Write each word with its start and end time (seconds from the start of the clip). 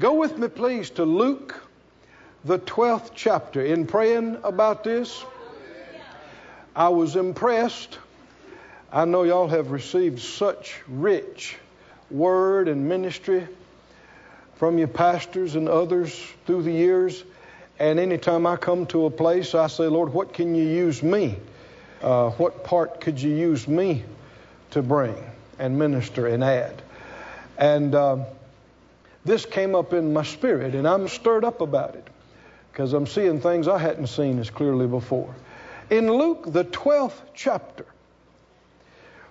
Go 0.00 0.14
with 0.14 0.36
me, 0.36 0.48
please, 0.48 0.90
to 0.90 1.04
Luke, 1.04 1.62
the 2.44 2.58
12th 2.58 3.12
chapter. 3.14 3.64
In 3.64 3.86
praying 3.86 4.38
about 4.42 4.82
this, 4.82 5.24
I 6.74 6.88
was 6.88 7.14
impressed. 7.14 8.00
I 8.92 9.04
know 9.04 9.22
y'all 9.22 9.46
have 9.46 9.70
received 9.70 10.20
such 10.20 10.80
rich 10.88 11.56
word 12.10 12.66
and 12.66 12.88
ministry 12.88 13.46
from 14.56 14.78
your 14.78 14.88
pastors 14.88 15.54
and 15.54 15.68
others 15.68 16.20
through 16.44 16.64
the 16.64 16.72
years. 16.72 17.22
And 17.78 18.00
anytime 18.00 18.48
I 18.48 18.56
come 18.56 18.86
to 18.86 19.06
a 19.06 19.10
place, 19.10 19.54
I 19.54 19.68
say, 19.68 19.86
Lord, 19.86 20.12
what 20.12 20.34
can 20.34 20.56
you 20.56 20.64
use 20.64 21.04
me? 21.04 21.36
Uh, 22.02 22.30
what 22.30 22.64
part 22.64 23.00
could 23.00 23.22
you 23.22 23.32
use 23.32 23.68
me 23.68 24.02
to 24.72 24.82
bring 24.82 25.14
and 25.60 25.78
minister 25.78 26.26
and 26.26 26.42
add? 26.42 26.82
And 27.56 27.94
uh, 27.94 28.24
this 29.24 29.46
came 29.46 29.74
up 29.74 29.92
in 29.92 30.12
my 30.12 30.22
spirit, 30.22 30.74
and 30.74 30.86
I'm 30.86 31.08
stirred 31.08 31.44
up 31.44 31.60
about 31.60 31.94
it 31.94 32.06
because 32.70 32.92
I'm 32.92 33.06
seeing 33.06 33.40
things 33.40 33.68
I 33.68 33.78
hadn't 33.78 34.08
seen 34.08 34.38
as 34.38 34.50
clearly 34.50 34.86
before. 34.86 35.34
In 35.90 36.12
Luke, 36.12 36.44
the 36.46 36.64
12th 36.64 37.20
chapter, 37.34 37.86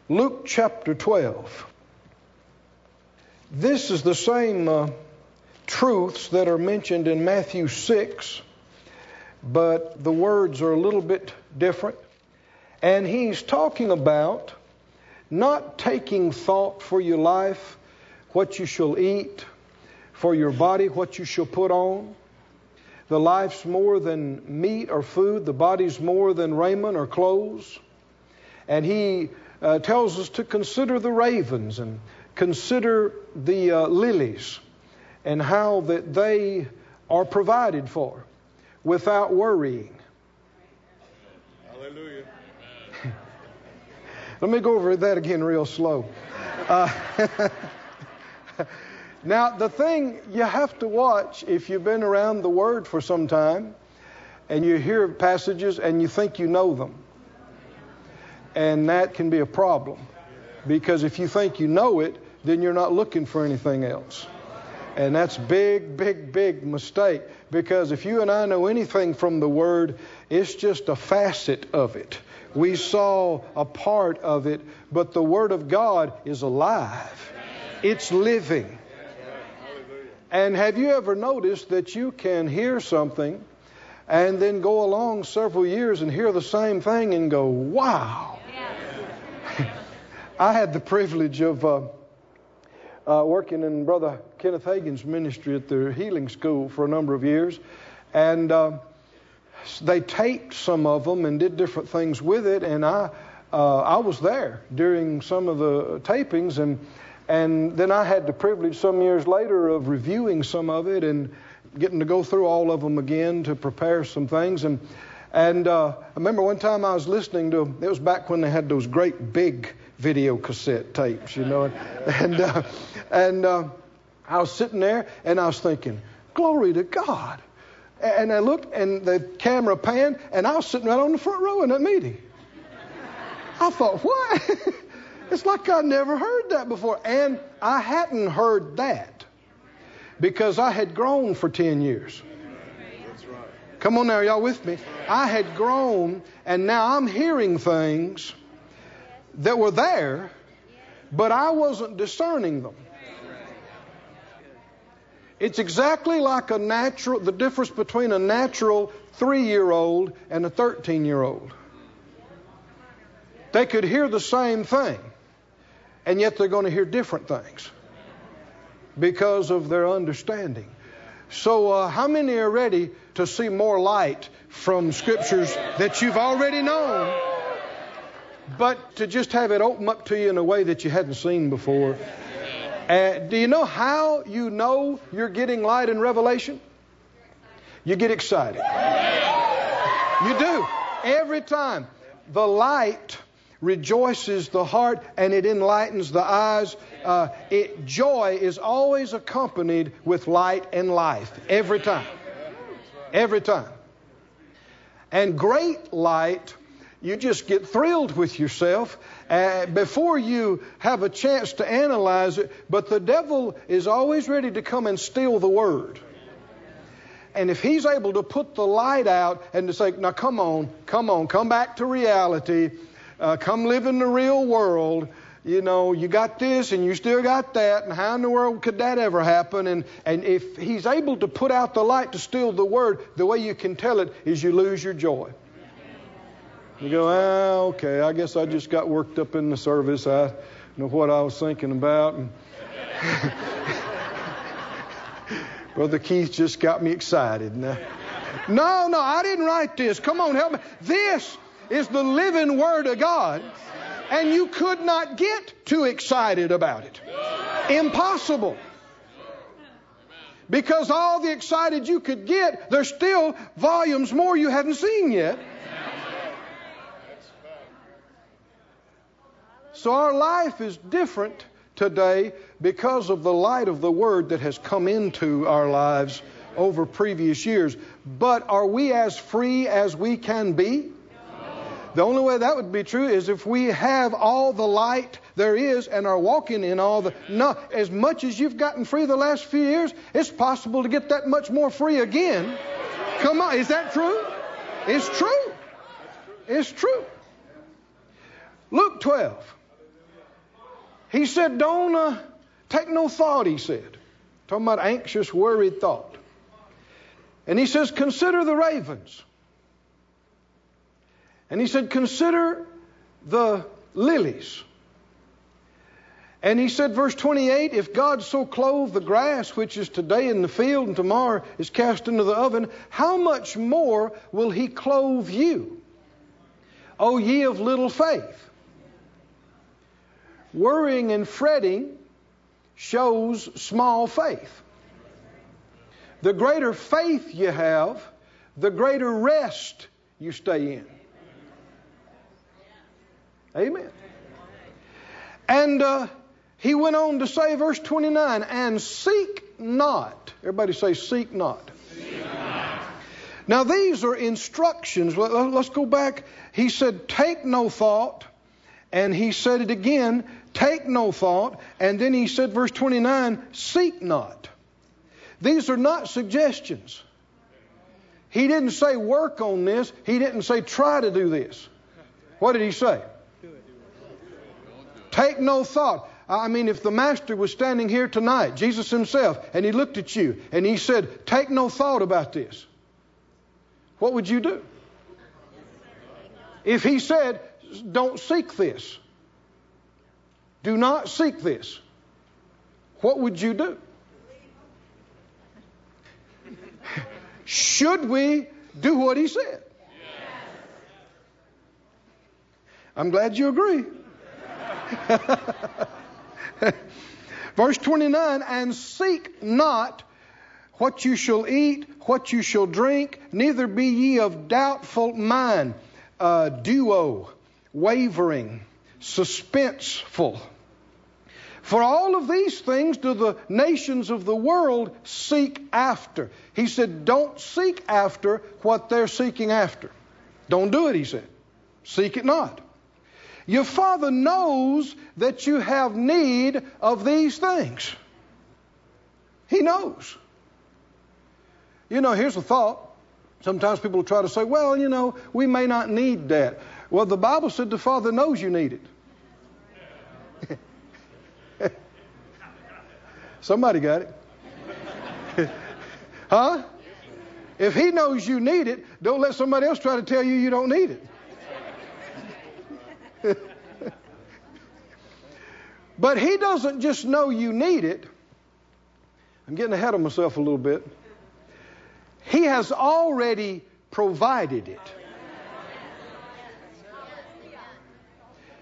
Luke 0.09 0.45
chapter 0.45 0.94
12, 0.94 1.67
this 3.52 3.91
is 3.91 4.02
the 4.02 4.16
same 4.16 4.67
uh, 4.67 4.88
truths 5.67 6.30
that 6.30 6.48
are 6.48 6.58
mentioned 6.58 7.08
in 7.08 7.25
Matthew 7.25 7.67
6, 7.67 8.41
but 9.44 10.03
the 10.03 10.12
words 10.12 10.62
are 10.62 10.72
a 10.72 10.80
little 10.80 11.02
bit 11.02 11.34
different. 11.58 11.98
And 12.81 13.05
he's 13.05 13.41
talking 13.41 13.91
about 13.91 14.53
not 15.30 15.78
taking 15.78 16.31
thought 16.31 16.81
for 16.81 17.00
your 17.00 17.17
life, 17.17 17.78
what 18.31 18.59
you 18.59 18.66
shall 18.66 18.98
eat, 18.98 19.45
for 20.13 20.34
your 20.34 20.52
body, 20.52 20.90
what 20.90 21.20
you 21.20 21.26
shall 21.26 21.45
put 21.45 21.72
on. 21.72 22.16
The 23.09 23.20
life's 23.20 23.66
more 23.66 23.99
than 23.99 24.61
meat 24.61 24.89
or 24.89 25.03
food, 25.03 25.45
the 25.45 25.53
body's 25.53 26.00
more 26.00 26.33
than 26.33 26.53
raiment 26.53 26.95
or 26.95 27.06
clothes. 27.06 27.78
And 28.67 28.86
he 28.86 29.30
uh, 29.61 29.80
tells 29.80 30.17
us 30.19 30.30
to 30.30 30.44
consider 30.44 31.00
the 31.00 31.11
ravens 31.11 31.80
and 31.80 32.00
consider 32.36 33.14
the 33.36 33.72
uh, 33.72 33.88
lilies 33.88 34.59
and 35.25 35.41
how 35.41 35.81
that 35.81 36.14
they 36.14 36.67
are 37.09 37.25
provided 37.25 37.89
for 37.89 38.23
without 38.84 39.34
worrying. 39.34 39.95
Hallelujah. 41.72 42.25
Let 44.41 44.52
me 44.52 44.59
go 44.59 44.75
over 44.75 44.95
that 44.95 45.17
again 45.17 45.44
real 45.44 45.66
slow. 45.66 46.06
Uh, 46.67 46.89
now, 49.25 49.55
the 49.55 49.69
thing 49.69 50.19
you 50.31 50.43
have 50.43 50.77
to 50.79 50.88
watch 50.88 51.45
if 51.47 51.69
you've 51.69 51.83
been 51.83 52.03
around 52.03 52.41
the 52.41 52.49
Word 52.49 52.88
for 52.88 52.99
some 52.99 53.27
time 53.27 53.75
and 54.49 54.66
you 54.66 54.75
hear 54.75 55.07
passages 55.07 55.79
and 55.79 56.02
you 56.02 56.07
think 56.07 56.39
you 56.39 56.47
know 56.47 56.75
them, 56.75 56.95
and 58.55 58.89
that 58.89 59.13
can 59.13 59.29
be 59.29 59.39
a 59.39 59.45
problem. 59.45 59.99
Because 60.67 61.03
if 61.03 61.19
you 61.19 61.27
think 61.27 61.59
you 61.59 61.67
know 61.67 62.01
it, 62.01 62.17
then 62.44 62.61
you're 62.61 62.73
not 62.73 62.91
looking 62.91 63.25
for 63.25 63.45
anything 63.45 63.83
else. 63.85 64.27
And 64.95 65.16
that's 65.16 65.38
big, 65.38 65.97
big, 65.97 66.31
big 66.31 66.66
mistake. 66.66 67.21
Because 67.49 67.91
if 67.91 68.05
you 68.05 68.21
and 68.21 68.29
I 68.29 68.45
know 68.45 68.67
anything 68.67 69.13
from 69.13 69.39
the 69.39 69.49
Word, 69.49 69.97
it's 70.29 70.53
just 70.53 70.89
a 70.89 70.95
facet 70.95 71.73
of 71.73 71.95
it. 71.95 72.19
We 72.53 72.75
saw 72.75 73.41
a 73.55 73.66
part 73.66 74.19
of 74.19 74.45
it, 74.47 74.61
but 74.91 75.13
the 75.13 75.23
Word 75.23 75.51
of 75.51 75.67
God 75.67 76.13
is 76.25 76.41
alive. 76.41 77.31
It's 77.81 78.11
living. 78.11 78.77
And 80.34 80.56
have 80.56 80.80
you 80.80 80.89
ever 80.89 81.14
noticed 81.14 81.70
that 81.70 81.94
you 81.94 82.12
can 82.12 82.48
hear 82.48 82.80
something 82.80 83.39
and 84.08 84.42
then 84.42 84.62
go 84.62 84.84
along 84.84 85.25
several 85.25 85.64
years 85.64 86.02
and 86.02 86.12
hear 86.12 86.31
the 86.31 86.42
same 86.42 86.81
thing 86.81 87.14
and 87.14 87.30
go, 87.30 87.45
wow? 87.45 88.40
I 90.40 90.52
had 90.52 90.74
the 90.74 90.80
privilege 90.80 91.40
of. 91.40 91.63
Uh, 91.63 91.81
uh, 93.06 93.22
working 93.25 93.63
in 93.63 93.84
Brother 93.84 94.18
Kenneth 94.38 94.63
Hagin's 94.63 95.03
ministry 95.03 95.57
at 95.57 95.68
the 95.68 95.91
healing 95.91 96.30
school 96.30 96.69
for 96.69 96.86
a 96.86 96.88
number 96.88 97.13
of 97.13 97.25
years. 97.25 97.59
And 98.13 98.50
uh, 98.50 98.78
they 99.81 100.00
taped 100.00 100.53
some 100.53 100.86
of 100.86 101.03
them 101.03 101.25
and 101.25 101.38
did 101.38 101.57
different 101.57 101.90
things 101.90 102.22
with 102.22 102.47
it. 102.47 102.63
And 102.63 102.86
I, 102.86 103.09
uh, 103.52 103.80
I 103.81 103.97
was 103.97 104.22
there 104.22 104.62
during 104.74 105.22
some 105.22 105.50
of 105.50 105.57
the 105.57 106.00
tapings. 106.00 106.59
And, 106.59 106.80
and 107.28 107.78
then 107.78 107.91
I 107.91 108.03
had 108.03 108.28
the 108.28 108.34
privilege 108.34 108.78
some 108.78 109.01
years 109.01 109.28
later 109.28 109.69
of 109.69 109.88
reviewing 109.88 110.44
some 110.44 110.69
of 110.69 110.88
it 110.88 111.03
and 111.03 111.34
getting 111.78 112.00
to 112.00 112.06
go 112.06 112.23
through 112.23 112.45
all 112.45 112.72
of 112.72 112.81
them 112.81 112.97
again 112.97 113.44
to 113.44 113.56
prepare 113.56 114.03
some 114.03 114.28
things. 114.28 114.63
And, 114.63 114.79
and 115.31 115.67
uh, 115.67 115.89
I 116.00 116.13
remember 116.16 116.41
one 116.41 116.59
time 116.59 116.85
I 116.85 116.94
was 116.94 117.07
listening 117.07 117.51
to, 117.51 117.75
it 117.81 117.88
was 117.88 118.00
back 118.00 118.29
when 118.29 118.41
they 118.41 118.50
had 118.50 118.67
those 118.69 118.88
great 118.88 119.33
big 119.33 119.73
video 120.00 120.38
cassette 120.38 120.94
tapes, 120.94 121.35
you 121.35 121.45
know. 121.45 121.72
And, 122.06 122.39
uh, 122.41 122.63
and 123.12 123.45
uh, 123.45 123.69
I 124.28 124.39
was 124.39 124.51
sitting 124.51 124.79
there 124.79 125.07
and 125.23 125.39
I 125.39 125.47
was 125.47 125.59
thinking, 125.59 126.01
glory 126.33 126.73
to 126.73 126.83
God. 126.83 127.41
And 128.01 128.33
I 128.33 128.39
looked 128.39 128.73
and 128.73 129.06
the 129.06 129.22
camera 129.39 129.78
panned 129.78 130.19
and 130.33 130.45
I 130.45 130.57
was 130.57 130.66
sitting 130.66 130.88
right 130.88 131.00
on 131.00 131.13
the 131.13 131.17
front 131.17 131.41
row 131.41 131.63
in 131.63 131.69
that 131.69 131.81
meeting. 131.81 132.22
I 133.62 133.69
thought, 133.69 134.00
what? 134.00 134.41
it's 135.31 135.45
like 135.45 135.69
I 135.69 135.81
never 135.81 136.17
heard 136.17 136.50
that 136.50 136.69
before. 136.69 137.00
And 137.03 137.39
I 137.61 137.79
hadn't 137.79 138.28
heard 138.28 138.78
that 138.78 139.25
because 140.19 140.59
I 140.59 140.72
had 140.72 140.95
grown 140.95 141.35
for 141.35 141.50
10 141.50 141.81
years. 141.81 142.22
Come 143.79 143.97
on 143.97 144.07
now, 144.07 144.22
y'all 144.22 144.41
with 144.41 144.66
me? 144.66 144.78
I 145.09 145.28
had 145.28 145.56
grown 145.56 146.22
and 146.45 146.66
now 146.66 146.95
I'm 146.95 147.07
hearing 147.07 147.57
things 147.57 148.33
that 149.35 149.57
were 149.57 149.72
there, 149.72 150.31
but 151.12 151.31
I 151.31 151.51
wasn't 151.51 151.97
discerning 151.97 152.63
them. 152.63 152.75
It's 155.39 155.59
exactly 155.59 156.22
like 156.22 156.51
a 156.51 156.57
natural, 156.57 157.19
the 157.19 157.33
difference 157.33 157.69
between 157.69 158.13
a 158.13 158.19
natural 158.19 158.94
three 159.13 159.44
year 159.44 159.69
old 159.69 160.13
and 160.29 160.45
a 160.45 160.50
13 160.50 161.03
year 161.03 161.22
old. 161.22 161.53
They 163.51 163.66
could 163.66 163.83
hear 163.83 164.07
the 164.07 164.22
same 164.22 164.63
thing, 164.63 165.00
and 166.06 166.19
yet 166.19 166.38
they're 166.38 166.47
going 166.47 166.66
to 166.66 166.72
hear 166.72 166.86
different 166.86 167.28
things 167.28 167.69
because 169.00 169.52
of 169.52 169.69
their 169.69 169.88
understanding. 169.90 170.69
So, 171.30 171.72
uh, 171.72 171.88
how 171.88 172.08
many 172.08 172.38
are 172.38 172.50
ready 172.50 172.91
to 173.16 173.25
see 173.25 173.50
more 173.50 173.80
light 173.80 174.30
from 174.50 174.92
scriptures 174.92 175.53
that 175.78 176.02
you've 176.02 176.18
already 176.18 176.62
known? 176.62 177.12
but 178.58 178.96
to 178.97 179.08
just 179.08 179.31
have 179.34 179.52
it 179.52 179.62
open 179.62 179.88
up 179.90 180.06
to 180.06 180.19
you 180.19 180.30
in 180.30 180.38
a 180.38 180.44
way 180.44 180.63
that 180.63 180.84
you 180.84 180.92
hadn't 180.92 181.16
seen 181.16 181.50
before. 181.50 181.97
Uh, 182.88 183.19
do 183.19 183.38
you 183.38 183.47
know 183.47 183.66
how 183.66 184.24
you 184.25 184.50
know 184.50 185.00
you're 185.12 185.30
getting 185.30 185.63
light 185.63 185.90
in 185.90 186.00
revelation? 186.00 186.59
You 187.86 187.96
get 187.96 188.12
excited. 188.12 188.62
You 190.25 190.38
do. 190.38 190.68
Every 191.03 191.42
time. 191.42 191.88
The 192.31 192.46
light 192.46 193.18
rejoices 193.63 194.50
the 194.50 194.66
heart 194.66 195.01
and 195.16 195.34
it 195.34 195.46
enlightens 195.46 196.12
the 196.12 196.22
eyes. 196.24 196.75
Uh, 197.03 197.29
it, 197.50 197.85
joy 197.85 198.38
is 198.40 198.57
always 198.57 199.13
accompanied 199.13 199.94
with 200.03 200.28
light 200.28 200.68
and 200.74 200.94
life. 200.94 201.31
Every 201.50 201.79
time. 201.79 202.06
Every 203.13 203.41
time. 203.41 203.69
And 205.12 205.38
great 205.38 205.94
light 205.94 206.53
you 207.01 207.18
just 207.18 207.47
get 207.47 207.68
thrilled 207.68 208.16
with 208.16 208.40
yourself 208.40 208.97
uh, 209.29 209.66
before 209.66 210.18
you 210.18 210.63
have 210.80 211.03
a 211.03 211.09
chance 211.09 211.53
to 211.53 211.69
analyze 211.69 212.38
it. 212.38 212.51
But 212.69 212.90
the 212.90 213.00
devil 213.00 213.57
is 213.68 213.88
always 213.88 214.30
ready 214.30 214.51
to 214.51 214.62
come 214.62 214.88
and 214.88 214.97
steal 214.97 215.38
the 215.40 215.50
word. 215.50 216.00
And 217.36 217.50
if 217.50 217.62
he's 217.62 217.86
able 217.86 218.13
to 218.13 218.24
put 218.24 218.56
the 218.56 218.65
light 218.65 219.07
out 219.07 219.44
and 219.54 219.68
to 219.68 219.74
say, 219.74 219.92
now 219.92 220.12
come 220.12 220.39
on, 220.39 220.69
come 220.86 221.10
on, 221.10 221.27
come 221.27 221.50
back 221.50 221.77
to 221.77 221.86
reality, 221.86 222.69
uh, 223.19 223.38
come 223.38 223.65
live 223.65 223.86
in 223.86 224.00
the 224.00 224.07
real 224.07 224.45
world, 224.45 225.07
you 225.45 225.62
know, 225.62 225.92
you 225.92 226.07
got 226.07 226.39
this 226.39 226.71
and 226.71 226.86
you 226.86 226.95
still 226.95 227.21
got 227.21 227.54
that, 227.56 227.83
and 227.83 227.92
how 227.92 228.15
in 228.15 228.21
the 228.21 228.30
world 228.30 228.62
could 228.62 228.77
that 228.77 228.98
ever 228.98 229.24
happen? 229.24 229.68
And, 229.68 229.83
and 230.06 230.24
if 230.24 230.57
he's 230.57 230.86
able 230.86 231.18
to 231.18 231.27
put 231.27 231.51
out 231.51 231.74
the 231.74 231.83
light 231.83 232.13
to 232.13 232.19
steal 232.19 232.54
the 232.54 232.65
word, 232.65 233.06
the 233.18 233.25
way 233.25 233.39
you 233.39 233.54
can 233.54 233.75
tell 233.75 234.00
it 234.00 234.13
is 234.24 234.42
you 234.42 234.54
lose 234.54 234.83
your 234.83 234.94
joy. 234.94 235.33
You 236.80 236.89
go, 236.89 237.07
ah, 237.07 237.68
okay, 237.69 238.00
I 238.01 238.13
guess 238.13 238.36
I 238.36 238.45
just 238.45 238.69
got 238.69 238.89
worked 238.89 239.19
up 239.19 239.36
in 239.36 239.50
the 239.50 239.57
service. 239.57 240.07
I 240.07 240.33
know 240.77 240.88
what 240.88 241.10
I 241.10 241.21
was 241.21 241.38
thinking 241.38 241.71
about. 241.71 242.15
And 242.15 242.30
Brother 245.75 246.00
Keith 246.00 246.31
just 246.31 246.60
got 246.60 246.81
me 246.81 246.92
excited. 246.92 247.56
No, 247.56 247.77
no, 248.48 249.00
I 249.00 249.24
didn't 249.24 249.45
write 249.45 249.77
this. 249.77 250.00
Come 250.00 250.19
on, 250.19 250.36
help 250.36 250.54
me. 250.54 250.60
This 250.81 251.38
is 251.74 251.88
the 251.88 252.04
living 252.04 252.58
Word 252.58 252.86
of 252.86 253.00
God, 253.00 253.42
and 254.12 254.30
you 254.31 254.48
could 254.48 254.81
not 254.81 255.18
get 255.18 255.66
too 255.66 255.86
excited 255.86 256.52
about 256.52 256.84
it. 256.84 257.02
Impossible. 257.70 258.58
Because 260.50 260.92
all 260.92 261.20
the 261.22 261.31
excited 261.31 261.88
you 261.88 262.00
could 262.00 262.25
get, 262.28 262.70
there's 262.70 262.90
still 262.90 263.36
volumes 263.58 264.14
more 264.14 264.38
you 264.38 264.50
hadn't 264.50 264.75
seen 264.75 265.12
yet. 265.12 265.40
So 269.74 269.94
our 269.94 270.14
life 270.14 270.62
is 270.62 270.78
different 270.78 271.46
today 271.75 272.34
because 272.62 273.10
of 273.10 273.24
the 273.24 273.34
light 273.34 273.68
of 273.68 273.81
the 273.81 273.92
Word 273.92 274.30
that 274.30 274.42
has 274.42 274.58
come 274.60 274.88
into 274.88 275.48
our 275.48 275.70
lives 275.70 276.22
over 276.56 276.86
previous 276.86 277.46
years. 277.46 277.75
But 278.06 278.48
are 278.48 278.68
we 278.68 278.94
as 278.94 279.18
free 279.18 279.68
as 279.68 279.96
we 279.96 280.18
can 280.18 280.54
be? 280.54 280.93
The 281.95 282.01
only 282.01 282.22
way 282.22 282.38
that 282.38 282.56
would 282.56 282.72
be 282.72 282.84
true 282.84 283.07
is 283.07 283.30
if 283.30 283.45
we 283.45 283.66
have 283.66 284.13
all 284.13 284.51
the 284.51 284.66
light 284.66 285.19
there 285.36 285.56
is 285.56 285.88
and 285.88 286.07
are 286.07 286.18
walking 286.18 286.63
in 286.63 286.80
all 286.80 287.04
the. 287.04 287.13
No, 287.30 287.56
as 287.72 287.92
much 287.92 288.24
as 288.24 288.40
you've 288.40 288.57
gotten 288.57 288.84
free 288.86 289.06
the 289.06 289.16
last 289.16 289.45
few 289.45 289.62
years, 289.62 289.94
it's 290.13 290.30
possible 290.30 290.84
to 290.84 290.90
get 290.90 291.10
that 291.10 291.28
much 291.28 291.51
more 291.51 291.69
free 291.69 292.00
again. 292.00 292.57
Come 293.19 293.42
on, 293.42 293.57
is 293.57 293.68
that 293.68 293.94
true? 293.94 294.25
It's 294.88 295.07
true. 295.18 295.54
It's 296.48 296.72
true. 296.72 297.06
Luke 298.72 299.00
12. 299.01 299.56
He 301.12 301.28
said, 301.28 301.60
Don't 301.60 301.96
uh, 301.96 302.18
take 302.69 302.89
no 302.89 303.07
thought, 303.07 303.46
he 303.46 303.60
said. 303.60 303.98
Talking 304.48 304.66
about 304.66 304.80
anxious, 304.80 305.31
worried 305.31 305.80
thought. 305.80 306.16
And 307.46 307.60
he 307.60 307.68
says, 307.68 307.92
Consider 307.92 308.44
the 308.44 308.56
ravens. 308.56 309.22
And 311.53 311.61
he 311.61 311.67
said, 311.67 311.91
Consider 311.91 312.65
the 313.27 313.67
lilies. 313.94 314.63
And 316.41 316.59
he 316.59 316.67
said, 316.67 316.95
verse 316.95 317.13
28 317.13 317.75
If 317.75 317.94
God 317.94 318.23
so 318.23 318.44
clothe 318.44 318.91
the 318.91 319.00
grass, 319.00 319.55
which 319.55 319.77
is 319.77 319.88
today 319.88 320.29
in 320.29 320.41
the 320.41 320.47
field 320.47 320.88
and 320.88 320.95
tomorrow 320.95 321.44
is 321.59 321.69
cast 321.69 322.07
into 322.07 322.23
the 322.23 322.33
oven, 322.33 322.71
how 322.89 323.17
much 323.17 323.55
more 323.55 324.13
will 324.31 324.50
he 324.50 324.67
clothe 324.67 325.29
you, 325.29 325.79
O 327.00 327.19
ye 327.19 327.44
of 327.44 327.59
little 327.59 327.89
faith? 327.89 328.50
Worrying 330.55 331.11
and 331.11 331.27
fretting 331.27 332.00
shows 332.73 333.47
small 333.61 334.07
faith. 334.07 334.63
The 336.23 336.33
greater 336.33 336.73
faith 336.73 337.35
you 337.35 337.50
have, 337.50 338.03
the 338.57 338.71
greater 338.71 339.13
rest 339.13 339.88
you 340.19 340.31
stay 340.31 340.77
in. 340.77 340.93
Amen. 343.55 343.89
And 345.47 345.81
uh, 345.81 346.07
he 346.57 346.75
went 346.75 346.95
on 346.95 347.19
to 347.19 347.27
say, 347.27 347.55
verse 347.55 347.79
29, 347.79 348.44
and 348.44 348.81
seek 348.81 349.59
not. 349.59 350.33
Everybody 350.41 350.73
say, 350.73 350.94
seek 350.94 351.31
not. 351.31 351.69
Seek 351.94 352.23
not. 352.23 352.81
Now, 353.45 353.63
these 353.63 354.03
are 354.03 354.15
instructions. 354.15 355.17
Let's 355.17 355.69
go 355.69 355.85
back. 355.85 356.23
He 356.53 356.69
said, 356.69 357.07
take 357.07 357.44
no 357.44 357.69
thought. 357.69 358.25
And 358.91 359.13
he 359.13 359.31
said 359.31 359.61
it 359.61 359.71
again, 359.71 360.23
take 360.53 360.88
no 360.88 361.11
thought. 361.11 361.59
And 361.79 362.00
then 362.00 362.13
he 362.13 362.27
said, 362.27 362.53
verse 362.53 362.71
29, 362.71 363.41
seek 363.51 364.01
not. 364.01 364.47
These 365.41 365.69
are 365.69 365.77
not 365.77 366.07
suggestions. 366.07 367.03
He 368.29 368.47
didn't 368.47 368.71
say 368.71 368.95
work 368.95 369.41
on 369.41 369.65
this. 369.65 369.91
He 370.05 370.19
didn't 370.19 370.44
say 370.44 370.61
try 370.61 371.01
to 371.01 371.11
do 371.11 371.29
this. 371.29 371.67
What 372.39 372.53
did 372.53 372.61
he 372.61 372.71
say? 372.71 373.01
Take 375.13 375.39
no 375.39 375.63
thought. 375.63 376.10
I 376.27 376.48
mean, 376.48 376.68
if 376.68 376.81
the 376.81 376.89
Master 376.89 377.36
was 377.36 377.51
standing 377.51 377.88
here 377.88 378.07
tonight, 378.07 378.56
Jesus 378.56 378.89
Himself, 378.89 379.38
and 379.54 379.63
He 379.63 379.71
looked 379.71 380.00
at 380.00 380.15
you 380.15 380.42
and 380.51 380.65
He 380.65 380.77
said, 380.77 381.27
Take 381.27 381.51
no 381.51 381.69
thought 381.69 382.01
about 382.01 382.33
this, 382.33 382.65
what 384.00 384.13
would 384.13 384.27
you 384.27 384.39
do? 384.39 384.63
If 386.63 386.81
He 386.81 386.98
said, 386.98 387.39
Don't 387.92 388.19
seek 388.19 388.56
this, 388.56 388.98
do 390.63 390.77
not 390.77 391.07
seek 391.10 391.42
this, 391.42 391.80
what 393.01 393.19
would 393.19 393.39
you 393.39 393.54
do? 393.54 393.77
Should 397.45 398.10
we 398.10 398.48
do 398.80 398.98
what 398.98 399.18
He 399.18 399.27
said? 399.27 399.62
I'm 402.95 403.12
glad 403.12 403.38
you 403.38 403.50
agree. 403.50 403.86
Verse 407.56 407.78
29 407.78 408.42
And 408.42 408.74
seek 408.74 409.44
not 409.44 410.04
what 410.74 411.06
you 411.06 411.16
shall 411.16 411.48
eat, 411.48 411.88
what 412.01 412.34
you 412.34 412.42
shall 412.42 412.66
drink, 412.66 413.22
neither 413.31 413.68
be 413.68 413.88
ye 413.88 414.19
of 414.19 414.48
doubtful 414.48 415.13
mind, 415.13 415.75
uh, 416.19 416.50
duo, 416.50 417.30
wavering, 417.74 418.62
suspenseful. 419.00 420.40
For 421.62 421.81
all 421.81 422.16
of 422.16 422.28
these 422.28 422.60
things 422.60 422.98
do 422.98 423.13
the 423.13 423.38
nations 423.48 424.10
of 424.10 424.25
the 424.25 424.36
world 424.36 424.94
seek 425.06 425.62
after. 425.72 426.30
He 426.54 426.68
said, 426.68 427.06
Don't 427.06 427.39
seek 427.39 427.84
after 427.88 428.39
what 428.63 428.89
they're 428.89 429.07
seeking 429.07 429.51
after. 429.51 429.89
Don't 430.50 430.72
do 430.72 430.89
it, 430.89 430.96
he 430.96 431.06
said. 431.06 431.25
Seek 431.86 432.18
it 432.18 432.25
not. 432.25 432.60
Your 433.45 433.63
Father 433.63 434.12
knows 434.12 434.95
that 435.18 435.45
you 435.48 435.60
have 435.60 435.95
need 435.95 436.62
of 436.81 437.04
these 437.04 437.38
things. 437.38 437.94
He 439.48 439.62
knows. 439.62 440.18
You 441.90 442.01
know, 442.01 442.13
here's 442.13 442.38
a 442.38 442.42
thought. 442.42 442.90
Sometimes 443.42 443.80
people 443.80 444.04
try 444.04 444.22
to 444.22 444.30
say, 444.30 444.44
well, 444.44 444.78
you 444.78 444.88
know, 444.88 445.16
we 445.34 445.48
may 445.48 445.68
not 445.68 445.90
need 445.90 446.30
that. 446.30 446.62
Well, 446.90 447.06
the 447.06 447.18
Bible 447.18 447.50
said 447.50 447.69
the 447.69 447.78
Father 447.78 448.12
knows 448.12 448.42
you 448.42 448.50
need 448.50 448.80
it. 451.60 451.69
Somebody 453.42 453.81
got 453.81 454.04
it. 454.04 454.16
huh? 456.30 456.63
If 457.60 457.75
He 457.75 457.92
knows 457.92 458.25
you 458.25 458.39
need 458.39 458.69
it, 458.69 458.86
don't 459.04 459.19
let 459.19 459.36
somebody 459.36 459.68
else 459.68 459.80
try 459.80 459.98
to 459.98 460.04
tell 460.04 460.24
you 460.24 460.34
you 460.34 460.50
don't 460.50 460.69
need 460.69 460.92
it. 460.92 461.06
but 466.00 466.18
He 466.18 466.38
doesn't 466.38 466.81
just 466.81 467.06
know 467.06 467.30
you 467.30 467.54
need 467.54 467.84
it. 467.84 468.06
I'm 469.48 469.56
getting 469.56 469.74
ahead 469.74 469.94
of 469.94 470.02
myself 470.02 470.38
a 470.38 470.40
little 470.40 470.58
bit. 470.58 470.88
He 472.25 472.44
has 472.44 472.72
already 472.72 473.62
provided 473.92 474.68
it. 474.68 474.80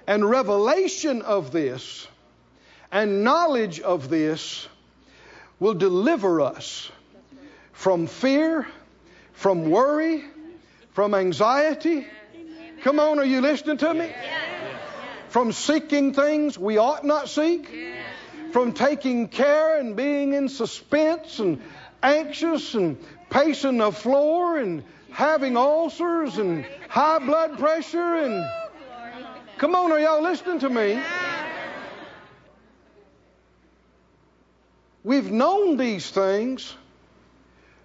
And 0.08 0.28
revelation 0.28 1.22
of 1.22 1.52
this 1.52 2.08
and 2.92 3.24
knowledge 3.24 3.80
of 3.80 4.10
this 4.10 4.68
will 5.60 5.76
deliver 5.76 6.42
us 6.42 6.92
from 7.72 8.08
fear, 8.08 8.68
from 9.34 9.70
worry, 9.70 10.24
from 10.92 11.14
anxiety. 11.14 12.06
Come 12.84 13.00
on, 13.00 13.20
are 13.20 13.26
you 13.26 13.42
listening 13.42 13.78
to 13.78 13.94
me? 13.94 14.12
from 15.32 15.54
seeking 15.54 16.14
things 16.14 16.60
we 16.60 16.78
ought 16.78 17.06
not 17.06 17.30
seek, 17.30 17.70
from 18.52 18.74
taking 18.74 19.30
care 19.30 19.80
and 19.80 19.96
being 19.96 20.34
in 20.34 20.50
suspense 20.50 21.40
and 21.40 21.62
anxious 22.04 22.74
and 22.74 22.98
pacing 23.30 23.78
the 23.78 23.94
floor 23.94 24.58
and 24.58 24.84
having 25.10 25.56
ulcers 25.56 26.38
and 26.38 26.66
high 26.90 27.20
blood 27.20 27.58
pressure 27.58 28.16
and 28.16 28.46
come 29.58 29.74
on, 29.74 29.94
are 29.94 30.00
y'all 30.02 30.22
listening 30.22 30.60
to 30.60 30.70
me? 30.70 31.02
We've 35.06 35.32
known 35.32 35.78
these 35.78 36.10
things, 36.10 36.76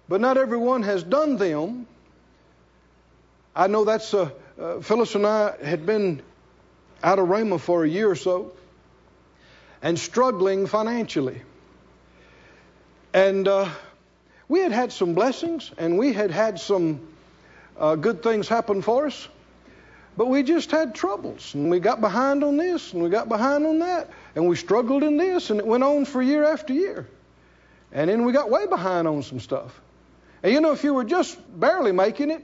but 0.09 0.19
not 0.19 0.37
everyone 0.37 0.83
has 0.83 1.01
done 1.01 1.37
them. 1.37 1.87
I 3.55 3.67
know 3.67 3.85
that's 3.85 4.13
uh, 4.13 4.31
uh, 4.59 4.79
Phyllis 4.79 5.13
and 5.15 5.25
I 5.25 5.53
had 5.63 5.85
been 5.85 6.21
out 7.03 7.19
of 7.19 7.27
Rhema 7.27 7.59
for 7.59 7.83
a 7.83 7.89
year 7.89 8.09
or 8.09 8.15
so 8.15 8.53
and 9.81 9.99
struggling 9.99 10.65
financially. 10.67 11.41
And 13.13 13.47
uh, 13.47 13.69
we 14.47 14.59
had 14.59 14.71
had 14.71 14.91
some 14.91 15.13
blessings 15.13 15.71
and 15.77 15.97
we 15.97 16.13
had 16.13 16.31
had 16.31 16.59
some 16.59 17.07
uh, 17.77 17.95
good 17.95 18.23
things 18.23 18.47
happen 18.47 18.81
for 18.81 19.05
us, 19.05 19.27
but 20.15 20.27
we 20.27 20.41
just 20.41 20.71
had 20.71 20.95
troubles. 20.95 21.53
And 21.53 21.69
we 21.69 21.79
got 21.79 22.01
behind 22.01 22.43
on 22.43 22.57
this 22.57 22.93
and 22.93 23.03
we 23.03 23.09
got 23.09 23.29
behind 23.29 23.65
on 23.65 23.79
that. 23.79 24.09
And 24.35 24.47
we 24.47 24.55
struggled 24.55 25.03
in 25.03 25.17
this 25.17 25.51
and 25.51 25.59
it 25.59 25.67
went 25.67 25.83
on 25.83 26.05
for 26.05 26.21
year 26.21 26.43
after 26.43 26.73
year. 26.73 27.07
And 27.91 28.09
then 28.09 28.25
we 28.25 28.33
got 28.33 28.49
way 28.49 28.65
behind 28.65 29.07
on 29.07 29.21
some 29.21 29.39
stuff. 29.39 29.79
And 30.41 30.51
you 30.51 30.61
know, 30.61 30.71
if 30.71 30.83
you 30.83 30.93
were 30.93 31.05
just 31.05 31.37
barely 31.59 31.91
making 31.91 32.31
it, 32.31 32.43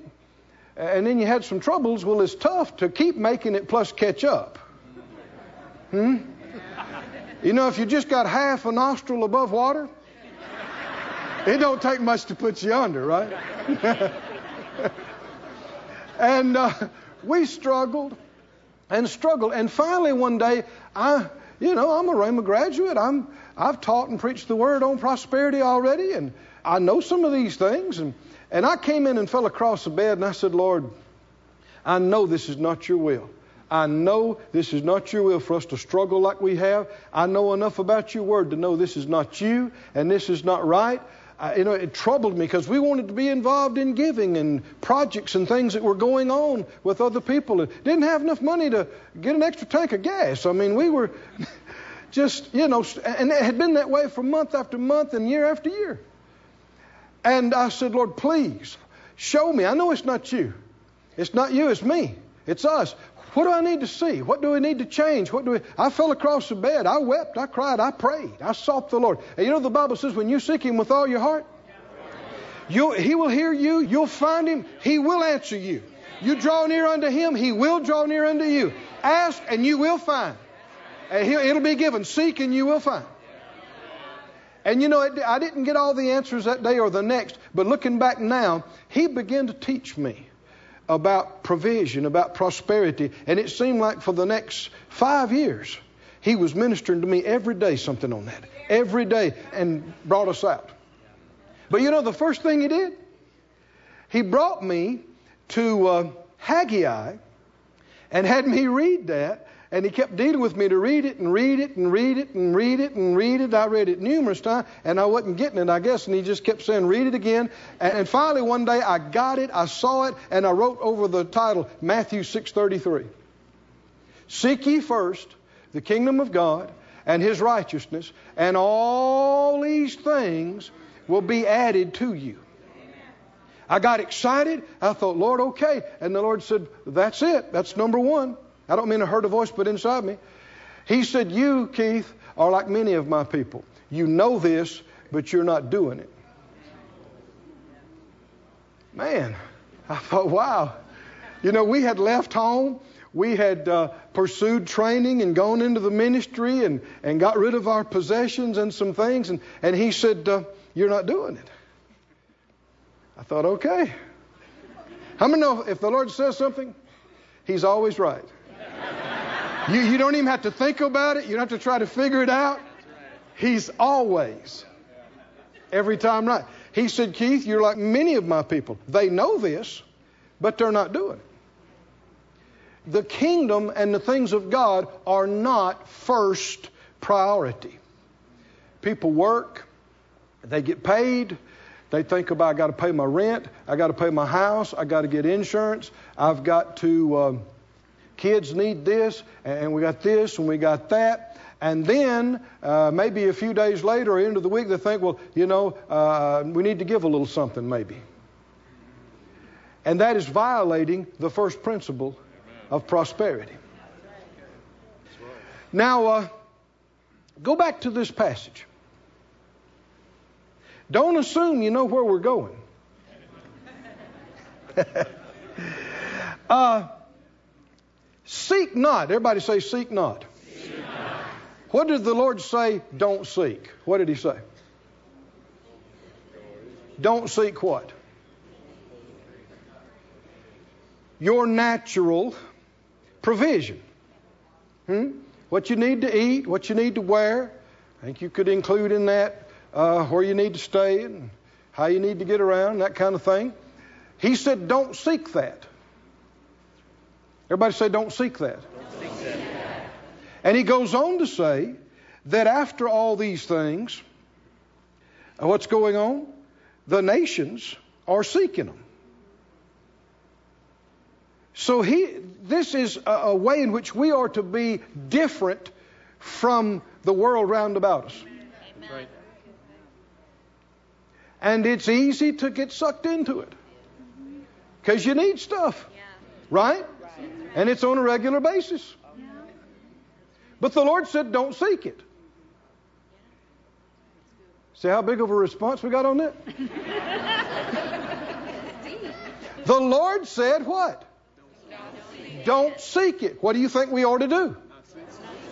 and 0.75 1.05
then 1.05 1.19
you 1.19 1.27
had 1.27 1.45
some 1.45 1.59
troubles, 1.59 2.03
well, 2.03 2.21
it's 2.21 2.35
tough 2.35 2.77
to 2.77 2.89
keep 2.89 3.15
making 3.15 3.55
it 3.55 3.67
plus 3.67 3.91
catch 3.91 4.23
up. 4.23 4.57
Hmm? 5.91 6.17
You 7.43 7.53
know, 7.53 7.67
if 7.67 7.77
you 7.77 7.85
just 7.85 8.09
got 8.09 8.25
half 8.25 8.65
a 8.65 8.71
nostril 8.71 9.23
above 9.23 9.51
water, 9.51 9.87
it 11.45 11.57
don't 11.57 11.81
take 11.81 11.99
much 11.99 12.25
to 12.25 12.35
put 12.35 12.63
you 12.63 12.73
under, 12.73 13.05
right? 13.05 13.31
and 16.19 16.57
uh, 16.57 16.73
we 17.23 17.45
struggled 17.45 18.15
and 18.89 19.07
struggled. 19.07 19.53
And 19.53 19.69
finally, 19.69 20.13
one 20.13 20.37
day, 20.37 20.63
I, 20.95 21.27
you 21.59 21.75
know, 21.75 21.91
I'm 21.91 22.09
a 22.09 22.13
Rhema 22.13 22.43
graduate. 22.43 22.97
I'm, 22.97 23.27
I've 23.57 23.81
taught 23.81 24.09
and 24.09 24.19
preached 24.19 24.47
the 24.47 24.55
word 24.55 24.81
on 24.81 24.97
prosperity 24.97 25.61
already, 25.61 26.13
and 26.13 26.33
I 26.65 26.79
know 26.79 27.01
some 27.01 27.25
of 27.25 27.33
these 27.33 27.57
things. 27.57 27.99
And, 27.99 28.13
and 28.53 28.67
I 28.67 28.77
came 28.77 29.07
in 29.07 29.17
and 29.17 29.27
fell 29.27 29.47
across 29.47 29.83
the 29.83 29.89
bed, 29.89 30.19
and 30.19 30.23
I 30.23 30.31
said, 30.31 30.53
Lord, 30.53 30.89
I 31.83 31.97
know 31.97 32.27
this 32.27 32.49
is 32.49 32.57
not 32.57 32.87
your 32.87 32.99
will. 32.99 33.29
I 33.71 33.87
know 33.87 34.39
this 34.51 34.73
is 34.73 34.83
not 34.83 35.11
your 35.11 35.23
will 35.23 35.39
for 35.39 35.55
us 35.55 35.65
to 35.65 35.77
struggle 35.77 36.21
like 36.21 36.39
we 36.39 36.57
have. 36.57 36.87
I 37.11 37.25
know 37.25 37.53
enough 37.53 37.79
about 37.79 38.13
your 38.13 38.23
word 38.23 38.51
to 38.51 38.55
know 38.55 38.75
this 38.75 38.95
is 38.95 39.07
not 39.07 39.41
you 39.41 39.71
and 39.95 40.11
this 40.11 40.29
is 40.29 40.43
not 40.43 40.65
right. 40.65 41.01
Uh, 41.39 41.55
you 41.57 41.63
know, 41.63 41.71
it 41.71 41.95
troubled 41.95 42.37
me 42.37 42.45
because 42.45 42.67
we 42.67 42.77
wanted 42.77 43.07
to 43.07 43.13
be 43.13 43.27
involved 43.27 43.79
in 43.79 43.95
giving 43.95 44.37
and 44.37 44.61
projects 44.81 45.33
and 45.33 45.47
things 45.47 45.73
that 45.73 45.81
were 45.81 45.95
going 45.95 46.29
on 46.29 46.67
with 46.83 47.01
other 47.01 47.19
people 47.19 47.61
and 47.61 47.83
didn't 47.83 48.03
have 48.03 48.21
enough 48.21 48.43
money 48.43 48.69
to 48.69 48.85
get 49.19 49.35
an 49.35 49.41
extra 49.41 49.65
tank 49.65 49.91
of 49.91 50.03
gas. 50.03 50.45
I 50.45 50.51
mean, 50.51 50.75
we 50.75 50.91
were 50.91 51.09
just, 52.11 52.53
you 52.53 52.67
know, 52.67 52.85
and 53.03 53.31
it 53.31 53.41
had 53.41 53.57
been 53.57 53.73
that 53.73 53.89
way 53.89 54.07
for 54.07 54.21
month 54.21 54.53
after 54.53 54.77
month 54.77 55.15
and 55.15 55.27
year 55.27 55.45
after 55.45 55.71
year. 55.71 55.99
And 57.23 57.53
I 57.53 57.69
said, 57.69 57.93
Lord, 57.93 58.17
please 58.17 58.77
show 59.15 59.51
me. 59.51 59.65
I 59.65 59.73
know 59.73 59.91
it's 59.91 60.05
not 60.05 60.31
you. 60.31 60.53
It's 61.15 61.33
not 61.33 61.53
you, 61.53 61.69
it's 61.69 61.83
me. 61.83 62.15
It's 62.45 62.65
us. 62.65 62.93
What 63.33 63.45
do 63.45 63.51
I 63.51 63.61
need 63.61 63.79
to 63.79 63.87
see? 63.87 64.21
What 64.21 64.41
do 64.41 64.51
we 64.51 64.59
need 64.59 64.79
to 64.79 64.85
change? 64.85 65.31
What 65.31 65.45
do 65.45 65.51
we? 65.51 65.61
I 65.77 65.89
fell 65.89 66.11
across 66.11 66.49
the 66.49 66.55
bed. 66.55 66.85
I 66.85 66.99
wept. 66.99 67.37
I 67.37 67.47
cried. 67.47 67.79
I 67.79 67.91
prayed. 67.91 68.41
I 68.41 68.51
sought 68.51 68.89
the 68.89 68.99
Lord. 68.99 69.19
And 69.37 69.45
you 69.45 69.51
know 69.51 69.59
the 69.59 69.71
Bible 69.71 69.95
says 69.95 70.13
when 70.13 70.29
you 70.29 70.39
seek 70.39 70.63
Him 70.63 70.77
with 70.77 70.91
all 70.91 71.07
your 71.07 71.19
heart, 71.19 71.45
you 72.69 72.91
He 72.91 73.15
will 73.15 73.29
hear 73.29 73.51
you. 73.51 73.79
You'll 73.79 74.05
find 74.05 74.47
Him. 74.47 74.65
He 74.83 74.99
will 74.99 75.23
answer 75.23 75.57
you. 75.57 75.81
You 76.21 76.35
draw 76.35 76.67
near 76.67 76.85
unto 76.85 77.07
Him. 77.07 77.33
He 77.33 77.51
will 77.51 77.79
draw 77.79 78.05
near 78.05 78.25
unto 78.25 78.45
you. 78.45 78.71
Ask 79.01 79.41
and 79.49 79.65
you 79.65 79.79
will 79.79 79.97
find. 79.97 80.37
And 81.09 81.27
it'll 81.27 81.61
be 81.61 81.75
given. 81.75 82.05
Seek 82.05 82.39
and 82.39 82.53
you 82.53 82.67
will 82.67 82.79
find. 82.79 83.05
And 84.65 84.81
you 84.81 84.87
know, 84.87 85.01
I 85.01 85.39
didn't 85.39 85.65
get 85.65 85.75
all 85.75 85.93
the 85.93 86.11
answers 86.11 86.45
that 86.45 86.63
day 86.63 86.79
or 86.79 86.89
the 86.89 87.03
next, 87.03 87.37
but 87.53 87.65
looking 87.65 87.99
back 87.99 88.19
now, 88.19 88.63
He 88.87 89.07
began 89.07 89.47
to 89.47 89.53
teach 89.53 89.97
me 89.97 90.27
about 90.87 91.43
provision, 91.43 92.05
about 92.05 92.35
prosperity. 92.35 93.11
And 93.27 93.39
it 93.39 93.49
seemed 93.49 93.79
like 93.79 94.01
for 94.01 94.13
the 94.13 94.25
next 94.25 94.69
five 94.89 95.31
years, 95.31 95.77
he 96.21 96.35
was 96.35 96.55
ministering 96.55 97.01
to 97.01 97.07
me 97.07 97.23
every 97.23 97.55
day 97.55 97.75
something 97.75 98.13
on 98.13 98.25
that. 98.25 98.45
Every 98.69 99.05
day, 99.05 99.33
and 99.51 99.93
brought 100.05 100.29
us 100.29 100.43
out. 100.43 100.69
But 101.69 101.81
you 101.81 101.91
know, 101.91 102.01
the 102.01 102.13
first 102.13 102.41
thing 102.41 102.61
he 102.61 102.67
did, 102.69 102.93
he 104.09 104.21
brought 104.21 104.63
me 104.63 105.01
to 105.49 105.87
uh, 105.87 106.11
Haggai 106.37 107.17
and 108.11 108.27
had 108.27 108.47
me 108.47 108.67
read 108.67 109.07
that. 109.07 109.42
And 109.73 109.83
he 109.83 109.89
kept 109.89 110.15
dealing 110.15 110.39
with 110.39 110.55
me 110.55 110.69
to 110.69 110.77
read 110.77 111.03
it 111.03 111.17
and 111.17 111.33
read 111.33 111.59
it 111.59 111.77
and 111.77 111.91
read 111.91 112.19
it 112.19 112.35
and 112.35 112.55
read 112.55 112.79
it 112.79 112.93
and 112.93 113.17
read 113.17 113.41
it. 113.41 113.55
I 113.55 113.65
read 113.65 113.89
it 113.89 113.99
numerous 113.99 114.39
times 114.39 114.67
and 114.85 114.99
I 114.99 115.05
wasn't 115.05 115.37
getting 115.37 115.57
it, 115.57 115.67
I 115.67 115.79
guess. 115.79 116.05
And 116.05 116.15
he 116.15 116.21
just 116.21 116.43
kept 116.43 116.61
saying, 116.61 116.85
read 116.85 117.07
it 117.07 117.15
again. 117.15 117.49
And, 117.79 117.97
and 117.97 118.07
finally 118.07 118.43
one 118.43 118.65
day 118.65 118.83
I 118.83 118.99
got 118.99 119.39
it, 119.39 119.49
I 119.51 119.65
saw 119.65 120.03
it, 120.03 120.13
and 120.29 120.45
I 120.45 120.51
wrote 120.51 120.77
over 120.79 121.07
the 121.07 121.23
title, 121.23 121.67
Matthew 121.81 122.21
6.33. 122.21 123.07
Seek 124.27 124.63
ye 124.67 124.79
first 124.79 125.27
the 125.73 125.81
kingdom 125.81 126.19
of 126.19 126.31
God 126.31 126.71
and 127.07 127.23
his 127.23 127.41
righteousness, 127.41 128.13
and 128.37 128.55
all 128.55 129.59
these 129.59 129.95
things 129.95 130.69
will 131.07 131.21
be 131.21 131.47
added 131.47 131.95
to 131.95 132.13
you. 132.13 132.37
I 133.67 133.79
got 133.79 134.01
excited. 134.01 134.61
I 134.79 134.93
thought, 134.93 135.17
Lord, 135.17 135.41
okay. 135.41 135.81
And 135.99 136.15
the 136.15 136.21
Lord 136.21 136.43
said, 136.43 136.67
That's 136.85 137.23
it. 137.23 137.51
That's 137.51 137.75
number 137.75 137.97
one. 137.97 138.37
I 138.67 138.75
don't 138.75 138.87
mean 138.87 138.99
to 138.99 139.05
hurt 139.05 139.25
a 139.25 139.27
voice, 139.27 139.51
but 139.51 139.67
inside 139.67 140.03
me. 140.03 140.17
He 140.85 141.03
said, 141.03 141.31
You, 141.31 141.67
Keith, 141.67 142.11
are 142.37 142.49
like 142.49 142.67
many 142.67 142.93
of 142.93 143.07
my 143.07 143.23
people. 143.23 143.63
You 143.89 144.07
know 144.07 144.39
this, 144.39 144.81
but 145.11 145.31
you're 145.31 145.43
not 145.43 145.69
doing 145.69 145.99
it. 145.99 146.09
Man, 148.93 149.35
I 149.89 149.95
thought, 149.95 150.29
wow. 150.29 150.75
You 151.41 151.51
know, 151.51 151.63
we 151.63 151.81
had 151.81 151.99
left 151.99 152.33
home. 152.33 152.79
We 153.13 153.35
had 153.35 153.67
uh, 153.67 153.89
pursued 154.13 154.65
training 154.65 155.21
and 155.21 155.35
gone 155.35 155.61
into 155.61 155.79
the 155.79 155.91
ministry 155.91 156.65
and, 156.65 156.81
and 157.03 157.19
got 157.19 157.37
rid 157.37 157.53
of 157.53 157.67
our 157.67 157.83
possessions 157.83 158.57
and 158.57 158.73
some 158.73 158.93
things. 158.93 159.29
And, 159.29 159.39
and 159.61 159.75
he 159.75 159.91
said, 159.91 160.27
uh, 160.27 160.43
You're 160.73 160.89
not 160.89 161.05
doing 161.05 161.37
it. 161.37 161.47
I 163.17 163.23
thought, 163.23 163.45
okay. 163.45 163.93
How 165.17 165.27
many 165.27 165.41
know 165.41 165.61
if 165.61 165.79
the 165.79 165.91
Lord 165.91 166.09
says 166.09 166.37
something, 166.37 166.73
He's 167.45 167.63
always 167.63 167.99
right? 167.99 168.23
You, 169.69 169.79
you 169.79 169.97
don't 169.97 170.15
even 170.15 170.27
have 170.27 170.41
to 170.41 170.51
think 170.51 170.81
about 170.81 171.17
it. 171.17 171.25
You 171.25 171.31
don't 171.31 171.49
have 171.49 171.57
to 171.57 171.63
try 171.63 171.79
to 171.79 171.87
figure 171.87 172.21
it 172.21 172.29
out. 172.29 172.59
He's 173.35 173.69
always, 173.79 174.65
every 175.71 175.97
time 175.97 176.25
right. 176.25 176.45
He 176.73 176.87
said, 176.87 177.13
Keith, 177.13 177.45
you're 177.45 177.61
like 177.61 177.77
many 177.77 178.15
of 178.15 178.25
my 178.25 178.43
people. 178.43 178.77
They 178.87 179.09
know 179.09 179.37
this, 179.37 179.81
but 180.41 180.57
they're 180.57 180.71
not 180.71 180.91
doing 180.91 181.17
it. 181.17 182.91
The 182.91 183.03
kingdom 183.03 183.71
and 183.73 183.93
the 183.93 183.99
things 183.99 184.33
of 184.33 184.49
God 184.49 184.87
are 185.07 185.25
not 185.27 185.87
first 185.87 186.69
priority. 186.99 187.79
People 188.81 189.11
work, 189.11 189.65
they 190.43 190.61
get 190.61 190.83
paid, 190.83 191.37
they 191.89 192.03
think 192.03 192.31
about 192.31 192.49
I 192.49 192.53
got 192.53 192.67
to 192.67 192.73
pay 192.73 192.91
my 192.91 193.05
rent, 193.05 193.45
I 193.67 193.77
got 193.77 193.87
to 193.87 193.93
pay 193.93 194.09
my 194.09 194.25
house, 194.25 194.73
I 194.73 194.83
got 194.83 195.03
to 195.03 195.07
get 195.07 195.25
insurance, 195.25 195.91
I've 196.17 196.43
got 196.43 196.77
to 196.77 197.17
um, 197.17 197.41
kids 198.17 198.53
need 198.53 198.85
this, 198.85 199.23
and 199.43 199.73
we 199.73 199.81
got 199.81 200.01
this, 200.01 200.37
and 200.37 200.47
we 200.47 200.57
got 200.57 200.89
that. 200.89 201.37
And 201.61 201.85
then 201.85 202.41
uh, 202.61 202.91
maybe 202.93 203.29
a 203.29 203.33
few 203.33 203.53
days 203.53 203.83
later 203.83 204.13
or 204.13 204.19
into 204.19 204.41
the 204.41 204.49
week, 204.49 204.67
they 204.67 204.77
think, 204.77 205.01
well, 205.01 205.19
you 205.33 205.47
know, 205.47 205.77
uh, 205.89 206.43
we 206.45 206.61
need 206.61 206.79
to 206.79 206.85
give 206.85 207.05
a 207.05 207.07
little 207.07 207.25
something 207.25 207.67
maybe. 207.67 208.01
And 209.85 210.01
that 210.01 210.17
is 210.17 210.25
violating 210.25 211.07
the 211.19 211.29
first 211.29 211.63
principle 211.63 212.17
of 212.69 212.85
prosperity. 212.85 213.53
Now, 215.71 216.05
uh, 216.05 216.27
go 217.41 217.55
back 217.55 217.81
to 217.81 217.89
this 217.89 218.11
passage. 218.11 218.65
Don't 220.91 221.15
assume 221.15 221.61
you 221.61 221.71
know 221.71 221.85
where 221.85 222.03
we're 222.03 222.19
going. 222.19 222.55
uh, 226.49 226.87
Seek 228.25 228.75
not. 228.75 229.03
Everybody 229.03 229.39
say, 229.39 229.59
seek 229.59 229.91
not. 229.91 230.25
seek 230.45 230.79
not. 230.79 231.25
What 231.71 231.87
did 231.87 232.03
the 232.03 232.13
Lord 232.13 232.41
say? 232.41 232.81
Don't 232.95 233.27
seek. 233.27 233.69
What 233.85 233.97
did 233.97 234.09
He 234.09 234.15
say? 234.15 234.37
Don't 236.99 237.29
seek 237.29 237.63
what? 237.63 237.91
Your 241.19 241.47
natural 241.47 242.35
provision. 243.21 243.81
Hmm? 244.87 245.11
What 245.49 245.69
you 245.69 245.75
need 245.75 246.01
to 246.01 246.15
eat, 246.15 246.47
what 246.47 246.69
you 246.69 246.75
need 246.75 246.95
to 246.95 247.01
wear. 247.01 247.51
I 248.01 248.05
think 248.05 248.21
you 248.21 248.29
could 248.29 248.47
include 248.47 248.91
in 248.91 249.05
that 249.05 249.47
uh, 249.73 250.05
where 250.05 250.23
you 250.23 250.33
need 250.33 250.53
to 250.53 250.59
stay 250.59 251.03
and 251.03 251.29
how 251.71 251.85
you 251.85 251.99
need 251.99 252.19
to 252.19 252.25
get 252.25 252.41
around, 252.41 252.79
that 252.79 252.95
kind 252.95 253.15
of 253.15 253.23
thing. 253.23 253.53
He 254.17 254.35
said, 254.35 254.67
don't 254.67 254.95
seek 254.95 255.33
that. 255.33 255.65
Everybody 257.47 257.73
say, 257.73 257.89
don't 257.89 258.11
seek 258.11 258.37
that. 258.39 258.59
Don't 258.61 258.91
seek 258.99 259.25
that. 259.25 259.37
And 260.43 260.57
he 260.57 260.63
goes 260.63 260.93
on 260.93 261.19
to 261.19 261.27
say 261.27 261.75
that 262.25 262.47
after 262.47 262.87
all 262.87 263.15
these 263.15 263.45
things, 263.45 264.01
uh, 265.41 265.47
what's 265.47 265.67
going 265.67 265.95
on? 265.95 266.27
The 266.87 267.01
nations 267.01 267.75
are 268.07 268.23
seeking 268.23 268.65
them. 268.65 268.79
So 271.53 271.81
he, 271.81 272.07
this 272.43 272.73
is 272.75 272.97
a, 273.05 273.11
a 273.11 273.35
way 273.35 273.61
in 273.61 273.71
which 273.71 273.93
we 273.93 274.11
are 274.11 274.29
to 274.29 274.43
be 274.43 274.81
different 275.09 275.69
from 276.19 276.81
the 277.03 277.13
world 277.13 277.49
round 277.49 277.77
about 277.77 278.05
us. 278.05 278.23
Amen. 278.25 279.07
And 281.41 281.65
it's 281.65 281.89
easy 281.89 282.33
to 282.33 282.49
get 282.49 282.71
sucked 282.71 283.05
into 283.05 283.41
it 283.41 283.51
because 284.81 285.05
you 285.05 285.13
need 285.13 285.39
stuff, 285.39 285.85
yeah. 285.93 286.01
right? 286.49 286.85
And 287.55 287.69
it's 287.69 287.83
on 287.83 287.97
a 287.97 288.01
regular 288.01 288.39
basis. 288.39 288.95
But 290.59 290.73
the 290.73 290.83
Lord 290.83 291.07
said, 291.07 291.31
don't 291.31 291.53
seek 291.53 291.85
it. 291.85 291.99
See 294.75 294.87
how 294.87 295.01
big 295.01 295.21
of 295.21 295.29
a 295.29 295.35
response 295.35 295.83
we 295.83 295.89
got 295.89 296.05
on 296.05 296.17
that? 296.17 296.33
the 299.65 299.79
Lord 299.79 300.27
said, 300.27 300.65
what? 300.65 301.05
Don't 302.45 302.79
seek 302.79 303.23
it. 303.23 303.41
What 303.41 303.53
do 303.53 303.59
you 303.59 303.69
think 303.69 303.91
we 303.91 304.05
ought 304.05 304.19
to 304.19 304.27
do? 304.27 304.57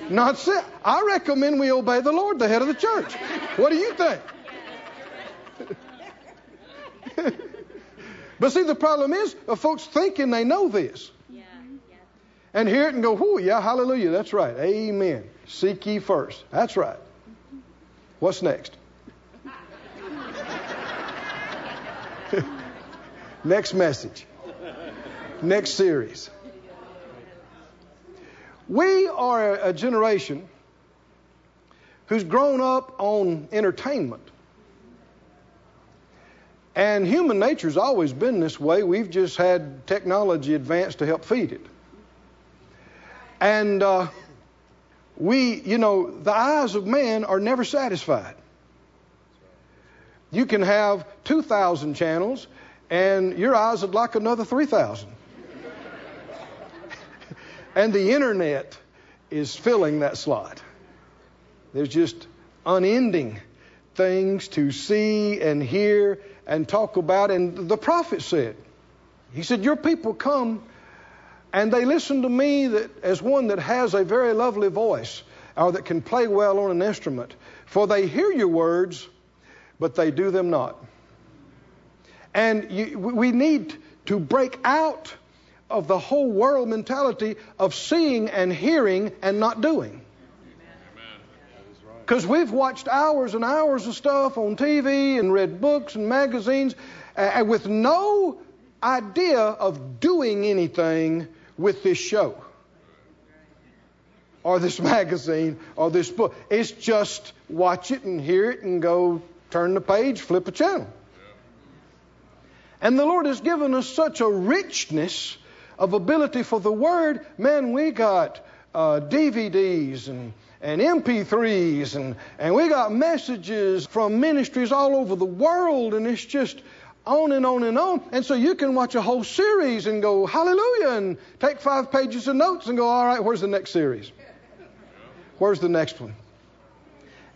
Not 0.09 0.37
sit. 0.37 0.63
I 0.83 1.03
recommend 1.07 1.59
we 1.59 1.71
obey 1.71 2.01
the 2.01 2.11
Lord, 2.11 2.39
the 2.39 2.47
head 2.47 2.61
of 2.61 2.67
the 2.67 2.73
church. 2.73 3.13
What 3.55 3.69
do 3.71 3.77
you 3.77 3.93
think? 3.93 4.21
but 8.39 8.51
see, 8.51 8.63
the 8.63 8.75
problem 8.75 9.13
is, 9.13 9.35
uh, 9.47 9.55
folks 9.55 9.85
thinking 9.85 10.31
they 10.31 10.43
know 10.43 10.67
this. 10.67 11.09
And 12.53 12.67
hear 12.67 12.89
it 12.89 12.93
and 12.93 13.01
go, 13.01 13.13
whoo, 13.13 13.39
yeah, 13.39 13.61
hallelujah, 13.61 14.09
that's 14.09 14.33
right. 14.33 14.55
Amen. 14.57 15.23
Seek 15.47 15.85
ye 15.85 15.99
first. 15.99 16.43
That's 16.51 16.75
right. 16.75 16.97
What's 18.19 18.41
next? 18.41 18.75
next 23.43 23.73
message. 23.73 24.25
Next 25.41 25.71
series. 25.71 26.29
We 28.67 29.07
are 29.07 29.55
a 29.55 29.73
generation 29.73 30.47
who's 32.07 32.23
grown 32.23 32.61
up 32.61 32.95
on 32.99 33.47
entertainment. 33.51 34.21
And 36.75 37.05
human 37.05 37.39
nature's 37.39 37.75
always 37.75 38.13
been 38.13 38.39
this 38.39 38.59
way. 38.59 38.83
We've 38.83 39.09
just 39.09 39.37
had 39.37 39.87
technology 39.87 40.53
advance 40.53 40.95
to 40.95 41.05
help 41.05 41.25
feed 41.25 41.51
it. 41.51 41.65
And 43.41 43.81
uh, 43.81 44.07
we, 45.17 45.55
you 45.61 45.79
know, 45.79 46.11
the 46.11 46.31
eyes 46.31 46.75
of 46.75 46.85
man 46.85 47.25
are 47.25 47.39
never 47.39 47.63
satisfied. 47.63 48.35
You 50.31 50.45
can 50.45 50.61
have 50.61 51.05
2,000 51.23 51.95
channels, 51.95 52.45
and 52.91 53.37
your 53.37 53.55
eyes 53.55 53.81
would 53.81 53.95
like 53.95 54.13
another 54.13 54.45
3,000. 54.45 55.09
and 57.75 57.91
the 57.91 58.11
internet 58.11 58.77
is 59.31 59.55
filling 59.55 60.01
that 60.01 60.17
slot. 60.17 60.61
There's 61.73 61.89
just 61.89 62.27
unending 62.63 63.39
things 63.95 64.49
to 64.49 64.71
see 64.71 65.41
and 65.41 65.63
hear 65.63 66.19
and 66.45 66.67
talk 66.67 66.95
about. 66.95 67.31
And 67.31 67.67
the 67.67 67.77
prophet 67.77 68.21
said, 68.21 68.55
He 69.33 69.41
said, 69.41 69.63
Your 69.63 69.75
people 69.75 70.13
come 70.13 70.63
and 71.53 71.71
they 71.71 71.85
listen 71.85 72.21
to 72.21 72.29
me 72.29 72.67
that, 72.67 73.03
as 73.03 73.21
one 73.21 73.47
that 73.47 73.59
has 73.59 73.93
a 73.93 74.03
very 74.03 74.33
lovely 74.33 74.69
voice 74.69 75.23
or 75.57 75.71
that 75.73 75.85
can 75.85 76.01
play 76.01 76.27
well 76.27 76.59
on 76.59 76.71
an 76.71 76.81
instrument. 76.81 77.35
For 77.65 77.87
they 77.87 78.07
hear 78.07 78.31
your 78.31 78.47
words, 78.47 79.07
but 79.79 79.95
they 79.95 80.11
do 80.11 80.31
them 80.31 80.49
not. 80.49 80.77
And 82.33 82.71
you, 82.71 82.97
we 82.97 83.31
need 83.31 83.75
to 84.05 84.19
break 84.19 84.59
out 84.63 85.13
of 85.69 85.87
the 85.87 85.99
whole 85.99 86.31
world 86.31 86.69
mentality 86.69 87.35
of 87.59 87.75
seeing 87.75 88.29
and 88.29 88.51
hearing 88.51 89.11
and 89.21 89.39
not 89.39 89.61
doing. 89.61 90.01
Because 91.99 92.25
we've 92.25 92.51
watched 92.51 92.87
hours 92.87 93.35
and 93.35 93.43
hours 93.43 93.87
of 93.87 93.95
stuff 93.95 94.37
on 94.37 94.55
TV 94.55 95.19
and 95.19 95.31
read 95.31 95.61
books 95.61 95.95
and 95.95 96.09
magazines 96.09 96.75
uh, 97.15 97.43
with 97.45 97.67
no 97.67 98.39
idea 98.83 99.39
of 99.39 99.99
doing 99.99 100.45
anything 100.45 101.27
with 101.57 101.83
this 101.83 101.97
show 101.97 102.35
or 104.43 104.59
this 104.59 104.79
magazine 104.95 105.59
or 105.75 105.91
this 105.91 106.09
book. 106.09 106.35
It's 106.49 106.71
just 106.71 107.33
watch 107.49 107.91
it 107.91 108.03
and 108.03 108.19
hear 108.19 108.51
it 108.51 108.61
and 108.61 108.81
go 108.81 109.21
turn 109.49 109.73
the 109.73 109.81
page, 109.81 110.21
flip 110.21 110.47
a 110.47 110.51
channel. 110.51 110.87
And 112.81 112.97
the 112.97 113.05
Lord 113.05 113.27
has 113.27 113.41
given 113.41 113.75
us 113.75 113.87
such 113.87 114.21
a 114.21 114.27
richness 114.27 115.37
of 115.77 115.93
ability 115.93 116.43
for 116.43 116.59
the 116.59 116.71
Word. 116.71 117.25
Man, 117.37 117.73
we 117.73 117.91
got 117.91 118.43
uh, 118.73 119.01
DVDs 119.01 120.07
and, 120.07 120.33
and 120.61 120.81
MP3s, 120.81 121.95
and, 121.95 122.15
and 122.39 122.55
we 122.55 122.69
got 122.69 122.91
messages 122.91 123.85
from 123.85 124.19
ministries 124.19 124.71
all 124.71 124.95
over 124.95 125.15
the 125.15 125.25
world, 125.25 125.93
and 125.93 126.07
it's 126.07 126.25
just 126.25 126.61
on 127.05 127.31
and 127.31 127.45
on 127.45 127.63
and 127.63 127.77
on. 127.77 128.01
And 128.11 128.25
so 128.25 128.33
you 128.33 128.55
can 128.55 128.75
watch 128.75 128.95
a 128.95 129.01
whole 129.01 129.23
series 129.23 129.87
and 129.87 130.01
go, 130.01 130.25
hallelujah, 130.25 130.89
and 130.89 131.17
take 131.39 131.59
five 131.59 131.91
pages 131.91 132.27
of 132.27 132.35
notes 132.35 132.67
and 132.67 132.77
go, 132.77 132.87
all 132.87 133.05
right, 133.05 133.23
where's 133.23 133.41
the 133.41 133.47
next 133.47 133.71
series? 133.71 134.11
Where's 135.37 135.59
the 135.59 135.69
next 135.69 135.99
one? 135.99 136.13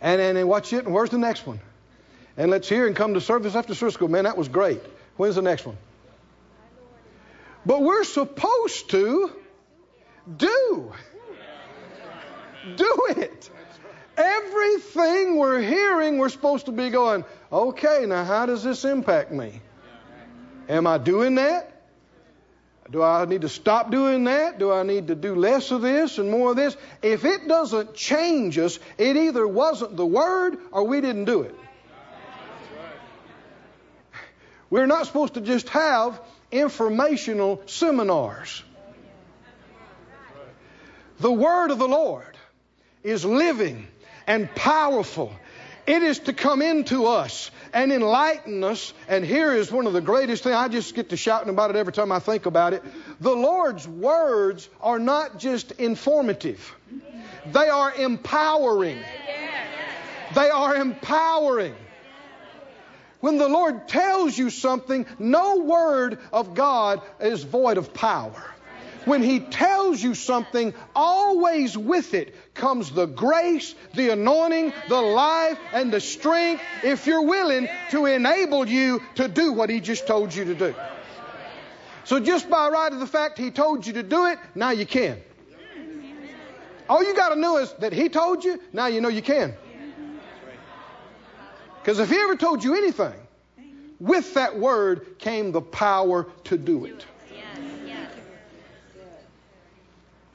And, 0.00 0.20
and, 0.20 0.48
watch 0.48 0.72
it, 0.72 0.84
and 0.84 0.94
where's 0.94 1.10
the 1.10 1.18
next 1.18 1.46
one? 1.46 1.60
And 2.36 2.50
let's 2.50 2.68
hear 2.68 2.86
and 2.86 2.94
come 2.94 3.14
to 3.14 3.20
service 3.20 3.54
after 3.54 3.74
service. 3.74 3.96
Go, 3.96 4.08
man, 4.08 4.24
that 4.24 4.36
was 4.36 4.48
great. 4.48 4.80
When's 5.16 5.36
the 5.36 5.42
next 5.42 5.66
one? 5.66 5.76
But 7.64 7.82
we're 7.82 8.04
supposed 8.04 8.90
to 8.90 9.32
do. 10.36 10.92
Do 12.76 13.06
it. 13.08 13.50
We're 15.36 15.60
hearing, 15.60 16.18
we're 16.18 16.30
supposed 16.30 16.66
to 16.66 16.72
be 16.72 16.90
going, 16.90 17.24
okay, 17.52 18.04
now 18.06 18.24
how 18.24 18.46
does 18.46 18.64
this 18.64 18.84
impact 18.84 19.30
me? 19.30 19.60
Am 20.68 20.86
I 20.86 20.98
doing 20.98 21.36
that? 21.36 21.72
Do 22.90 23.02
I 23.02 23.24
need 23.24 23.42
to 23.42 23.48
stop 23.48 23.90
doing 23.90 24.24
that? 24.24 24.58
Do 24.58 24.72
I 24.72 24.82
need 24.82 25.08
to 25.08 25.14
do 25.14 25.34
less 25.34 25.70
of 25.72 25.82
this 25.82 26.18
and 26.18 26.30
more 26.30 26.50
of 26.50 26.56
this? 26.56 26.76
If 27.02 27.24
it 27.24 27.48
doesn't 27.48 27.94
change 27.94 28.58
us, 28.58 28.78
it 28.96 29.16
either 29.16 29.46
wasn't 29.46 29.96
the 29.96 30.06
Word 30.06 30.58
or 30.70 30.84
we 30.84 31.00
didn't 31.00 31.24
do 31.24 31.42
it. 31.42 31.54
We're 34.70 34.86
not 34.86 35.06
supposed 35.06 35.34
to 35.34 35.40
just 35.40 35.68
have 35.70 36.20
informational 36.50 37.62
seminars. 37.66 38.62
The 41.18 41.32
Word 41.32 41.70
of 41.70 41.78
the 41.78 41.88
Lord 41.88 42.36
is 43.02 43.24
living 43.24 43.88
and 44.26 44.52
powerful. 44.54 45.32
It 45.86 46.02
is 46.02 46.18
to 46.20 46.32
come 46.32 46.62
into 46.62 47.06
us 47.06 47.50
and 47.72 47.92
enlighten 47.92 48.64
us. 48.64 48.92
And 49.08 49.24
here 49.24 49.52
is 49.54 49.70
one 49.70 49.86
of 49.86 49.92
the 49.92 50.00
greatest 50.00 50.42
things. 50.42 50.56
I 50.56 50.68
just 50.68 50.94
get 50.94 51.10
to 51.10 51.16
shouting 51.16 51.48
about 51.48 51.70
it 51.70 51.76
every 51.76 51.92
time 51.92 52.10
I 52.10 52.18
think 52.18 52.46
about 52.46 52.72
it. 52.72 52.82
The 53.20 53.34
Lord's 53.34 53.86
words 53.86 54.68
are 54.80 54.98
not 54.98 55.38
just 55.38 55.72
informative, 55.72 56.74
they 57.52 57.68
are 57.68 57.94
empowering. 57.94 58.98
They 60.34 60.50
are 60.50 60.74
empowering. 60.74 61.76
When 63.20 63.38
the 63.38 63.48
Lord 63.48 63.88
tells 63.88 64.36
you 64.36 64.50
something, 64.50 65.06
no 65.20 65.58
word 65.58 66.18
of 66.32 66.54
God 66.54 67.00
is 67.20 67.44
void 67.44 67.78
of 67.78 67.94
power. 67.94 68.42
When 69.06 69.22
He 69.22 69.38
tells 69.38 70.02
you 70.02 70.14
something, 70.14 70.74
always 70.94 71.78
with 71.78 72.12
it 72.12 72.34
comes 72.54 72.90
the 72.90 73.06
grace, 73.06 73.76
the 73.94 74.10
anointing, 74.10 74.72
the 74.88 75.00
life, 75.00 75.58
and 75.72 75.92
the 75.92 76.00
strength, 76.00 76.60
if 76.82 77.06
you're 77.06 77.22
willing, 77.22 77.68
to 77.92 78.06
enable 78.06 78.68
you 78.68 79.00
to 79.14 79.28
do 79.28 79.52
what 79.52 79.70
He 79.70 79.78
just 79.78 80.08
told 80.08 80.34
you 80.34 80.44
to 80.46 80.54
do. 80.56 80.74
So, 82.02 82.18
just 82.18 82.50
by 82.50 82.68
right 82.68 82.92
of 82.92 82.98
the 82.98 83.06
fact 83.06 83.38
He 83.38 83.52
told 83.52 83.86
you 83.86 83.92
to 83.92 84.02
do 84.02 84.26
it, 84.26 84.40
now 84.56 84.70
you 84.70 84.84
can. 84.84 85.18
All 86.88 87.04
you 87.04 87.14
got 87.14 87.28
to 87.28 87.36
know 87.36 87.58
is 87.58 87.72
that 87.74 87.92
He 87.92 88.08
told 88.08 88.42
you, 88.44 88.60
now 88.72 88.86
you 88.86 89.00
know 89.00 89.08
you 89.08 89.22
can. 89.22 89.54
Because 91.80 92.00
if 92.00 92.10
He 92.10 92.16
ever 92.16 92.34
told 92.34 92.64
you 92.64 92.74
anything, 92.74 93.14
with 94.00 94.34
that 94.34 94.58
word 94.58 95.20
came 95.20 95.52
the 95.52 95.60
power 95.60 96.26
to 96.44 96.58
do 96.58 96.86
it. 96.86 97.06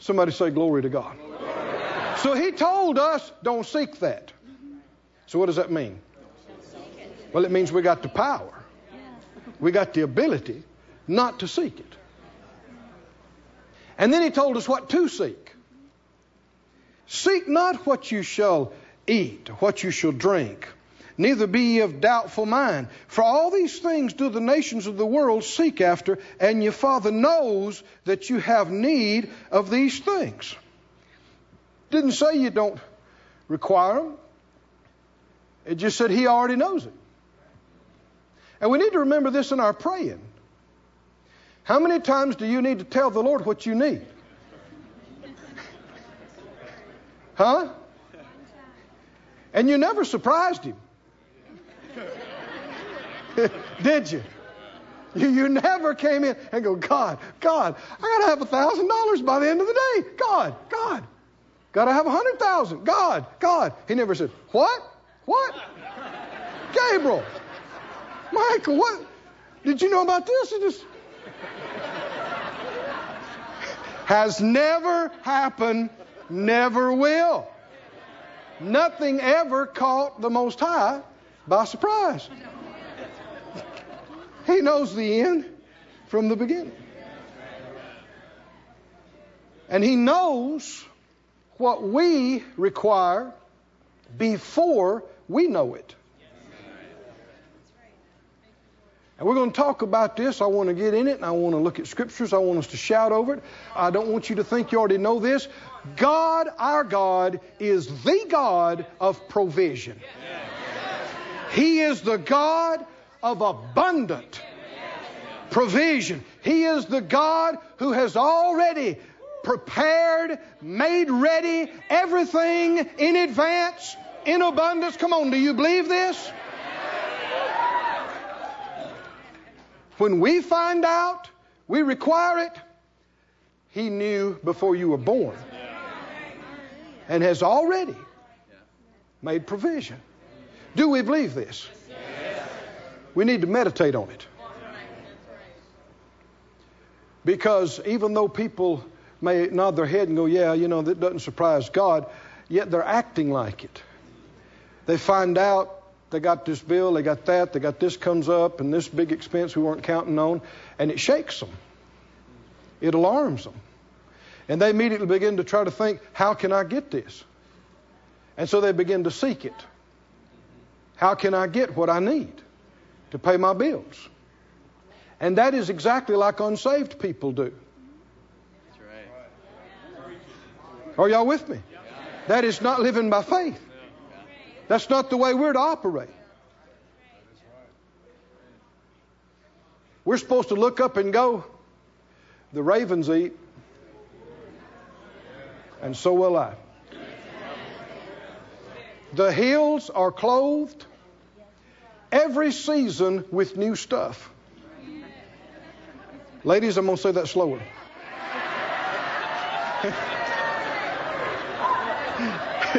Somebody 0.01 0.31
say, 0.31 0.49
Glory 0.49 0.81
to 0.81 0.89
God. 0.89 1.15
So 2.17 2.33
he 2.35 2.51
told 2.51 2.99
us, 2.99 3.31
don't 3.41 3.65
seek 3.65 3.99
that. 3.99 4.31
So 5.27 5.39
what 5.39 5.45
does 5.45 5.55
that 5.55 5.71
mean? 5.71 5.99
Well, 7.33 7.45
it 7.45 7.51
means 7.51 7.71
we 7.71 7.81
got 7.81 8.03
the 8.03 8.09
power, 8.09 8.53
we 9.59 9.71
got 9.71 9.93
the 9.93 10.01
ability 10.01 10.63
not 11.07 11.39
to 11.39 11.47
seek 11.47 11.79
it. 11.79 11.95
And 13.97 14.13
then 14.13 14.21
he 14.21 14.29
told 14.29 14.57
us 14.57 14.67
what 14.67 14.89
to 14.89 15.07
seek. 15.07 15.53
Seek 17.07 17.47
not 17.47 17.85
what 17.85 18.11
you 18.11 18.23
shall 18.23 18.73
eat, 19.07 19.49
what 19.59 19.83
you 19.83 19.91
shall 19.91 20.11
drink 20.11 20.67
neither 21.21 21.47
be 21.47 21.61
ye 21.61 21.79
of 21.79 22.01
doubtful 22.01 22.45
mind. 22.45 22.87
For 23.07 23.23
all 23.23 23.51
these 23.51 23.79
things 23.79 24.13
do 24.13 24.29
the 24.29 24.41
nations 24.41 24.87
of 24.87 24.97
the 24.97 25.05
world 25.05 25.43
seek 25.43 25.79
after, 25.79 26.19
and 26.39 26.63
your 26.63 26.71
Father 26.71 27.11
knows 27.11 27.81
that 28.05 28.29
you 28.29 28.39
have 28.39 28.69
need 28.69 29.29
of 29.51 29.69
these 29.69 29.99
things. 29.99 30.55
Didn't 31.91 32.13
say 32.13 32.35
you 32.37 32.49
don't 32.49 32.79
require 33.47 33.95
them. 33.95 34.17
It 35.65 35.75
just 35.75 35.97
said 35.97 36.09
He 36.09 36.27
already 36.27 36.55
knows 36.55 36.85
it. 36.85 36.93
And 38.59 38.71
we 38.71 38.77
need 38.77 38.93
to 38.93 38.99
remember 38.99 39.29
this 39.29 39.51
in 39.51 39.59
our 39.59 39.73
praying. 39.73 40.21
How 41.63 41.79
many 41.79 41.99
times 41.99 42.35
do 42.35 42.45
you 42.45 42.61
need 42.61 42.79
to 42.79 42.85
tell 42.85 43.11
the 43.11 43.21
Lord 43.21 43.45
what 43.45 43.65
you 43.65 43.75
need? 43.75 44.05
Huh? 47.35 47.69
And 49.53 49.69
you 49.69 49.77
never 49.77 50.05
surprised 50.05 50.63
Him. 50.63 50.75
Did 53.83 54.11
you? 54.11 54.23
you? 55.15 55.29
You 55.29 55.49
never 55.49 55.93
came 55.93 56.23
in 56.23 56.35
and 56.51 56.63
go, 56.63 56.75
God, 56.75 57.19
God, 57.39 57.75
I 57.97 58.01
got 58.01 58.19
to 58.19 58.25
have 58.27 58.41
a 58.41 58.45
thousand 58.45 58.87
dollars 58.87 59.21
by 59.21 59.39
the 59.39 59.49
end 59.49 59.61
of 59.61 59.67
the 59.67 59.73
day. 59.73 60.09
God, 60.17 60.55
God, 60.69 61.07
got 61.71 61.85
to 61.85 61.93
have 61.93 62.05
a 62.05 62.11
hundred 62.11 62.39
thousand. 62.39 62.83
God, 62.83 63.25
God. 63.39 63.73
He 63.87 63.95
never 63.95 64.15
said, 64.15 64.31
What? 64.51 64.81
What? 65.25 65.55
Gabriel, 66.73 67.23
Michael, 68.31 68.77
what? 68.77 69.05
Did 69.63 69.81
you 69.81 69.89
know 69.89 70.01
about 70.01 70.25
this? 70.25 70.51
It 70.51 70.61
just 70.61 70.85
has 74.05 74.41
never 74.41 75.09
happened, 75.21 75.89
never 76.29 76.93
will. 76.93 77.47
Nothing 78.59 79.19
ever 79.19 79.65
caught 79.65 80.21
the 80.21 80.29
Most 80.29 80.59
High 80.59 81.01
by 81.47 81.65
surprise. 81.65 82.29
He 84.51 84.61
knows 84.61 84.95
the 84.95 85.21
end 85.21 85.45
from 86.07 86.29
the 86.29 86.35
beginning. 86.35 86.73
And 89.69 89.83
He 89.83 89.95
knows 89.95 90.83
what 91.57 91.83
we 91.83 92.43
require 92.57 93.31
before 94.17 95.03
we 95.27 95.47
know 95.47 95.75
it. 95.75 95.95
And 99.17 99.27
we're 99.27 99.35
going 99.35 99.51
to 99.51 99.55
talk 99.55 99.83
about 99.83 100.17
this. 100.17 100.41
I 100.41 100.47
want 100.47 100.69
to 100.69 100.73
get 100.73 100.95
in 100.95 101.07
it 101.07 101.17
and 101.17 101.23
I 101.23 101.29
want 101.29 101.53
to 101.53 101.59
look 101.59 101.77
at 101.77 101.85
scriptures. 101.85 102.33
I 102.33 102.39
want 102.39 102.57
us 102.57 102.67
to 102.67 102.77
shout 102.77 103.11
over 103.11 103.35
it. 103.35 103.43
I 103.75 103.91
don't 103.91 104.07
want 104.07 104.31
you 104.31 104.37
to 104.37 104.43
think 104.43 104.71
you 104.71 104.79
already 104.79 104.97
know 104.97 105.19
this. 105.19 105.47
God, 105.95 106.47
our 106.57 106.83
God, 106.83 107.39
is 107.59 108.03
the 108.03 108.25
God 108.27 108.87
of 108.99 109.29
provision. 109.29 110.01
He 111.51 111.81
is 111.81 112.01
the 112.01 112.17
God 112.17 112.83
of 113.23 113.41
abundant 113.41 114.41
provision. 115.49 116.23
He 116.43 116.63
is 116.63 116.85
the 116.85 117.01
God 117.01 117.57
who 117.77 117.91
has 117.91 118.15
already 118.15 118.97
prepared, 119.43 120.39
made 120.61 121.09
ready 121.09 121.71
everything 121.89 122.89
in 122.97 123.15
advance, 123.15 123.95
in 124.25 124.41
abundance. 124.41 124.97
Come 124.97 125.13
on, 125.13 125.29
do 125.29 125.37
you 125.37 125.53
believe 125.53 125.87
this? 125.87 126.31
When 129.97 130.19
we 130.19 130.41
find 130.41 130.83
out 130.83 131.29
we 131.67 131.83
require 131.83 132.39
it, 132.39 132.53
He 133.69 133.89
knew 133.89 134.39
before 134.43 134.75
you 134.75 134.89
were 134.89 134.97
born 134.97 135.37
and 137.07 137.21
has 137.23 137.43
already 137.43 137.95
made 139.21 139.45
provision. 139.45 139.97
Do 140.75 140.89
we 140.89 141.01
believe 141.01 141.35
this? 141.35 141.67
We 143.13 143.25
need 143.25 143.41
to 143.41 143.47
meditate 143.47 143.95
on 143.95 144.09
it. 144.09 144.25
Because 147.23 147.79
even 147.85 148.13
though 148.13 148.27
people 148.27 148.83
may 149.21 149.47
nod 149.47 149.75
their 149.75 149.85
head 149.85 150.07
and 150.07 150.17
go, 150.17 150.25
yeah, 150.25 150.53
you 150.53 150.67
know, 150.67 150.81
that 150.81 150.99
doesn't 150.99 151.19
surprise 151.19 151.69
God, 151.69 152.07
yet 152.49 152.71
they're 152.71 152.83
acting 152.83 153.31
like 153.31 153.63
it. 153.63 153.81
They 154.87 154.97
find 154.97 155.37
out 155.37 155.83
they 156.09 156.19
got 156.19 156.45
this 156.45 156.59
bill, 156.59 156.93
they 156.93 157.03
got 157.03 157.25
that, 157.25 157.53
they 157.53 157.59
got 157.59 157.79
this 157.79 157.95
comes 157.95 158.27
up, 158.27 158.59
and 158.59 158.73
this 158.73 158.87
big 158.87 159.11
expense 159.11 159.55
we 159.55 159.61
weren't 159.61 159.83
counting 159.83 160.17
on, 160.17 160.41
and 160.79 160.91
it 160.91 160.99
shakes 160.99 161.39
them. 161.39 161.49
It 162.81 162.95
alarms 162.95 163.43
them. 163.43 163.53
And 164.49 164.59
they 164.59 164.71
immediately 164.71 165.07
begin 165.07 165.37
to 165.37 165.43
try 165.43 165.63
to 165.63 165.71
think, 165.71 166.01
how 166.13 166.33
can 166.33 166.51
I 166.51 166.63
get 166.63 166.89
this? 166.89 167.23
And 168.35 168.49
so 168.49 168.59
they 168.59 168.71
begin 168.71 169.03
to 169.03 169.11
seek 169.11 169.45
it. 169.45 169.53
How 170.95 171.13
can 171.13 171.33
I 171.33 171.47
get 171.47 171.75
what 171.75 171.89
I 171.89 171.99
need 171.99 172.33
to 173.11 173.19
pay 173.19 173.37
my 173.37 173.53
bills? 173.53 174.09
And 175.19 175.37
that 175.37 175.53
is 175.53 175.69
exactly 175.69 176.15
like 176.15 176.39
unsaved 176.39 176.99
people 176.99 177.31
do. 177.31 177.53
Are 180.97 181.07
y'all 181.07 181.25
with 181.25 181.47
me? 181.47 181.59
That 182.27 182.43
is 182.43 182.61
not 182.61 182.81
living 182.81 183.09
by 183.09 183.23
faith. 183.23 183.59
That's 184.67 184.89
not 184.89 185.09
the 185.09 185.17
way 185.17 185.33
we're 185.33 185.53
to 185.53 185.59
operate. 185.59 186.09
We're 190.03 190.17
supposed 190.17 190.49
to 190.49 190.55
look 190.55 190.79
up 190.79 190.97
and 190.97 191.13
go, 191.13 191.45
the 192.53 192.63
ravens 192.63 193.09
eat, 193.09 193.33
and 195.81 195.95
so 195.95 196.13
will 196.13 196.37
I. 196.37 196.55
The 199.13 199.31
hills 199.31 199.89
are 199.89 200.11
clothed 200.11 200.85
every 202.11 202.51
season 202.51 203.25
with 203.31 203.57
new 203.57 203.75
stuff. 203.75 204.29
Ladies, 206.43 206.77
I'm 206.77 206.85
going 206.85 206.97
to 206.97 207.01
say 207.01 207.11
that 207.11 207.27
slower. 207.27 207.57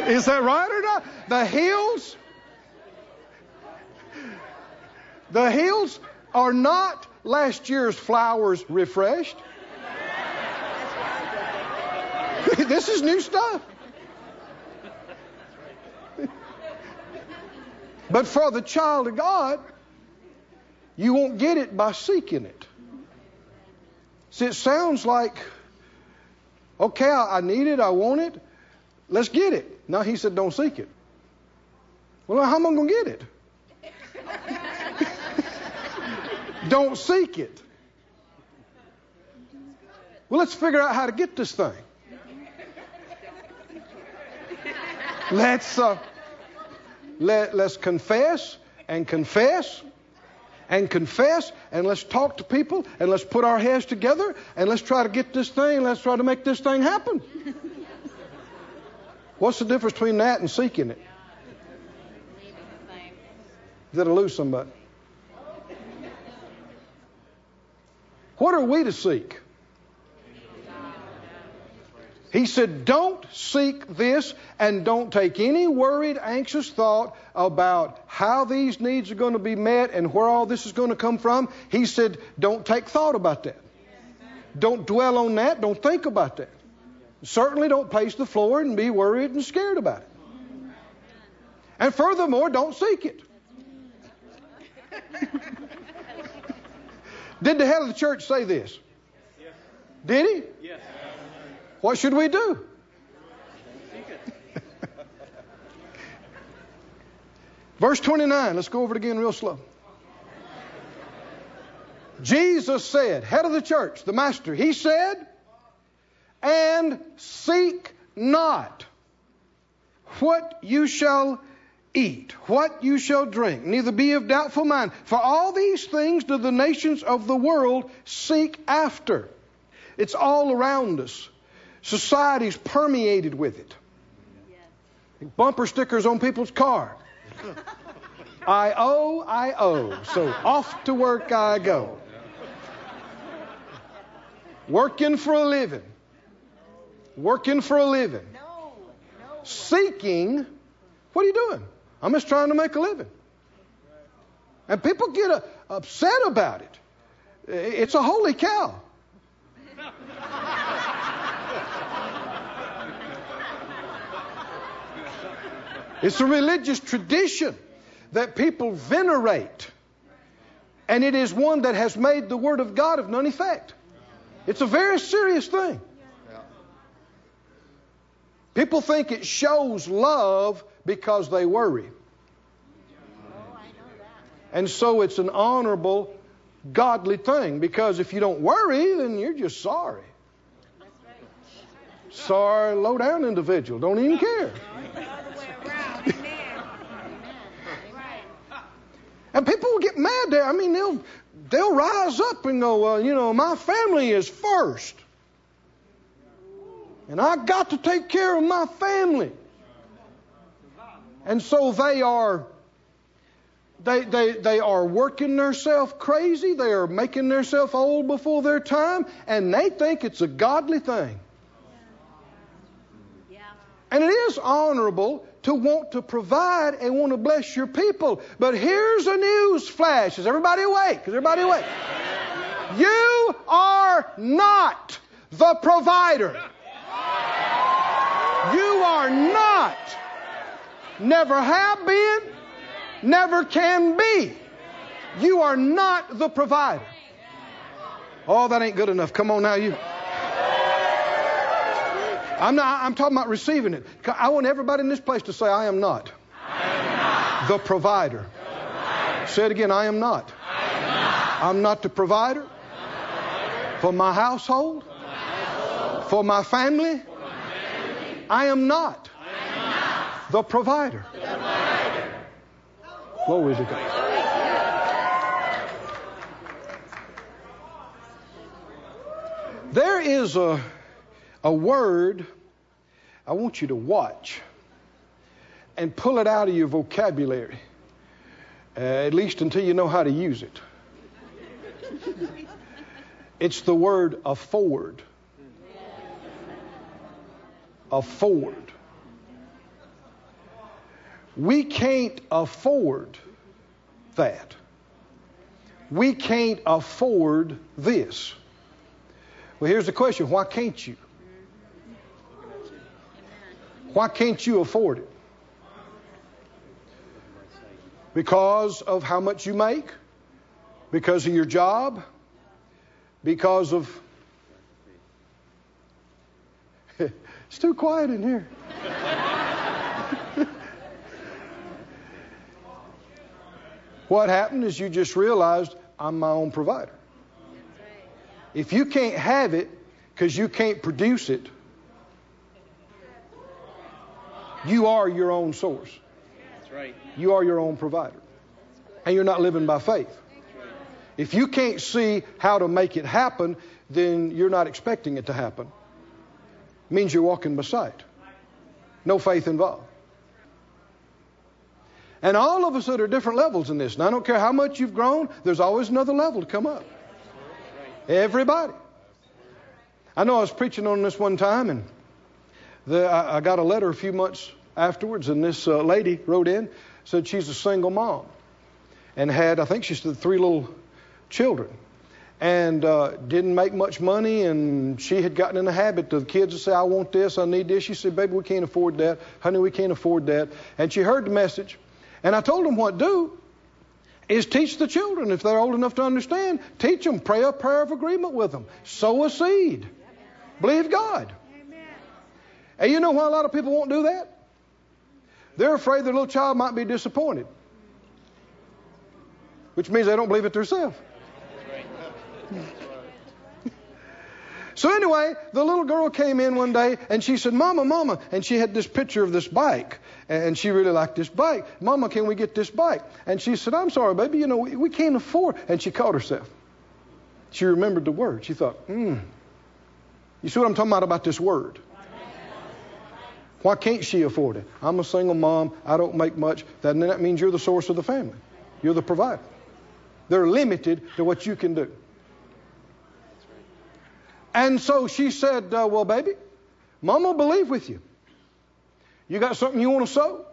Is 0.07 0.25
that 0.25 0.43
right 0.43 0.69
or 0.69 0.81
not? 0.81 1.05
The 1.29 1.45
hills, 1.45 2.17
the 5.31 5.49
hills 5.51 5.99
are 6.33 6.51
not 6.51 7.07
last 7.23 7.69
year's 7.69 7.95
flowers 7.95 8.65
refreshed. 8.69 9.37
this 12.57 12.89
is 12.89 13.01
new 13.01 13.21
stuff. 13.21 13.61
But 18.09 18.27
for 18.27 18.51
the 18.51 18.61
child 18.61 19.07
of 19.07 19.15
God, 19.15 19.59
you 20.95 21.13
won't 21.13 21.37
get 21.37 21.57
it 21.57 21.75
by 21.75 21.91
seeking 21.91 22.45
it. 22.45 22.67
See, 24.29 24.45
it 24.45 24.53
sounds 24.53 25.05
like, 25.05 25.37
okay, 26.79 27.09
I 27.09 27.41
need 27.41 27.67
it, 27.67 27.79
I 27.79 27.89
want 27.89 28.21
it, 28.21 28.41
let's 29.09 29.29
get 29.29 29.53
it. 29.53 29.79
No, 29.87 30.01
he 30.01 30.15
said, 30.15 30.35
don't 30.35 30.53
seek 30.53 30.79
it. 30.79 30.89
Well, 32.27 32.43
how 32.43 32.55
am 32.55 32.65
I 32.67 32.73
going 32.73 32.87
to 32.87 32.93
get 32.93 33.07
it? 33.07 33.23
don't 36.69 36.97
seek 36.97 37.37
it. 37.37 37.61
Well, 40.29 40.39
let's 40.39 40.53
figure 40.53 40.81
out 40.81 40.95
how 40.95 41.05
to 41.05 41.11
get 41.11 41.35
this 41.35 41.51
thing. 41.51 41.73
Let's 45.31 45.77
uh, 45.77 45.97
let, 47.19 47.55
let's 47.55 47.77
confess 47.77 48.57
and 48.87 49.07
confess 49.07 49.81
and 50.69 50.89
confess 50.89 51.51
and 51.71 51.85
let's 51.85 52.03
talk 52.03 52.37
to 52.37 52.43
people 52.43 52.85
and 52.99 53.09
let's 53.09 53.23
put 53.23 53.45
our 53.45 53.59
heads 53.59 53.85
together 53.85 54.35
and 54.55 54.69
let's 54.69 54.81
try 54.81 55.03
to 55.03 55.09
get 55.09 55.33
this 55.33 55.49
thing. 55.49 55.83
Let's 55.83 56.01
try 56.01 56.15
to 56.15 56.23
make 56.23 56.43
this 56.43 56.59
thing 56.59 56.81
happen. 56.81 57.21
What's 59.37 59.59
the 59.59 59.65
difference 59.65 59.93
between 59.93 60.17
that 60.19 60.39
and 60.39 60.49
seeking 60.49 60.91
it? 60.91 61.01
That'll 63.93 64.15
lose 64.15 64.35
somebody. 64.35 64.71
What 68.37 68.55
are 68.55 68.63
we 68.63 68.83
to 68.83 68.91
seek? 68.91 69.39
He 72.33 72.47
said, 72.47 72.83
Don't 72.83 73.23
seek 73.31 73.95
this 73.95 74.33
and 74.57 74.83
don't 74.83 75.13
take 75.13 75.39
any 75.39 75.67
worried, 75.67 76.17
anxious 76.19 76.67
thought 76.67 77.15
about 77.35 78.01
how 78.07 78.45
these 78.45 78.79
needs 78.79 79.11
are 79.11 79.15
going 79.15 79.33
to 79.33 79.39
be 79.39 79.55
met 79.55 79.91
and 79.91 80.11
where 80.11 80.25
all 80.25 80.47
this 80.47 80.65
is 80.65 80.71
going 80.71 80.89
to 80.89 80.95
come 80.95 81.19
from. 81.19 81.47
He 81.69 81.85
said, 81.85 82.17
Don't 82.39 82.65
take 82.65 82.89
thought 82.89 83.13
about 83.13 83.43
that. 83.43 83.61
Don't 84.57 84.87
dwell 84.87 85.19
on 85.19 85.35
that. 85.35 85.61
Don't 85.61 85.79
think 85.79 86.07
about 86.07 86.37
that. 86.37 86.49
Certainly 87.21 87.67
don't 87.67 87.91
pace 87.91 88.15
the 88.15 88.25
floor 88.25 88.61
and 88.61 88.75
be 88.75 88.89
worried 88.89 89.29
and 89.29 89.43
scared 89.43 89.77
about 89.77 89.99
it. 89.99 90.09
And 91.79 91.93
furthermore, 91.93 92.49
don't 92.49 92.73
seek 92.73 93.05
it. 93.05 93.21
Did 97.43 97.59
the 97.59 97.65
head 97.67 97.83
of 97.83 97.89
the 97.89 97.93
church 97.93 98.25
say 98.25 98.43
this? 98.43 98.79
Did 100.05 100.25
he? 100.25 100.67
Yes. 100.67 100.81
What 101.83 101.97
should 101.97 102.13
we 102.13 102.29
do? 102.29 102.59
Verse 107.77 107.99
29, 107.99 108.55
let's 108.55 108.69
go 108.69 108.83
over 108.83 108.95
it 108.95 108.97
again 108.97 109.19
real 109.19 109.33
slow. 109.33 109.59
Jesus 112.21 112.85
said, 112.85 113.25
head 113.25 113.43
of 113.43 113.51
the 113.51 113.61
church, 113.61 114.05
the 114.05 114.13
master, 114.13 114.55
he 114.55 114.71
said, 114.71 115.27
and 116.41 117.01
seek 117.17 117.93
not 118.15 118.85
what 120.21 120.59
you 120.61 120.87
shall 120.87 121.41
eat, 121.93 122.31
what 122.47 122.81
you 122.85 122.97
shall 122.97 123.25
drink, 123.25 123.65
neither 123.65 123.91
be 123.91 124.13
of 124.13 124.29
doubtful 124.29 124.63
mind. 124.63 124.93
For 125.03 125.19
all 125.19 125.51
these 125.51 125.83
things 125.85 126.23
do 126.23 126.37
the 126.37 126.53
nations 126.53 127.03
of 127.03 127.27
the 127.27 127.35
world 127.35 127.91
seek 128.05 128.57
after. 128.69 129.27
It's 129.97 130.15
all 130.15 130.53
around 130.53 131.01
us. 131.01 131.27
Society's 131.83 132.57
permeated 132.57 133.35
with 133.35 133.59
it. 133.59 133.75
Bumper 135.37 135.67
stickers 135.67 136.05
on 136.05 136.19
people's 136.19 136.51
car. 136.51 136.97
I 138.45 138.73
owe, 138.75 139.21
I 139.21 139.53
owe. 139.57 140.03
So 140.03 140.27
off 140.27 140.83
to 140.85 140.93
work 140.93 141.31
I 141.31 141.59
go. 141.59 141.97
Working 144.67 145.15
for 145.17 145.33
a 145.33 145.43
living 145.43 145.83
working 147.17 147.61
for 147.61 147.77
a 147.77 147.85
living, 147.85 148.25
seeking. 149.43 150.45
What 151.13 151.23
are 151.23 151.25
you 151.25 151.33
doing? 151.33 151.63
I'm 152.01 152.13
just 152.13 152.27
trying 152.27 152.49
to 152.49 152.55
make 152.55 152.75
a 152.75 152.79
living. 152.79 153.09
And 154.67 154.81
people 154.81 155.11
get 155.11 155.29
uh, 155.29 155.41
upset 155.69 156.25
about 156.25 156.61
it. 156.61 156.79
It's 157.47 157.95
a 157.95 158.01
holy 158.01 158.33
cow. 158.33 158.81
It's 166.03 166.19
a 166.19 166.25
religious 166.25 166.81
tradition 166.81 167.55
that 168.11 168.35
people 168.35 168.73
venerate. 168.73 169.71
And 170.89 171.01
it 171.01 171.15
is 171.15 171.33
one 171.33 171.61
that 171.61 171.75
has 171.75 171.95
made 171.95 172.27
the 172.27 172.35
Word 172.35 172.59
of 172.59 172.75
God 172.75 172.99
of 172.99 173.09
none 173.09 173.25
effect. 173.25 173.73
It's 174.45 174.59
a 174.59 174.65
very 174.65 174.99
serious 174.99 175.47
thing. 175.47 175.79
People 178.53 178.81
think 178.81 179.13
it 179.13 179.25
shows 179.25 179.87
love 179.87 180.61
because 180.85 181.29
they 181.29 181.45
worry. 181.45 181.89
And 184.51 184.69
so 184.69 185.01
it's 185.01 185.19
an 185.19 185.29
honorable, 185.29 186.13
godly 186.73 187.15
thing 187.15 187.59
because 187.59 187.99
if 187.99 188.11
you 188.11 188.19
don't 188.19 188.41
worry, 188.41 188.97
then 188.97 189.17
you're 189.17 189.33
just 189.33 189.61
sorry. 189.61 190.03
Sorry, 192.11 192.75
low 192.75 192.97
down 192.97 193.23
individual. 193.23 193.79
Don't 193.79 193.99
even 193.99 194.19
care. 194.19 194.51
And 199.33 199.45
people 199.45 199.69
will 199.71 199.79
get 199.79 199.97
mad 199.97 200.29
there. 200.29 200.43
I 200.43 200.53
mean, 200.53 200.73
they'll 200.73 201.03
they'll 201.49 201.75
rise 201.75 202.19
up 202.19 202.45
and 202.45 202.61
go, 202.61 202.77
well, 202.77 203.01
you 203.01 203.13
know, 203.15 203.33
my 203.33 203.55
family 203.55 204.11
is 204.11 204.27
first. 204.29 204.95
And 207.09 207.19
I 207.19 207.35
got 207.37 207.71
to 207.71 207.77
take 207.77 208.09
care 208.09 208.37
of 208.37 208.43
my 208.43 208.65
family. 208.79 209.31
And 211.25 211.41
so 211.41 211.71
they 211.71 212.01
are 212.01 212.45
they, 213.83 214.05
they, 214.05 214.31
they 214.33 214.59
are 214.59 214.85
working 214.85 215.35
themselves 215.35 215.93
crazy. 215.99 216.53
They 216.53 216.71
are 216.71 216.87
making 216.87 217.27
themselves 217.27 217.73
old 217.73 218.07
before 218.07 218.41
their 218.41 218.61
time, 218.61 219.05
and 219.27 219.53
they 219.53 219.69
think 219.69 220.05
it's 220.05 220.21
a 220.21 220.27
godly 220.27 220.79
thing. 220.79 221.19
And 223.91 224.03
it 224.03 224.07
is 224.07 224.37
honorable 224.39 225.27
to 225.43 225.53
want 225.53 225.91
to 225.91 226.01
provide 226.01 226.75
and 226.75 226.97
want 226.97 227.11
to 227.11 227.17
bless 227.17 227.55
your 227.55 227.67
people. 227.67 228.21
But 228.39 228.57
here's 228.57 229.07
a 229.07 229.15
news 229.15 229.67
flash. 229.67 230.17
Is 230.17 230.25
everybody 230.25 230.63
awake? 230.63 231.01
Is 231.01 231.09
everybody 231.09 231.41
awake? 231.41 231.65
You 232.77 233.35
are 233.47 234.11
not 234.17 234.97
the 235.31 235.55
provider. 235.61 236.41
You 238.53 238.83
are 238.85 239.09
not. 239.09 239.77
Never 240.99 241.41
have 241.41 241.85
been. 241.85 242.19
Never 243.03 243.43
can 243.43 243.97
be. 243.97 244.33
You 245.19 245.41
are 245.41 245.57
not 245.57 246.17
the 246.17 246.29
provider. 246.29 246.83
Oh, 248.27 248.47
that 248.47 248.61
ain't 248.61 248.75
good 248.75 248.89
enough. 248.89 249.11
Come 249.11 249.29
on 249.31 249.43
now, 249.43 249.55
you. 249.55 249.75
I'm 252.43 252.55
not. 252.55 252.83
I'm 252.83 252.93
talking 252.93 253.15
about 253.15 253.29
receiving 253.29 253.73
it. 253.73 253.85
I 254.05 254.27
want 254.27 254.45
everybody 254.47 254.81
in 254.81 254.89
this 254.89 254.99
place 254.99 255.21
to 255.23 255.33
say, 255.33 255.45
"I 255.45 255.67
am 255.67 255.79
not." 255.79 256.11
I 256.45 256.61
am 256.61 256.85
not. 256.97 257.47
The 257.47 257.57
provider. 257.57 258.17
The 258.17 258.25
provider. 258.25 259.27
Say 259.27 259.45
it 259.45 259.51
again. 259.51 259.71
I 259.71 259.85
am 259.85 260.01
not. 260.01 260.29
I 260.45 260.63
am 260.71 260.81
not. 260.81 261.43
I'm 261.43 261.61
not 261.61 261.81
the 261.83 261.89
provider, 261.89 262.41
not 262.41 262.49
provider. 262.49 263.77
for 263.79 263.93
my 263.93 264.13
household, 264.13 264.83
for 264.83 264.89
my, 264.89 265.15
household. 265.15 266.09
For 266.09 266.23
my 266.25 266.43
family. 266.43 266.99
For 266.99 267.19
my 267.19 267.29
family. 267.29 268.25
I 268.29 268.45
am 268.47 268.67
not. 268.67 269.09
I 269.17 269.29
am 269.47 269.69
not. 269.69 270.31
The 270.31 270.43
provider. 270.43 271.05
The 271.13 271.19
provider. 271.19 272.25
Glory 273.25 273.55
to 273.55 273.63
God. 273.63 273.89
There 279.71 280.01
is 280.01 280.35
a 280.35 280.61
a 281.43 281.51
word 281.51 282.25
I 283.25 283.33
want 283.33 283.61
you 283.61 283.69
to 283.69 283.75
watch 283.75 284.41
and 285.77 285.95
pull 285.95 286.19
it 286.19 286.27
out 286.27 286.49
of 286.49 286.55
your 286.55 286.67
vocabulary, 286.67 287.57
uh, 288.77 288.79
at 288.79 289.13
least 289.13 289.41
until 289.41 289.63
you 289.63 289.73
know 289.73 289.87
how 289.87 290.03
to 290.03 290.11
use 290.11 290.43
it. 290.43 290.59
it's 293.39 293.61
the 293.61 293.73
word 293.73 294.21
afford. 294.25 295.01
Afford. 297.91 298.55
We 301.37 301.63
can't 301.63 302.19
afford 302.31 303.17
that. 304.15 304.55
We 305.89 306.13
can't 306.13 306.59
afford 306.65 307.57
this. 307.77 308.33
Well, 309.59 309.69
here's 309.69 309.85
the 309.85 309.91
question 309.91 310.29
why 310.29 310.45
can't 310.45 310.85
you? 310.85 310.97
Why 313.93 314.07
can't 314.07 314.45
you 314.45 314.59
afford 314.59 314.97
it? 314.99 315.09
Because 318.13 318.81
of 318.81 319.03
how 319.03 319.19
much 319.19 319.45
you 319.45 319.53
make? 319.53 319.91
Because 320.91 321.27
of 321.27 321.33
your 321.33 321.45
job? 321.45 322.03
Because 323.23 323.73
of. 323.73 323.89
it's 326.99 327.57
too 327.59 327.73
quiet 327.73 328.09
in 328.11 328.21
here. 328.21 328.47
what 334.07 334.29
happened 334.29 334.63
is 334.63 334.79
you 334.79 334.89
just 334.89 335.15
realized 335.15 335.75
I'm 335.99 336.19
my 336.19 336.29
own 336.29 336.51
provider. 336.51 336.93
If 338.53 338.73
you 338.73 338.85
can't 338.85 339.15
have 339.15 339.55
it 339.55 339.69
because 340.13 340.37
you 340.37 340.47
can't 340.47 340.83
produce 340.83 341.31
it, 341.31 341.47
You 344.65 344.87
are 344.87 345.07
your 345.07 345.31
own 345.31 345.53
source. 345.53 345.89
That's 346.59 346.71
right. 346.71 346.95
You 347.17 347.33
are 347.33 347.43
your 347.43 347.59
own 347.59 347.77
provider. 347.77 348.19
And 349.05 349.15
you're 349.15 349.23
not 349.23 349.41
living 349.41 349.65
by 349.65 349.79
faith. 349.79 350.09
If 351.17 351.33
you 351.33 351.47
can't 351.47 351.79
see 351.81 352.23
how 352.37 352.59
to 352.59 352.67
make 352.67 352.97
it 352.97 353.05
happen, 353.05 353.57
then 353.89 354.31
you're 354.31 354.49
not 354.49 354.67
expecting 354.67 355.17
it 355.17 355.27
to 355.27 355.33
happen. 355.33 355.67
It 356.89 356.93
means 356.93 357.13
you're 357.13 357.23
walking 357.23 357.55
by 357.55 357.63
sight. 357.63 358.03
No 359.05 359.19
faith 359.19 359.47
involved. 359.47 359.83
And 362.21 362.37
all 362.37 362.65
of 362.65 362.75
us 362.75 362.87
at 362.87 363.01
are 363.01 363.07
different 363.07 363.37
levels 363.37 363.69
in 363.69 363.77
this. 363.77 363.95
And 363.95 364.03
I 364.03 364.09
don't 364.09 364.25
care 364.25 364.39
how 364.39 364.53
much 364.53 364.79
you've 364.79 364.93
grown, 364.93 365.27
there's 365.43 365.59
always 365.59 365.89
another 365.89 366.13
level 366.13 366.39
to 366.39 366.47
come 366.47 366.65
up. 366.65 366.85
Everybody. 368.07 368.73
I 370.15 370.23
know 370.23 370.37
I 370.37 370.41
was 370.41 370.51
preaching 370.51 370.87
on 370.87 371.01
this 371.01 371.19
one 371.19 371.37
time, 371.37 371.69
and 371.69 371.83
the, 372.87 373.05
I, 373.05 373.37
I, 373.37 373.41
got 373.41 373.59
a 373.59 373.63
letter 373.63 373.89
a 373.89 373.93
few 373.93 374.13
months 374.13 374.51
afterwards, 374.75 375.29
and 375.29 375.43
this 375.43 375.67
uh, 375.67 375.81
lady 375.81 376.19
wrote 376.25 376.47
in, 376.47 376.69
said 377.05 377.27
she's 377.27 377.49
a 377.49 377.53
single 377.53 377.89
mom, 377.89 378.25
and 379.15 379.31
had, 379.31 379.59
I 379.59 379.65
think 379.65 379.83
she 379.83 379.95
said, 379.95 380.17
three 380.17 380.37
little 380.37 380.73
children, 381.29 381.69
and 382.41 382.83
uh, 382.83 383.11
didn't 383.11 383.55
make 383.55 383.73
much 383.73 384.01
money, 384.01 384.43
and 384.43 384.99
she 384.99 385.21
had 385.21 385.35
gotten 385.35 385.57
in 385.57 385.65
the 385.65 385.71
habit 385.71 386.11
of 386.13 386.25
the 386.25 386.25
kids 386.25 386.53
to 386.53 386.59
say, 386.59 386.73
I 386.73 386.83
want 386.83 387.11
this, 387.11 387.37
I 387.37 387.45
need 387.45 387.67
this. 387.67 387.83
She 387.83 387.93
said, 387.93 388.15
baby, 388.15 388.33
we 388.33 388.43
can't 388.43 388.63
afford 388.63 388.97
that. 388.97 389.19
Honey, 389.39 389.59
we 389.59 389.71
can't 389.71 389.91
afford 389.91 390.25
that. 390.25 390.49
And 390.77 390.91
she 390.91 391.01
heard 391.01 391.25
the 391.25 391.31
message, 391.31 391.77
and 392.21 392.35
I 392.35 392.41
told 392.41 392.65
them 392.65 392.75
what 392.75 392.97
do 392.97 393.37
is 394.29 394.45
teach 394.45 394.77
the 394.77 394.87
children, 394.87 395.31
if 395.31 395.43
they're 395.43 395.59
old 395.59 395.75
enough 395.75 395.95
to 395.95 396.03
understand, 396.03 396.59
teach 396.79 397.03
them, 397.03 397.19
pray 397.19 397.43
a 397.43 397.51
prayer 397.51 397.81
of 397.81 397.91
agreement 397.91 398.33
with 398.33 398.51
them, 398.51 398.65
sow 398.83 399.25
a 399.25 399.29
seed, 399.29 399.87
believe 400.61 400.89
God. 400.89 401.33
And 402.83 402.91
you 402.91 402.99
know 402.99 403.11
why 403.11 403.25
a 403.25 403.29
lot 403.29 403.45
of 403.45 403.53
people 403.53 403.71
won't 403.71 403.89
do 403.89 404.03
that? 404.03 404.27
They're 405.55 405.73
afraid 405.73 406.03
their 406.03 406.11
little 406.11 406.27
child 406.27 406.57
might 406.57 406.75
be 406.75 406.83
disappointed, 406.83 407.47
which 409.75 409.89
means 409.89 410.05
they 410.05 410.17
don't 410.17 410.27
believe 410.27 410.43
it 410.45 410.53
themselves. 410.53 410.95
So 414.75 414.93
anyway, 414.93 415.35
the 415.53 415.63
little 415.63 415.83
girl 415.83 416.09
came 416.09 416.39
in 416.39 416.55
one 416.55 416.73
day 416.73 416.97
and 417.07 417.23
she 417.23 417.37
said, 417.37 417.53
Mama, 417.53 417.85
Mama. 417.85 418.19
And 418.31 418.43
she 418.43 418.57
had 418.57 418.73
this 418.73 418.87
picture 418.87 419.23
of 419.23 419.31
this 419.31 419.47
bike. 419.47 419.99
And 420.27 420.57
she 420.57 420.71
really 420.71 420.89
liked 420.89 421.15
this 421.15 421.29
bike. 421.29 421.67
Mama, 421.79 422.09
can 422.09 422.25
we 422.25 422.33
get 422.33 422.55
this 422.55 422.71
bike? 422.71 423.03
And 423.27 423.39
she 423.39 423.55
said, 423.55 423.75
I'm 423.75 423.91
sorry, 423.91 424.15
baby, 424.15 424.39
you 424.39 424.47
know, 424.47 424.57
we, 424.57 424.75
we 424.75 424.89
can't 424.89 425.15
afford. 425.15 425.57
And 425.67 425.79
she 425.79 425.91
caught 425.91 426.15
herself. 426.15 426.49
She 427.51 427.65
remembered 427.65 428.05
the 428.05 428.11
word. 428.11 428.45
She 428.45 428.55
thought, 428.55 428.77
hmm. 428.87 429.17
You 430.41 430.49
see 430.49 430.59
what 430.59 430.65
I'm 430.65 430.73
talking 430.73 430.91
about 430.91 431.03
about 431.03 431.23
this 431.23 431.39
word? 431.39 431.77
Why 433.63 433.75
can't 433.75 434.03
she 434.03 434.21
afford 434.23 434.57
it? 434.57 434.67
I'm 434.81 434.99
a 434.99 435.03
single 435.03 435.35
mom. 435.35 435.73
I 435.85 435.97
don't 435.97 436.15
make 436.15 436.37
much. 436.37 436.65
Then 436.81 436.99
that 436.99 437.21
means 437.21 437.39
you're 437.41 437.49
the 437.49 437.57
source 437.57 437.89
of 437.89 437.95
the 437.95 438.03
family. 438.03 438.35
You're 438.83 438.93
the 438.93 439.01
provider. 439.01 439.41
They're 440.29 440.47
limited 440.47 441.01
to 441.15 441.23
what 441.23 441.45
you 441.45 441.55
can 441.55 441.73
do. 441.73 441.91
And 444.53 444.79
so 444.79 445.07
she 445.07 445.31
said, 445.31 445.73
uh, 445.73 445.87
Well, 445.89 446.05
baby, 446.05 446.31
Mama 447.01 447.29
will 447.29 447.37
believe 447.37 447.69
with 447.69 447.89
you. 447.89 448.01
You 449.29 449.39
got 449.39 449.55
something 449.55 449.79
you 449.79 449.89
want 449.89 450.05
to 450.05 450.13
sow? 450.13 450.45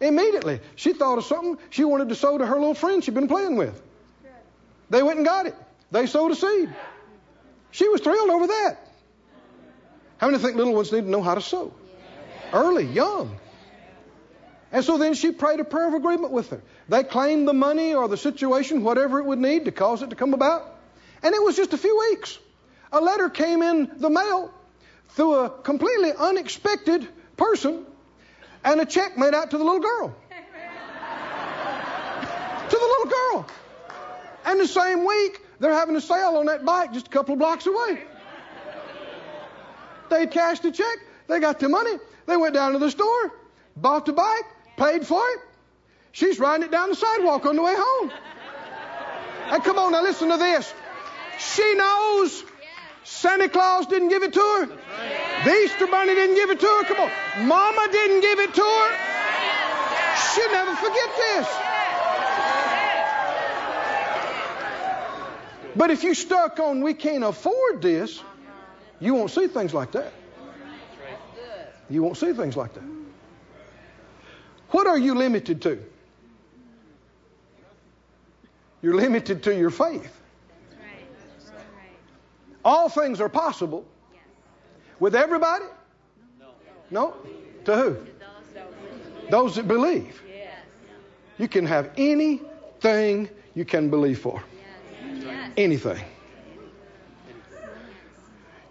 Immediately, 0.00 0.60
she 0.74 0.92
thought 0.92 1.18
of 1.18 1.24
something 1.24 1.58
she 1.70 1.84
wanted 1.84 2.08
to 2.08 2.16
sow 2.16 2.36
to 2.36 2.44
her 2.44 2.56
little 2.56 2.74
friend 2.74 3.04
she'd 3.04 3.14
been 3.14 3.28
playing 3.28 3.56
with. 3.56 3.80
They 4.90 5.02
went 5.02 5.18
and 5.18 5.26
got 5.26 5.46
it. 5.46 5.54
They 5.92 6.06
sowed 6.06 6.32
a 6.32 6.34
seed. 6.34 6.74
She 7.70 7.88
was 7.88 8.00
thrilled 8.00 8.30
over 8.30 8.48
that. 8.48 8.78
How 10.18 10.26
many 10.26 10.42
think 10.42 10.56
little 10.56 10.74
ones 10.74 10.92
need 10.92 11.02
to 11.02 11.10
know 11.10 11.22
how 11.22 11.36
to 11.36 11.40
sow? 11.40 11.72
Early, 12.52 12.84
young. 12.84 13.38
And 14.70 14.84
so 14.84 14.98
then 14.98 15.14
she 15.14 15.32
prayed 15.32 15.60
a 15.60 15.64
prayer 15.64 15.88
of 15.88 15.94
agreement 15.94 16.32
with 16.32 16.50
her. 16.50 16.62
They 16.88 17.04
claimed 17.04 17.46
the 17.46 17.52
money 17.52 17.94
or 17.94 18.08
the 18.08 18.16
situation, 18.16 18.82
whatever 18.82 19.18
it 19.18 19.24
would 19.24 19.38
need 19.38 19.66
to 19.66 19.72
cause 19.72 20.02
it 20.02 20.10
to 20.10 20.16
come 20.16 20.34
about. 20.34 20.64
And 21.22 21.34
it 21.34 21.42
was 21.42 21.56
just 21.56 21.72
a 21.72 21.78
few 21.78 21.98
weeks. 22.10 22.38
A 22.90 23.00
letter 23.00 23.28
came 23.28 23.62
in 23.62 23.90
the 23.98 24.10
mail 24.10 24.52
through 25.10 25.34
a 25.34 25.50
completely 25.50 26.12
unexpected 26.12 27.06
person 27.36 27.84
and 28.64 28.80
a 28.80 28.86
check 28.86 29.18
made 29.18 29.34
out 29.34 29.50
to 29.50 29.58
the 29.58 29.64
little 29.64 29.80
girl. 29.80 30.08
to 32.68 32.76
the 32.76 32.76
little 32.76 33.06
girl. 33.06 33.46
And 34.44 34.60
the 34.60 34.66
same 34.66 35.04
week, 35.04 35.40
they're 35.60 35.72
having 35.72 35.96
a 35.96 36.00
sale 36.00 36.36
on 36.36 36.46
that 36.46 36.64
bike 36.64 36.92
just 36.92 37.06
a 37.06 37.10
couple 37.10 37.34
of 37.34 37.38
blocks 37.38 37.66
away. 37.66 38.02
They 40.10 40.26
cashed 40.26 40.62
the 40.62 40.72
check, 40.72 40.98
they 41.28 41.40
got 41.40 41.58
the 41.58 41.68
money, 41.68 41.92
they 42.26 42.36
went 42.36 42.54
down 42.54 42.72
to 42.72 42.78
the 42.78 42.90
store, 42.90 43.32
bought 43.76 44.06
the 44.06 44.12
bike, 44.12 44.44
paid 44.76 45.06
for 45.06 45.22
it. 45.30 45.40
She's 46.12 46.38
riding 46.38 46.64
it 46.66 46.70
down 46.70 46.90
the 46.90 46.94
sidewalk 46.94 47.46
on 47.46 47.56
the 47.56 47.62
way 47.62 47.74
home. 47.76 48.12
And 49.50 49.64
come 49.64 49.78
on, 49.78 49.92
now 49.92 50.02
listen 50.02 50.28
to 50.28 50.36
this. 50.36 50.72
She 51.38 51.74
knows 51.74 52.44
Santa 53.04 53.48
Claus 53.48 53.86
didn't 53.86 54.08
give 54.08 54.22
it 54.22 54.32
to 54.34 54.40
her. 54.40 54.66
The 55.44 55.54
Easter 55.64 55.86
Bunny 55.86 56.14
didn't 56.14 56.36
give 56.36 56.50
it 56.50 56.60
to 56.60 56.66
her. 56.66 56.84
Come 56.84 57.00
on. 57.00 57.46
Mama 57.46 57.88
didn't 57.90 58.20
give 58.20 58.38
it 58.38 58.54
to 58.54 58.62
her. 58.62 59.12
She'll 60.34 60.52
never 60.52 60.76
forget 60.76 61.10
this. 61.16 61.48
But 65.74 65.90
if 65.90 66.04
you 66.04 66.14
stuck 66.14 66.60
on 66.60 66.82
we 66.82 66.94
can't 66.94 67.24
afford 67.24 67.82
this, 67.82 68.22
you 69.00 69.14
won't 69.14 69.30
see 69.30 69.46
things 69.48 69.72
like 69.74 69.92
that. 69.92 70.12
You 71.90 72.02
won't 72.02 72.16
see 72.16 72.32
things 72.32 72.56
like 72.56 72.74
that. 72.74 72.84
What 74.70 74.86
are 74.86 74.98
you 74.98 75.14
limited 75.14 75.60
to? 75.62 75.82
You're 78.80 78.94
limited 78.94 79.42
to 79.44 79.54
your 79.54 79.70
faith. 79.70 80.20
All 82.64 82.88
things 82.88 83.20
are 83.20 83.28
possible. 83.28 83.84
With 84.98 85.14
everybody? 85.14 85.64
No. 86.90 87.14
To 87.64 87.76
who? 87.76 87.96
Those 89.30 89.56
that 89.56 89.68
believe. 89.68 90.22
You 91.38 91.48
can 91.48 91.66
have 91.66 91.90
anything 91.96 93.28
you 93.54 93.64
can 93.64 93.90
believe 93.90 94.20
for. 94.20 94.42
Anything. 95.56 96.04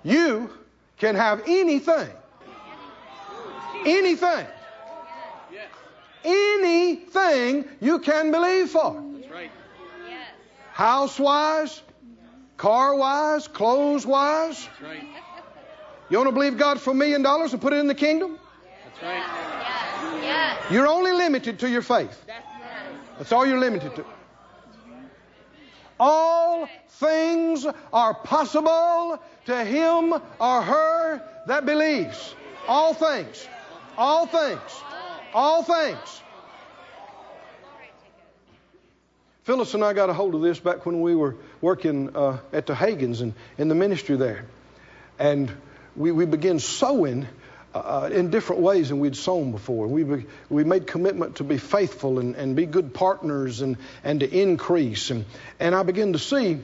You 0.03 0.49
can 0.97 1.15
have 1.15 1.43
anything. 1.47 2.09
Anything. 3.85 4.47
Anything 6.23 7.65
you 7.79 7.99
can 7.99 8.31
believe 8.31 8.69
for. 8.69 9.03
That's 9.15 9.31
right. 9.31 9.51
House 10.73 11.19
wise, 11.19 11.81
car 12.57 12.95
wise, 12.95 13.47
clothes 13.47 14.05
wise. 14.05 14.63
That's 14.65 14.81
right. 14.81 15.03
You 16.09 16.17
want 16.17 16.27
to 16.27 16.33
believe 16.33 16.57
God 16.57 16.79
for 16.79 16.91
a 16.91 16.93
million 16.93 17.21
dollars 17.21 17.53
and 17.53 17.61
put 17.61 17.73
it 17.73 17.77
in 17.77 17.87
the 17.87 17.95
kingdom? 17.95 18.37
That's 18.85 19.03
right. 19.03 20.71
You're 20.71 20.87
only 20.87 21.11
limited 21.11 21.59
to 21.59 21.69
your 21.69 21.81
faith. 21.81 22.25
That's 23.17 23.31
all 23.31 23.45
you're 23.45 23.59
limited 23.59 23.95
to. 23.95 24.05
All 25.99 26.67
things 26.89 27.65
are 27.93 28.13
possible 28.13 29.21
to 29.45 29.63
him 29.63 30.13
or 30.39 30.61
her 30.61 31.21
that 31.47 31.65
believes. 31.65 32.35
All 32.67 32.93
things. 32.93 33.47
All 33.97 34.25
things. 34.25 34.83
All 35.33 35.63
things. 35.63 36.21
Phyllis 39.43 39.73
and 39.73 39.83
I 39.83 39.93
got 39.93 40.09
a 40.09 40.13
hold 40.13 40.35
of 40.35 40.41
this 40.41 40.59
back 40.59 40.85
when 40.85 41.01
we 41.01 41.15
were 41.15 41.35
working 41.61 42.15
uh, 42.15 42.37
at 42.53 42.67
the 42.67 42.73
Hagins 42.73 43.21
and 43.21 43.33
in 43.57 43.69
the 43.69 43.75
ministry 43.75 44.15
there. 44.15 44.45
And 45.17 45.51
we, 45.95 46.11
we 46.11 46.25
began 46.25 46.59
sowing 46.59 47.27
uh, 47.73 48.09
in 48.11 48.29
different 48.29 48.61
ways 48.61 48.89
than 48.89 48.99
we'd 48.99 49.15
sown 49.15 49.51
before. 49.51 49.87
We, 49.87 50.03
be, 50.03 50.25
we 50.49 50.63
made 50.63 50.87
commitment 50.87 51.37
to 51.37 51.43
be 51.43 51.57
faithful 51.57 52.19
and, 52.19 52.35
and 52.35 52.55
be 52.55 52.65
good 52.65 52.93
partners 52.93 53.61
and, 53.61 53.77
and 54.03 54.19
to 54.19 54.29
increase. 54.29 55.09
And, 55.09 55.25
and 55.59 55.73
I 55.73 55.83
began 55.83 56.13
to 56.13 56.19
see 56.19 56.59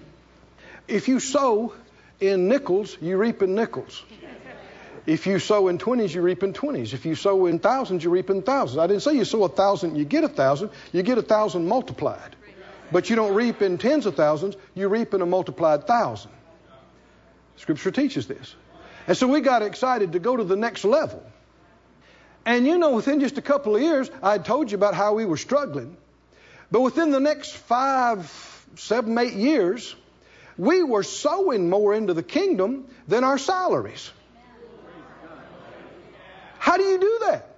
if 0.88 1.08
you 1.08 1.20
sow 1.20 1.74
in 2.20 2.48
nickels, 2.48 2.98
you 3.02 3.18
reap 3.18 3.42
in 3.42 3.56
nickels. 3.56 4.04
If 5.08 5.26
you 5.26 5.40
sow 5.40 5.70
in 5.70 5.78
20s, 5.78 6.14
you 6.14 6.22
reap 6.22 6.44
in 6.44 6.52
20s. 6.52 6.94
If 6.94 7.06
you 7.06 7.16
sow 7.16 7.46
in 7.46 7.60
thousands, 7.60 8.04
you 8.04 8.10
reap 8.10 8.30
in 8.30 8.42
thousands. 8.42 8.78
I 8.78 8.88
didn't 8.88 9.04
say 9.04 9.14
you 9.14 9.24
sow 9.24 9.46
a 9.46 9.50
thousand, 9.50 9.96
you 9.96 10.04
get 10.04 10.26
a 10.26 10.28
thousand. 10.28 10.70
You 10.92 11.02
get 11.02 11.18
a 11.18 11.22
thousand 11.22 11.66
multiplied. 11.66 12.36
But 12.92 13.10
you 13.10 13.16
don't 13.16 13.34
reap 13.34 13.62
in 13.62 13.78
tens 13.78 14.06
of 14.06 14.16
thousands, 14.16 14.58
you 14.76 14.90
reap 14.90 15.14
in 15.14 15.22
a 15.22 15.26
multiplied 15.26 15.88
thousand. 15.88 16.32
Scripture 17.56 17.90
teaches 17.90 18.28
this. 18.28 18.54
And 19.08 19.16
so 19.16 19.28
we 19.28 19.40
got 19.40 19.62
excited 19.62 20.12
to 20.12 20.20
go 20.20 20.36
to 20.36 20.44
the 20.44 20.58
next 20.58 20.84
level. 20.84 21.24
And 22.46 22.68
you 22.68 22.78
know, 22.78 22.92
within 22.92 23.22
just 23.22 23.38
a 23.38 23.42
couple 23.42 23.78
of 23.78 23.82
years, 23.82 24.12
I 24.22 24.40
told 24.40 24.72
you 24.72 24.76
about 24.76 24.94
how 24.94 25.14
we 25.14 25.24
were 25.24 25.38
struggling. 25.38 25.96
But 26.70 26.82
within 26.82 27.12
the 27.12 27.22
next 27.22 27.56
five, 27.56 28.30
seven, 28.76 29.18
eight 29.18 29.36
years, 29.36 29.96
we 30.58 30.84
were 30.84 31.04
sowing 31.04 31.70
more 31.70 31.94
into 31.94 32.14
the 32.14 32.24
kingdom 32.24 32.88
than 33.08 33.24
our 33.24 33.38
salaries. 33.38 34.12
How 36.60 36.78
do 36.78 36.84
you 36.84 37.00
do 37.00 37.20
that? 37.26 37.56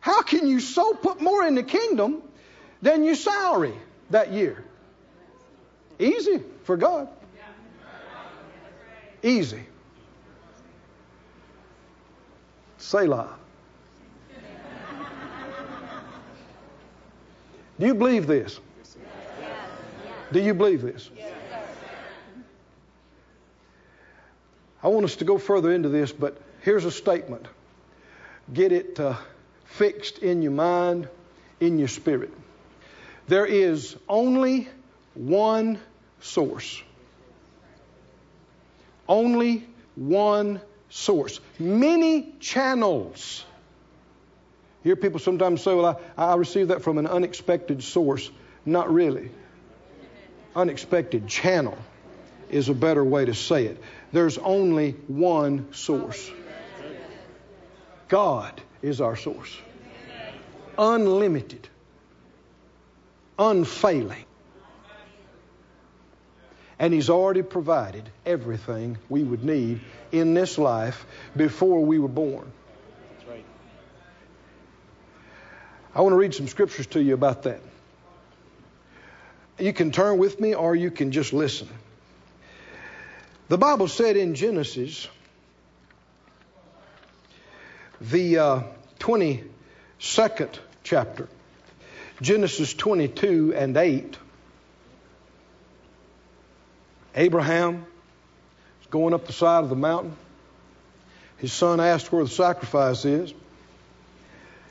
How 0.00 0.22
can 0.22 0.46
you 0.46 0.60
sow 0.60 0.94
put 0.94 1.20
more 1.20 1.44
in 1.44 1.54
the 1.54 1.62
kingdom 1.62 2.22
than 2.82 3.04
your 3.04 3.14
salary 3.14 3.74
that 4.10 4.32
year? 4.32 4.64
Easy 5.98 6.42
for 6.64 6.76
God. 6.76 7.08
Easy. 9.22 9.64
Selah. 12.78 13.36
Do 17.78 17.86
you 17.86 17.94
believe 17.94 18.26
this? 18.26 18.60
Do 20.32 20.40
you 20.40 20.54
believe 20.54 20.82
this? 20.82 21.10
I 24.82 24.88
want 24.88 25.04
us 25.04 25.16
to 25.16 25.24
go 25.24 25.38
further 25.38 25.72
into 25.72 25.88
this, 25.88 26.12
but 26.12 26.40
here's 26.68 26.84
a 26.84 26.90
statement. 26.90 27.46
Get 28.52 28.72
it 28.72 29.00
uh, 29.00 29.14
fixed 29.64 30.18
in 30.18 30.42
your 30.42 30.52
mind, 30.52 31.08
in 31.60 31.78
your 31.78 31.88
spirit. 31.88 32.30
There 33.26 33.46
is 33.46 33.96
only 34.06 34.68
one 35.14 35.80
source. 36.20 36.82
Only 39.08 39.66
one 39.94 40.60
source. 40.90 41.40
Many 41.58 42.34
channels. 42.38 43.46
Hear 44.84 44.94
people 44.94 45.20
sometimes 45.20 45.62
say, 45.62 45.72
Well, 45.72 45.98
I, 46.18 46.22
I 46.22 46.34
received 46.34 46.68
that 46.68 46.82
from 46.82 46.98
an 46.98 47.06
unexpected 47.06 47.82
source. 47.82 48.30
Not 48.66 48.92
really. 48.92 49.30
Unexpected 50.54 51.28
channel 51.28 51.78
is 52.50 52.68
a 52.68 52.74
better 52.74 53.02
way 53.02 53.24
to 53.24 53.32
say 53.32 53.64
it. 53.64 53.82
There's 54.12 54.36
only 54.36 54.90
one 55.06 55.72
source. 55.72 56.30
God 58.08 58.60
is 58.82 59.00
our 59.00 59.16
source. 59.16 59.56
Unlimited. 60.76 61.68
Unfailing. 63.38 64.24
And 66.78 66.94
He's 66.94 67.10
already 67.10 67.42
provided 67.42 68.08
everything 68.24 68.98
we 69.08 69.24
would 69.24 69.44
need 69.44 69.80
in 70.12 70.34
this 70.34 70.58
life 70.58 71.04
before 71.36 71.84
we 71.84 71.98
were 71.98 72.08
born. 72.08 72.50
That's 73.16 73.28
right. 73.28 73.44
I 75.94 76.00
want 76.02 76.12
to 76.12 76.16
read 76.16 76.34
some 76.34 76.46
scriptures 76.46 76.86
to 76.88 77.02
you 77.02 77.14
about 77.14 77.42
that. 77.42 77.60
You 79.58 79.72
can 79.72 79.90
turn 79.90 80.18
with 80.18 80.40
me 80.40 80.54
or 80.54 80.76
you 80.76 80.92
can 80.92 81.10
just 81.10 81.32
listen. 81.32 81.68
The 83.48 83.58
Bible 83.58 83.88
said 83.88 84.16
in 84.16 84.36
Genesis, 84.36 85.08
the 88.00 88.38
uh, 88.38 88.62
22nd 89.00 90.58
chapter, 90.84 91.28
Genesis 92.20 92.74
22 92.74 93.54
and 93.54 93.76
8, 93.76 94.16
Abraham 97.14 97.86
is 98.80 98.86
going 98.90 99.14
up 99.14 99.26
the 99.26 99.32
side 99.32 99.64
of 99.64 99.70
the 99.70 99.76
mountain. 99.76 100.16
His 101.38 101.52
son 101.52 101.80
asked 101.80 102.12
where 102.12 102.24
the 102.24 102.30
sacrifice 102.30 103.04
is. 103.04 103.32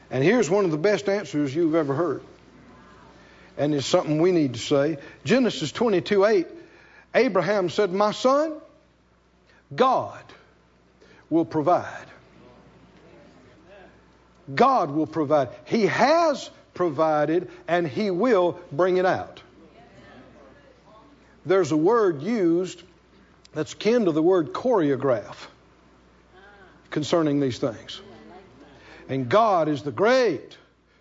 And 0.09 0.23
here's 0.23 0.49
one 0.49 0.65
of 0.65 0.71
the 0.71 0.77
best 0.77 1.09
answers 1.09 1.53
you've 1.53 1.75
ever 1.75 1.93
heard. 1.93 2.21
And 3.57 3.73
it's 3.73 3.87
something 3.87 4.21
we 4.21 4.31
need 4.31 4.53
to 4.53 4.59
say. 4.59 4.97
Genesis 5.25 5.71
22 5.71 6.23
8, 6.23 6.47
Abraham 7.15 7.69
said, 7.69 7.91
My 7.91 8.11
son, 8.11 8.53
God 9.75 10.23
will 11.29 11.45
provide. 11.45 12.05
God 14.53 14.91
will 14.91 15.07
provide. 15.07 15.49
He 15.65 15.87
has 15.87 16.49
provided 16.73 17.49
and 17.67 17.87
He 17.87 18.11
will 18.11 18.59
bring 18.71 18.97
it 18.97 19.05
out. 19.05 19.41
There's 21.45 21.71
a 21.71 21.77
word 21.77 22.21
used 22.21 22.83
that's 23.53 23.73
kin 23.73 24.05
to 24.05 24.11
the 24.11 24.21
word 24.21 24.53
choreograph 24.53 25.47
concerning 26.89 27.39
these 27.39 27.57
things. 27.57 28.01
And 29.09 29.29
God 29.29 29.69
is 29.69 29.83
the 29.83 29.91
great 29.91 30.57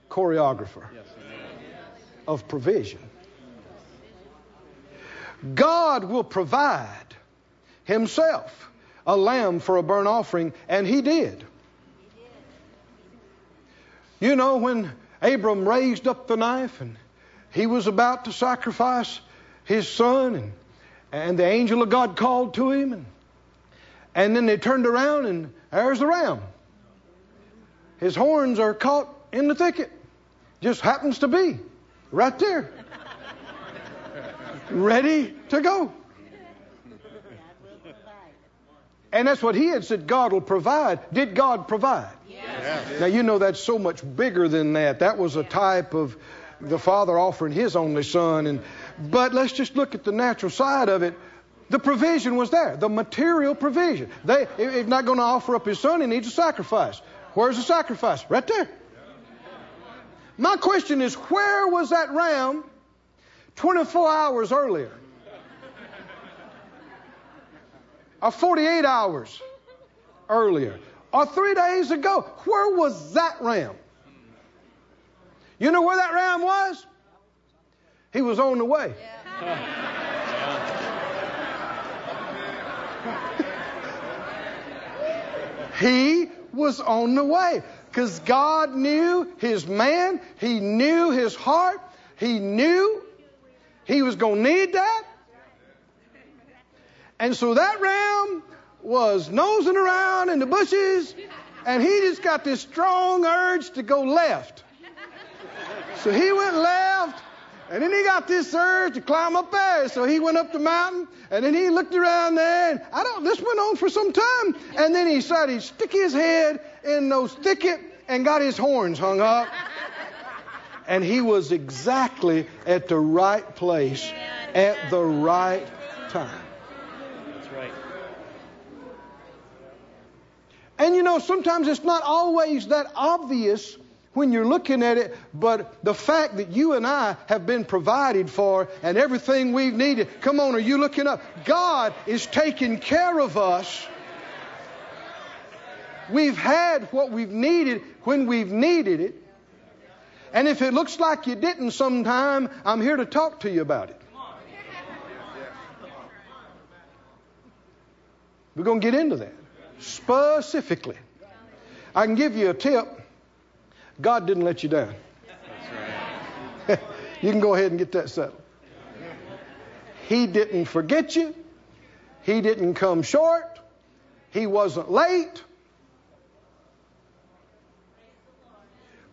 choreographer 0.09 0.85
of 2.29 2.49
provision. 2.49 3.01
God 5.55 6.05
will 6.05 6.25
provide 6.25 7.15
Himself 7.85 8.71
a 9.07 9.17
lamb 9.17 9.61
for 9.61 9.77
a 9.77 9.83
burnt 9.83 10.09
offering, 10.09 10.53
and 10.69 10.87
He 10.87 11.03
did. 11.03 11.45
You 14.21 14.37
know, 14.37 14.57
when 14.57 14.91
Abram 15.21 15.69
raised 15.69 16.09
up 16.09 16.27
the 16.27 16.37
knife 16.37 16.81
and 16.81 16.97
he 17.51 17.67
was 17.67 17.87
about 17.87 18.25
to 18.27 18.33
sacrifice 18.33 19.21
his 19.65 19.89
son, 19.89 20.37
and, 20.37 20.53
and 21.13 21.39
the 21.39 21.45
angel 21.45 21.83
of 21.83 21.91
God 21.91 22.17
called 22.17 22.55
to 22.55 22.71
him, 22.71 22.93
and, 22.93 23.07
and 24.15 24.37
then 24.37 24.47
they 24.47 24.57
turned 24.57 24.87
around, 24.87 25.27
and 25.27 25.53
there's 25.71 25.99
the 25.99 26.07
ram. 26.07 26.41
His 27.99 28.15
horns 28.15 28.59
are 28.59 28.75
caught 28.75 29.09
in 29.33 29.49
the 29.49 29.55
thicket. 29.55 29.91
Just 30.61 30.81
happens 30.81 31.19
to 31.21 31.29
be 31.29 31.59
right 32.11 32.39
there, 32.39 32.71
ready 34.71 35.35
to 35.51 35.61
go. 35.61 35.93
And 39.13 39.29
that's 39.29 39.43
what 39.43 39.55
he 39.55 39.69
had 39.69 39.85
said 39.85 40.07
God 40.07 40.33
will 40.33 40.41
provide. 40.41 41.01
Did 41.13 41.35
God 41.35 41.69
provide? 41.69 42.16
Now, 43.01 43.07
you 43.07 43.23
know 43.23 43.39
that's 43.39 43.61
so 43.61 43.79
much 43.79 44.03
bigger 44.17 44.49
than 44.49 44.73
that. 44.75 45.01
That 45.01 45.19
was 45.19 45.37
a 45.37 45.45
type 45.45 45.95
of 45.95 46.17
the 46.61 46.79
Father 46.79 47.19
offering 47.19 47.53
His 47.53 47.77
only 47.77 48.03
Son. 48.03 48.47
And, 48.47 48.63
but 48.99 49.35
let's 49.35 49.53
just 49.53 49.77
look 49.77 49.95
at 49.95 50.05
the 50.05 50.13
natural 50.13 50.51
side 50.51 50.89
of 50.89 51.03
it. 51.03 51.15
The 51.69 51.79
provision 51.79 52.37
was 52.37 52.51
there, 52.51 52.77
the 52.77 52.89
material 52.89 53.55
provision. 53.55 54.11
They, 54.25 54.47
if 54.59 54.87
not 54.87 55.05
going 55.05 55.19
to 55.19 55.25
offer 55.25 55.57
up 55.57 55.67
His 55.67 55.81
Son, 55.81 56.01
He 56.01 56.07
needs 56.07 56.29
a 56.29 56.31
sacrifice. 56.31 57.01
Where's 57.35 57.57
the 57.57 57.63
sacrifice? 57.63 58.25
Right 58.29 58.47
there. 58.47 58.69
My 60.39 60.57
question 60.57 61.03
is, 61.03 61.15
where 61.15 61.67
was 61.69 61.91
that 61.91 62.11
ram 62.11 62.65
24 63.57 64.11
hours 64.11 64.53
earlier? 64.53 64.93
Or 68.23 68.31
48 68.31 68.85
hours 68.85 69.41
earlier? 70.29 70.79
Or 71.13 71.27
three 71.27 71.55
days 71.55 71.91
ago? 71.91 72.23
Where 72.45 72.77
was 72.77 73.15
that 73.15 73.37
ram? 73.41 73.75
You 75.59 75.71
know 75.71 75.83
where 75.83 75.97
that 75.97 76.13
ram 76.13 76.43
was? 76.43 76.87
He 78.13 78.21
was 78.21 78.39
on 78.39 78.59
the 78.59 78.65
way. 78.65 78.95
he 85.79 86.29
was 86.53 86.81
on 86.81 87.15
the 87.15 87.25
way 87.25 87.63
because 87.89 88.21
God 88.21 88.75
knew 88.75 89.33
his 89.39 89.67
man, 89.67 90.21
he 90.39 90.61
knew 90.61 91.11
his 91.11 91.35
heart, 91.35 91.81
he 92.17 92.39
knew 92.39 93.03
he 93.85 94.03
was 94.03 94.17
going 94.17 94.43
to 94.43 94.51
need 94.51 94.75
that. 94.75 95.05
And 97.19 97.35
so 97.35 97.55
that 97.55 97.81
ram 97.81 98.43
was 98.87 99.29
nosing 99.29 99.77
around 99.77 100.31
in 100.31 100.39
the 100.39 100.47
bushes, 100.47 101.13
and 101.67 101.83
he 101.83 101.89
just 101.89 102.23
got 102.23 102.45
this 102.45 102.61
strong 102.61 103.27
urge 103.27 103.71
to 103.71 103.83
go 103.83 104.03
left. 104.03 104.63
So 105.97 106.13
he 106.13 106.31
went 106.31 106.55
left, 106.55 107.21
and 107.69 107.83
then 107.83 107.91
he 107.93 108.05
got 108.05 108.29
this 108.29 108.55
urge 108.55 108.95
to 108.95 109.01
climb 109.01 109.35
up 109.35 109.51
there. 109.51 109.89
So 109.89 110.05
he 110.05 110.21
went 110.21 110.37
up 110.37 110.53
the 110.53 110.61
mountain, 110.61 111.09
and 111.33 111.45
then 111.45 111.53
he 111.53 111.69
looked 111.69 111.97
around 111.97 112.37
there, 112.37 112.71
and 112.71 112.81
I 112.93 113.03
don't. 113.03 113.25
This 113.25 113.41
went 113.41 113.59
on 113.59 113.75
for 113.75 113.89
some 113.89 114.13
time, 114.13 114.55
and 114.79 114.95
then 114.95 115.09
he 115.09 115.21
started 115.21 115.55
to 115.55 115.67
stick 115.67 115.91
his 115.91 116.13
head 116.13 116.61
in 116.85 117.09
those 117.09 117.33
thicket 117.33 117.81
and 118.07 118.25
got 118.25 118.41
his 118.41 118.57
horns 118.57 119.01
hung 119.01 119.21
up. 119.21 119.49
And 120.87 121.03
he 121.03 121.21
was 121.21 121.51
exactly 121.51 122.47
at 122.65 122.87
the 122.87 122.99
right 122.99 123.57
place 123.57 124.13
at 124.55 124.91
the 124.91 125.03
right 125.03 125.67
time. 126.11 126.41
That's 127.35 127.53
right. 127.53 127.73
And 130.79 130.95
you 130.95 131.03
know, 131.03 131.19
sometimes 131.19 131.69
it's 131.69 131.85
not 131.85 132.03
always 132.03 132.69
that 132.69 132.93
obvious 132.95 133.77
when 134.13 134.33
you're 134.33 134.47
looking 134.47 134.83
at 134.83 134.97
it, 134.97 135.17
but 135.35 135.85
the 135.85 135.95
fact 135.95 136.39
that 136.39 136.51
you 136.51 136.73
and 136.73 136.87
I 136.87 137.17
have 137.27 137.47
been 137.47 137.65
provided 137.65 138.31
for 138.31 138.69
and 138.83 138.97
everything 138.97 139.53
we've 139.53 139.75
needed. 139.75 140.09
Come 140.21 140.41
on, 140.41 140.55
are 140.55 140.59
you 140.59 140.79
looking 140.79 141.07
up? 141.07 141.21
God 141.45 141.95
is 142.07 142.27
taking 142.27 142.79
care 142.79 143.19
of 143.21 143.37
us. 143.37 143.87
We've 146.11 146.37
had 146.37 146.85
what 146.93 147.11
we've 147.11 147.31
needed 147.31 147.83
when 148.05 148.27
we've 148.27 148.51
needed 148.51 149.01
it. 149.01 149.23
And 150.33 150.49
if 150.49 150.63
it 150.63 150.73
looks 150.73 150.99
like 151.01 151.27
you 151.27 151.35
didn't 151.35 151.73
sometime, 151.73 152.49
I'm 152.65 152.81
here 152.81 152.97
to 152.97 153.07
talk 153.07 153.41
to 153.41 153.51
you 153.51 153.63
about 153.63 153.91
it. 153.91 154.01
We're 158.55 158.65
going 158.65 158.81
to 158.81 158.91
get 158.91 158.99
into 158.99 159.17
that 159.17 159.46
specifically. 159.79 160.97
I 161.95 162.05
can 162.05 162.15
give 162.15 162.37
you 162.37 162.51
a 162.51 162.55
tip 162.55 162.97
God 164.01 164.27
didn't 164.27 164.45
let 164.45 164.63
you 164.63 164.69
down. 164.69 164.95
You 167.23 167.31
can 167.31 167.41
go 167.41 167.55
ahead 167.55 167.71
and 167.71 167.79
get 167.79 167.93
that 167.93 168.11
settled. 168.11 168.43
He 170.07 170.27
didn't 170.27 170.67
forget 170.67 171.17
you. 171.17 171.35
He 172.23 172.43
didn't 172.43 172.75
come 172.75 173.03
short. 173.03 173.59
He 174.33 174.47
wasn't 174.47 174.91
late. 174.91 175.43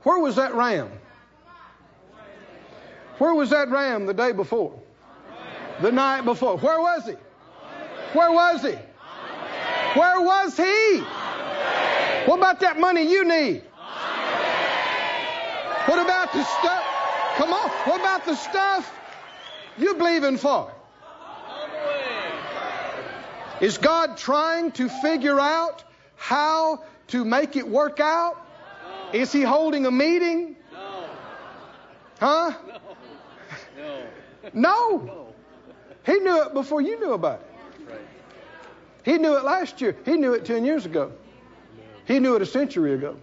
Where 0.02 0.20
was 0.20 0.36
that 0.36 0.54
ram? 0.54 0.92
Where 3.20 3.34
was 3.34 3.52
that 3.52 3.70
ram 3.70 4.06
the 4.06 4.14
day 4.14 4.34
before? 4.34 4.78
The 5.82 5.92
night 5.92 6.26
before. 6.26 6.58
Where 6.58 6.82
was 6.82 7.06
he? 7.06 7.16
Where 8.12 8.32
was 8.34 8.64
he? 8.64 8.76
Where 9.96 10.22
was 10.22 10.58
he? 10.58 11.00
What 12.26 12.38
about 12.38 12.62
that 12.62 12.80
money 12.80 13.12
you 13.12 13.26
need? 13.26 13.64
What 15.86 16.00
about 16.00 16.32
the 16.34 16.44
stuff? 16.44 16.84
Come 17.36 17.54
on. 17.54 17.70
What 17.70 18.00
about 18.00 18.26
the 18.26 18.36
stuff 18.36 18.92
you're 19.78 19.96
believing 19.96 20.38
for? 20.38 20.72
Is 23.62 23.78
God 23.78 24.18
trying 24.18 24.72
to 24.74 24.90
figure 24.90 25.40
out 25.40 25.84
how 26.16 26.84
to 27.08 27.24
make 27.24 27.56
it 27.56 27.68
work 27.68 28.00
out? 28.00 28.38
Is 29.14 29.32
He 29.32 29.42
holding 29.42 29.86
a 29.86 29.92
meeting? 29.92 30.56
No. 30.72 31.06
Huh? 32.20 32.54
No. 33.78 34.04
No. 34.54 34.98
No. 35.06 35.28
He 36.06 36.20
knew 36.20 36.44
it 36.44 36.54
before 36.54 36.82
you 36.82 37.00
knew 37.00 37.14
about 37.14 37.42
it. 37.42 37.53
He 39.04 39.18
knew 39.18 39.36
it 39.38 39.44
last 39.44 39.82
year. 39.82 39.96
He 40.06 40.14
knew 40.14 40.34
it 40.34 40.46
10 40.46 40.66
years 40.66 40.86
ago. 40.86 41.12
He 42.06 42.20
knew 42.20 42.36
it 42.36 42.42
a 42.42 42.46
century 42.46 42.94
ago. 42.94 43.18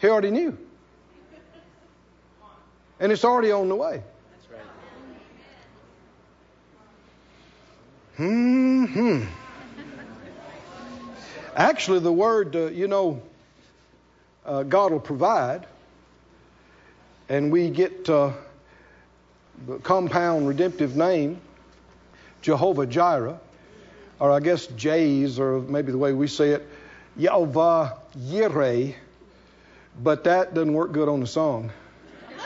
He 0.00 0.08
already 0.08 0.30
knew. 0.30 0.56
And 3.00 3.12
it's 3.12 3.24
already 3.24 3.52
on 3.52 3.68
the 3.68 3.74
way. 3.74 4.02
Hmm. 8.16 9.24
Actually, 11.54 12.00
the 12.00 12.12
word, 12.12 12.54
uh, 12.56 12.66
you 12.66 12.88
know, 12.88 13.22
uh, 14.44 14.64
God 14.64 14.92
will 14.92 15.00
provide, 15.00 15.66
and 17.28 17.52
we 17.52 17.70
get 17.70 18.08
uh, 18.08 18.32
the 19.66 19.78
compound 19.78 20.48
redemptive 20.48 20.96
name, 20.96 21.40
Jehovah 22.42 22.86
Jireh, 22.86 23.38
or 24.20 24.30
I 24.32 24.40
guess 24.40 24.66
J's, 24.66 25.38
or 25.38 25.60
maybe 25.60 25.92
the 25.92 25.98
way 25.98 26.12
we 26.12 26.26
say 26.26 26.50
it, 26.50 26.66
Yehovah 27.18 27.96
Yireh, 28.18 28.94
but 30.02 30.24
that 30.24 30.54
doesn't 30.54 30.72
work 30.72 30.92
good 30.92 31.08
on 31.08 31.20
the 31.20 31.26
song. 31.26 31.72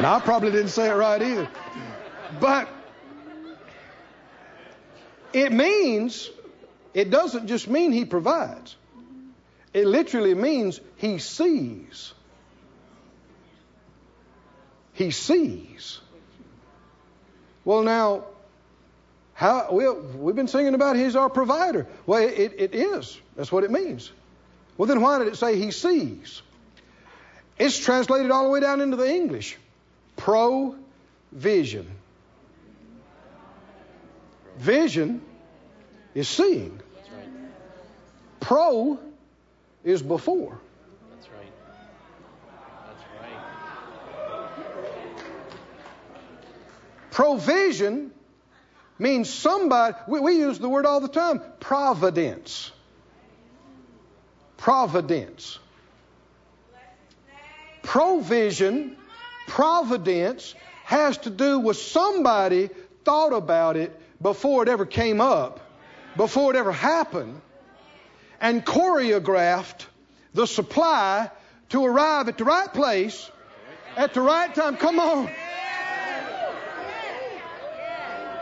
now, 0.00 0.14
I 0.14 0.20
probably 0.24 0.50
didn't 0.50 0.68
say 0.68 0.88
it 0.90 0.94
right 0.94 1.20
either. 1.20 1.48
But 2.40 2.68
it 5.32 5.52
means, 5.52 6.30
it 6.94 7.10
doesn't 7.10 7.46
just 7.46 7.68
mean 7.68 7.92
He 7.92 8.04
provides. 8.04 8.76
It 9.72 9.86
literally 9.86 10.34
means 10.34 10.80
he 10.96 11.18
sees. 11.18 12.12
He 14.94 15.12
sees. 15.12 16.00
Well, 17.64 17.82
now, 17.82 18.24
how 19.34 19.68
we, 19.72 19.88
we've 19.88 20.36
been 20.36 20.48
singing 20.48 20.74
about 20.74 20.96
he's 20.96 21.16
our 21.16 21.28
provider. 21.28 21.86
Well, 22.06 22.22
it, 22.22 22.54
it 22.58 22.74
is. 22.74 23.18
That's 23.36 23.52
what 23.52 23.64
it 23.64 23.70
means. 23.70 24.10
Well, 24.76 24.86
then 24.86 25.00
why 25.00 25.18
did 25.18 25.28
it 25.28 25.36
say 25.36 25.56
he 25.56 25.70
sees? 25.70 26.42
It's 27.58 27.78
translated 27.78 28.30
all 28.30 28.44
the 28.44 28.50
way 28.50 28.60
down 28.60 28.80
into 28.80 28.96
the 28.96 29.10
English. 29.10 29.58
Provision. 30.16 31.86
Vision 34.56 35.22
is 36.14 36.28
seeing. 36.28 36.80
Pro 38.40 38.98
is 39.84 40.02
before. 40.02 40.58
That's 41.10 41.28
right. 41.28 41.52
That's 42.86 43.04
right. 43.20 43.40
Provision 47.10 48.12
means 48.98 49.30
somebody, 49.30 49.96
we, 50.06 50.20
we 50.20 50.36
use 50.36 50.58
the 50.58 50.68
word 50.68 50.86
all 50.86 51.00
the 51.00 51.08
time 51.08 51.40
providence. 51.58 52.70
Providence. 54.56 55.58
Provision, 57.82 58.96
providence 59.46 60.54
has 60.84 61.16
to 61.18 61.30
do 61.30 61.58
with 61.58 61.76
somebody 61.76 62.68
thought 63.04 63.32
about 63.32 63.76
it 63.76 63.98
before 64.20 64.62
it 64.62 64.68
ever 64.68 64.84
came 64.84 65.20
up, 65.20 65.60
before 66.16 66.54
it 66.54 66.58
ever 66.58 66.72
happened, 66.72 67.40
and 68.40 68.64
choreographed 68.64 69.86
the 70.34 70.46
supply 70.46 71.30
to 71.70 71.84
arrive 71.84 72.28
at 72.28 72.38
the 72.38 72.44
right 72.44 72.72
place 72.72 73.30
at 73.96 74.14
the 74.14 74.20
right 74.20 74.54
time. 74.54 74.76
Come 74.76 74.98
on. 74.98 75.30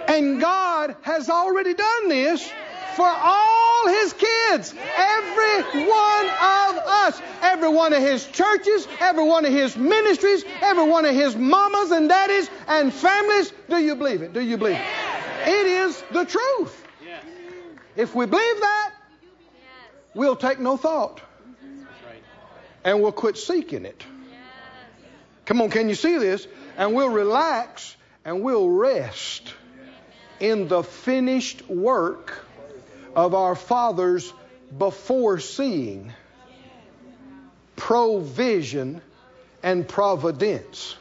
And 0.08 0.40
God 0.40 0.96
has 1.02 1.28
already 1.28 1.74
done 1.74 2.08
this 2.08 2.50
for 2.96 3.06
all 3.06 3.88
His 3.88 4.14
kids. 4.14 4.74
Every 4.96 5.82
one 5.82 6.26
of 6.26 6.78
us. 6.78 7.22
Every 7.42 7.68
one 7.68 7.92
of 7.92 8.02
His 8.02 8.26
churches, 8.26 8.88
every 9.00 9.24
one 9.24 9.44
of 9.44 9.52
His 9.52 9.76
ministries, 9.76 10.44
every 10.62 10.88
one 10.88 11.04
of 11.04 11.14
His 11.14 11.36
mamas 11.36 11.90
and 11.90 12.08
daddies 12.08 12.50
and 12.66 12.92
families. 12.92 13.52
Do 13.68 13.76
you 13.76 13.94
believe 13.94 14.22
it? 14.22 14.32
Do 14.32 14.40
you 14.40 14.56
believe 14.56 14.76
it? 14.76 15.48
It 15.48 15.66
is 15.66 16.02
the 16.10 16.24
truth. 16.24 16.84
If 17.94 18.14
we 18.14 18.26
believe 18.26 18.60
that, 18.60 18.94
we'll 20.14 20.36
take 20.36 20.58
no 20.58 20.76
thought 20.76 21.20
and 22.84 23.02
we'll 23.02 23.12
quit 23.12 23.36
seeking 23.36 23.84
it. 23.84 24.04
Come 25.44 25.60
on, 25.62 25.70
can 25.70 25.88
you 25.88 25.94
see 25.94 26.16
this? 26.18 26.46
And 26.76 26.94
we'll 26.94 27.08
relax 27.08 27.96
and 28.24 28.42
we'll 28.42 28.68
rest 28.68 29.54
in 30.40 30.68
the 30.68 30.82
finished 30.82 31.68
work 31.68 32.44
of 33.14 33.34
our 33.34 33.54
fathers 33.54 34.32
before 34.76 35.38
seeing 35.40 36.12
provision 37.76 39.00
and 39.62 39.88
providence. 39.88 40.96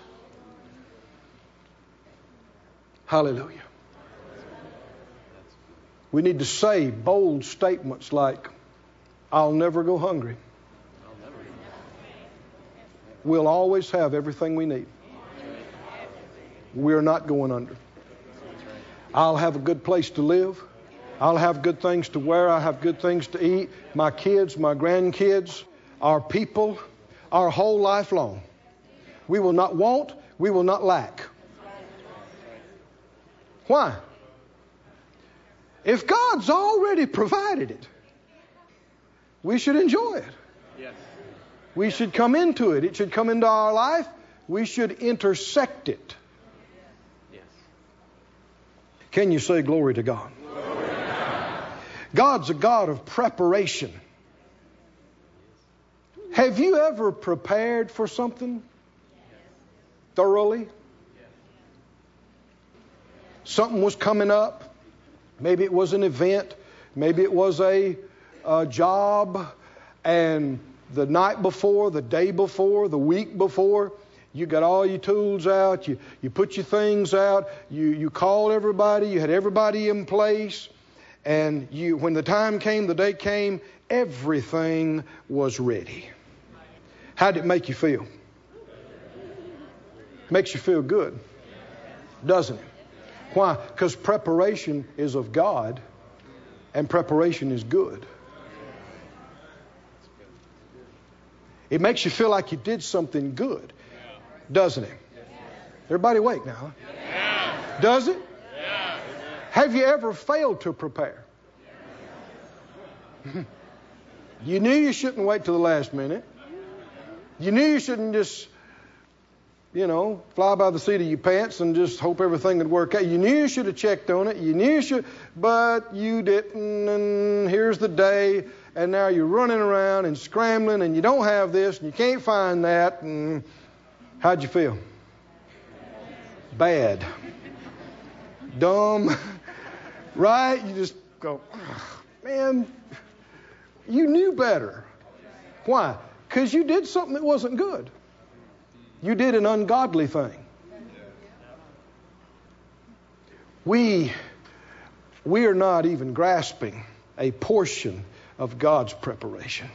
Hallelujah. 3.06 3.62
We 6.12 6.22
need 6.22 6.40
to 6.40 6.46
say 6.46 6.90
bold 6.90 7.46
statements 7.46 8.14
like, 8.14 8.50
I'll 9.32 9.52
never 9.52 9.84
go 9.84 9.98
hungry. 9.98 10.38
We'll 13.24 13.48
always 13.48 13.92
have 13.92 14.14
everything 14.14 14.56
we 14.56 14.66
need. 14.66 14.88
We're 16.74 17.02
not 17.02 17.28
going 17.28 17.52
under. 17.52 17.76
I'll 19.18 19.36
have 19.36 19.56
a 19.56 19.60
good 19.60 19.84
place 19.84 20.12
to 20.12 20.22
live. 20.22 20.64
I'll 21.20 21.38
have 21.38 21.64
good 21.64 21.82
things 21.82 22.10
to 22.10 22.20
wear. 22.20 22.50
I'll 22.50 22.62
have 22.62 22.82
good 22.82 23.02
things 23.02 23.26
to 23.30 23.44
eat. 23.44 23.72
My 23.96 24.12
kids, 24.12 24.58
my 24.60 24.76
grandkids, 24.76 25.64
our 26.00 26.22
people, 26.22 26.78
our 27.32 27.50
whole 27.50 27.80
life 27.80 28.12
long. 28.12 28.44
We 29.28 29.40
will 29.40 29.54
not 29.54 29.76
want, 29.76 30.14
we 30.38 30.52
will 30.52 30.62
not 30.62 30.84
lack. 30.84 31.24
Why? 33.66 33.96
If 35.84 36.06
God's 36.06 36.52
already 36.52 37.08
provided 37.08 37.72
it, 37.72 37.88
we 39.42 39.58
should 39.58 39.78
enjoy 39.78 40.18
it. 40.18 40.34
Yes. 40.80 40.94
We 41.74 41.90
should 41.90 42.14
come 42.14 42.36
into 42.36 42.74
it. 42.74 42.84
It 42.84 42.96
should 42.96 43.12
come 43.12 43.32
into 43.32 43.48
our 43.48 43.74
life. 43.74 44.08
We 44.48 44.66
should 44.66 44.92
intersect 44.92 45.90
it. 45.90 46.16
Can 49.12 49.32
you 49.32 49.40
say 49.40 49.62
glory 49.62 49.94
to 49.96 50.04
God? 50.04 50.32
God's 52.14 52.50
a 52.50 52.54
God 52.54 52.90
of 52.90 53.06
preparation. 53.06 53.92
Have 56.34 56.60
you 56.60 56.78
ever 56.78 57.12
prepared 57.12 57.92
for 57.92 58.08
something 58.08 58.64
thoroughly? 60.16 60.68
Something 63.44 63.82
was 63.82 63.96
coming 63.96 64.30
up. 64.30 64.76
Maybe 65.40 65.64
it 65.64 65.72
was 65.72 65.94
an 65.94 66.04
event. 66.04 66.54
Maybe 66.96 67.24
it 67.24 67.32
was 67.32 67.62
a, 67.62 67.98
a 68.46 68.66
job. 68.66 69.54
And 70.04 70.60
the 70.94 71.06
night 71.06 71.42
before, 71.42 71.92
the 71.92 72.02
day 72.02 72.32
before, 72.32 72.88
the 72.88 72.98
week 72.98 73.38
before, 73.38 73.94
you 74.38 74.46
got 74.46 74.64
all 74.64 74.86
your 74.86 75.00
tools 75.00 75.48
out. 75.48 75.88
You, 75.88 75.98
you 76.22 76.30
put 76.30 76.58
your 76.58 76.66
things 76.66 77.14
out. 77.14 77.50
You, 77.70 77.88
you 77.88 78.10
called 78.10 78.52
everybody. 78.52 79.08
You 79.08 79.20
had 79.20 79.30
everybody 79.30 79.90
in 79.90 80.06
place. 80.06 80.70
And 81.26 81.68
you, 81.72 81.98
when 81.98 82.14
the 82.14 82.24
time 82.24 82.60
came, 82.60 82.88
the 82.88 82.96
day 82.96 83.14
came, 83.14 83.62
everything 83.90 85.04
was 85.28 85.60
ready. 85.60 86.10
How 87.16 87.32
did 87.32 87.44
it 87.44 87.48
make 87.48 87.68
you 87.68 87.76
feel? 87.76 88.06
Makes 90.30 90.54
you 90.54 90.60
feel 90.60 90.82
good, 90.82 91.18
doesn't 92.26 92.58
it? 92.58 92.66
Why? 93.34 93.56
Because 93.56 93.96
preparation 93.96 94.86
is 94.98 95.16
of 95.16 95.32
God, 95.32 95.82
and 96.74 96.90
preparation 96.90 97.52
is 97.52 97.64
good. 97.64 98.06
It 101.70 101.82
makes 101.82 102.06
you 102.06 102.12
feel 102.12 102.30
like 102.30 102.52
you 102.52 102.58
did 102.58 102.84
something 102.84 103.36
good, 103.36 103.74
doesn't 104.52 104.84
it? 104.84 104.98
Everybody 105.86 106.20
awake 106.20 106.46
now? 106.46 106.74
Does 107.82 108.08
it? 108.08 108.18
Have 109.52 109.76
you 109.76 109.86
ever 109.86 110.14
failed 110.14 110.62
to 110.62 110.74
prepare? 110.74 111.24
you 114.46 114.60
knew 114.60 114.74
you 114.74 114.94
shouldn't 114.94 115.26
wait 115.26 115.46
till 115.46 115.54
the 115.54 115.60
last 115.60 115.94
minute. 115.94 116.24
You 117.40 117.52
knew 117.52 117.66
you 117.66 117.80
shouldn't 117.80 118.14
just, 118.14 118.48
you 119.74 119.88
know, 119.88 120.24
fly 120.36 120.56
by 120.56 120.72
the 120.72 120.80
seat 120.80 121.02
of 121.02 121.08
your 121.08 121.18
pants 121.18 121.60
and 121.60 121.76
just 121.76 122.00
hope 122.00 122.20
everything 122.20 122.58
would 122.58 122.70
work 122.70 122.96
out. 122.96 123.06
You 123.06 123.18
knew 123.18 123.36
you 123.36 123.48
should 123.48 123.68
have 123.68 123.76
checked 123.76 124.10
on 124.10 124.28
it. 124.28 124.38
You 124.38 124.54
knew 124.54 124.74
you 124.74 124.82
should, 124.82 125.06
but 125.36 125.94
you 125.94 126.22
didn't. 126.22 126.90
And 126.90 127.50
here's 127.50 127.78
the 127.78 127.88
day, 127.88 128.46
and 128.76 128.92
now 128.92 129.08
you're 129.08 129.26
running 129.26 129.60
around 129.60 130.06
and 130.06 130.18
scrambling, 130.18 130.82
and 130.82 130.96
you 130.96 131.02
don't 131.02 131.24
have 131.24 131.52
this, 131.52 131.78
and 131.78 131.86
you 131.86 131.92
can't 131.92 132.22
find 132.22 132.66
that. 132.66 133.02
And 133.02 133.44
how'd 134.20 134.42
you 134.42 134.50
feel? 134.50 134.78
Bad. 136.58 137.06
Dumb. 138.58 139.16
right? 140.16 140.64
You 140.66 140.74
just 140.74 140.96
go, 141.20 141.42
man, 142.24 142.68
you 143.88 144.08
knew 144.08 144.34
better. 144.34 144.84
Why? 145.66 145.96
Because 146.28 146.54
you 146.54 146.64
did 146.64 146.88
something 146.88 147.14
that 147.14 147.24
wasn't 147.24 147.58
good. 147.58 147.90
You 149.02 149.16
did 149.16 149.36
an 149.36 149.46
ungodly 149.46 150.08
thing. 150.08 150.44
We, 153.64 154.14
we 155.26 155.46
are 155.46 155.54
not 155.54 155.86
even 155.86 156.14
grasping 156.14 156.84
a 157.18 157.32
portion 157.32 158.06
of 158.40 158.58
God's 158.58 158.94
preparation. 158.94 159.70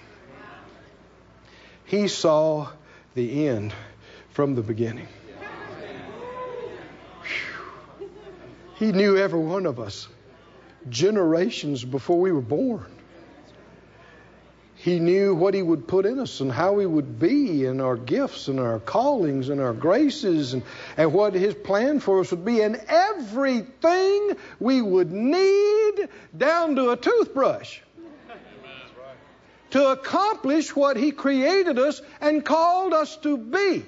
He 1.85 2.09
saw 2.09 2.69
the 3.15 3.49
end 3.49 3.75
from 4.33 4.55
the 4.55 4.63
beginning. 4.63 5.09
Whew. 7.99 8.11
He 8.77 8.93
knew 8.93 9.17
every 9.17 9.41
one 9.41 9.67
of 9.67 9.79
us 9.79 10.09
generations 10.89 11.85
before 11.85 12.19
we 12.19 12.33
were 12.33 12.41
born. 12.41 12.87
He 14.75 14.99
knew 14.99 15.33
what 15.35 15.55
He 15.55 15.63
would 15.63 15.87
put 15.87 16.07
in 16.07 16.19
us 16.19 16.41
and 16.41 16.51
how 16.51 16.73
we 16.73 16.87
would 16.87 17.21
be 17.21 17.67
and 17.67 17.81
our 17.81 17.97
gifts 17.97 18.49
and 18.49 18.59
our 18.59 18.81
callings 18.81 19.49
and 19.49 19.61
our 19.61 19.73
graces 19.73 20.55
and, 20.55 20.65
and 20.97 21.13
what 21.13 21.35
His 21.35 21.55
plan 21.55 22.01
for 22.01 22.19
us 22.19 22.33
would 22.33 22.45
be 22.45 22.63
and 22.63 22.83
everything 22.89 24.33
we 24.59 24.83
would 24.83 25.13
need 25.13 26.09
down 26.37 26.75
to 26.75 26.91
a 26.91 26.97
toothbrush. 26.97 27.79
to 29.71 29.89
accomplish 29.89 30.75
what 30.75 30.97
He 30.97 31.13
created 31.13 31.79
us 31.79 32.03
and 32.21 32.45
called 32.45 32.93
us 32.93 33.17
to 33.19 33.37
be. 33.37 33.85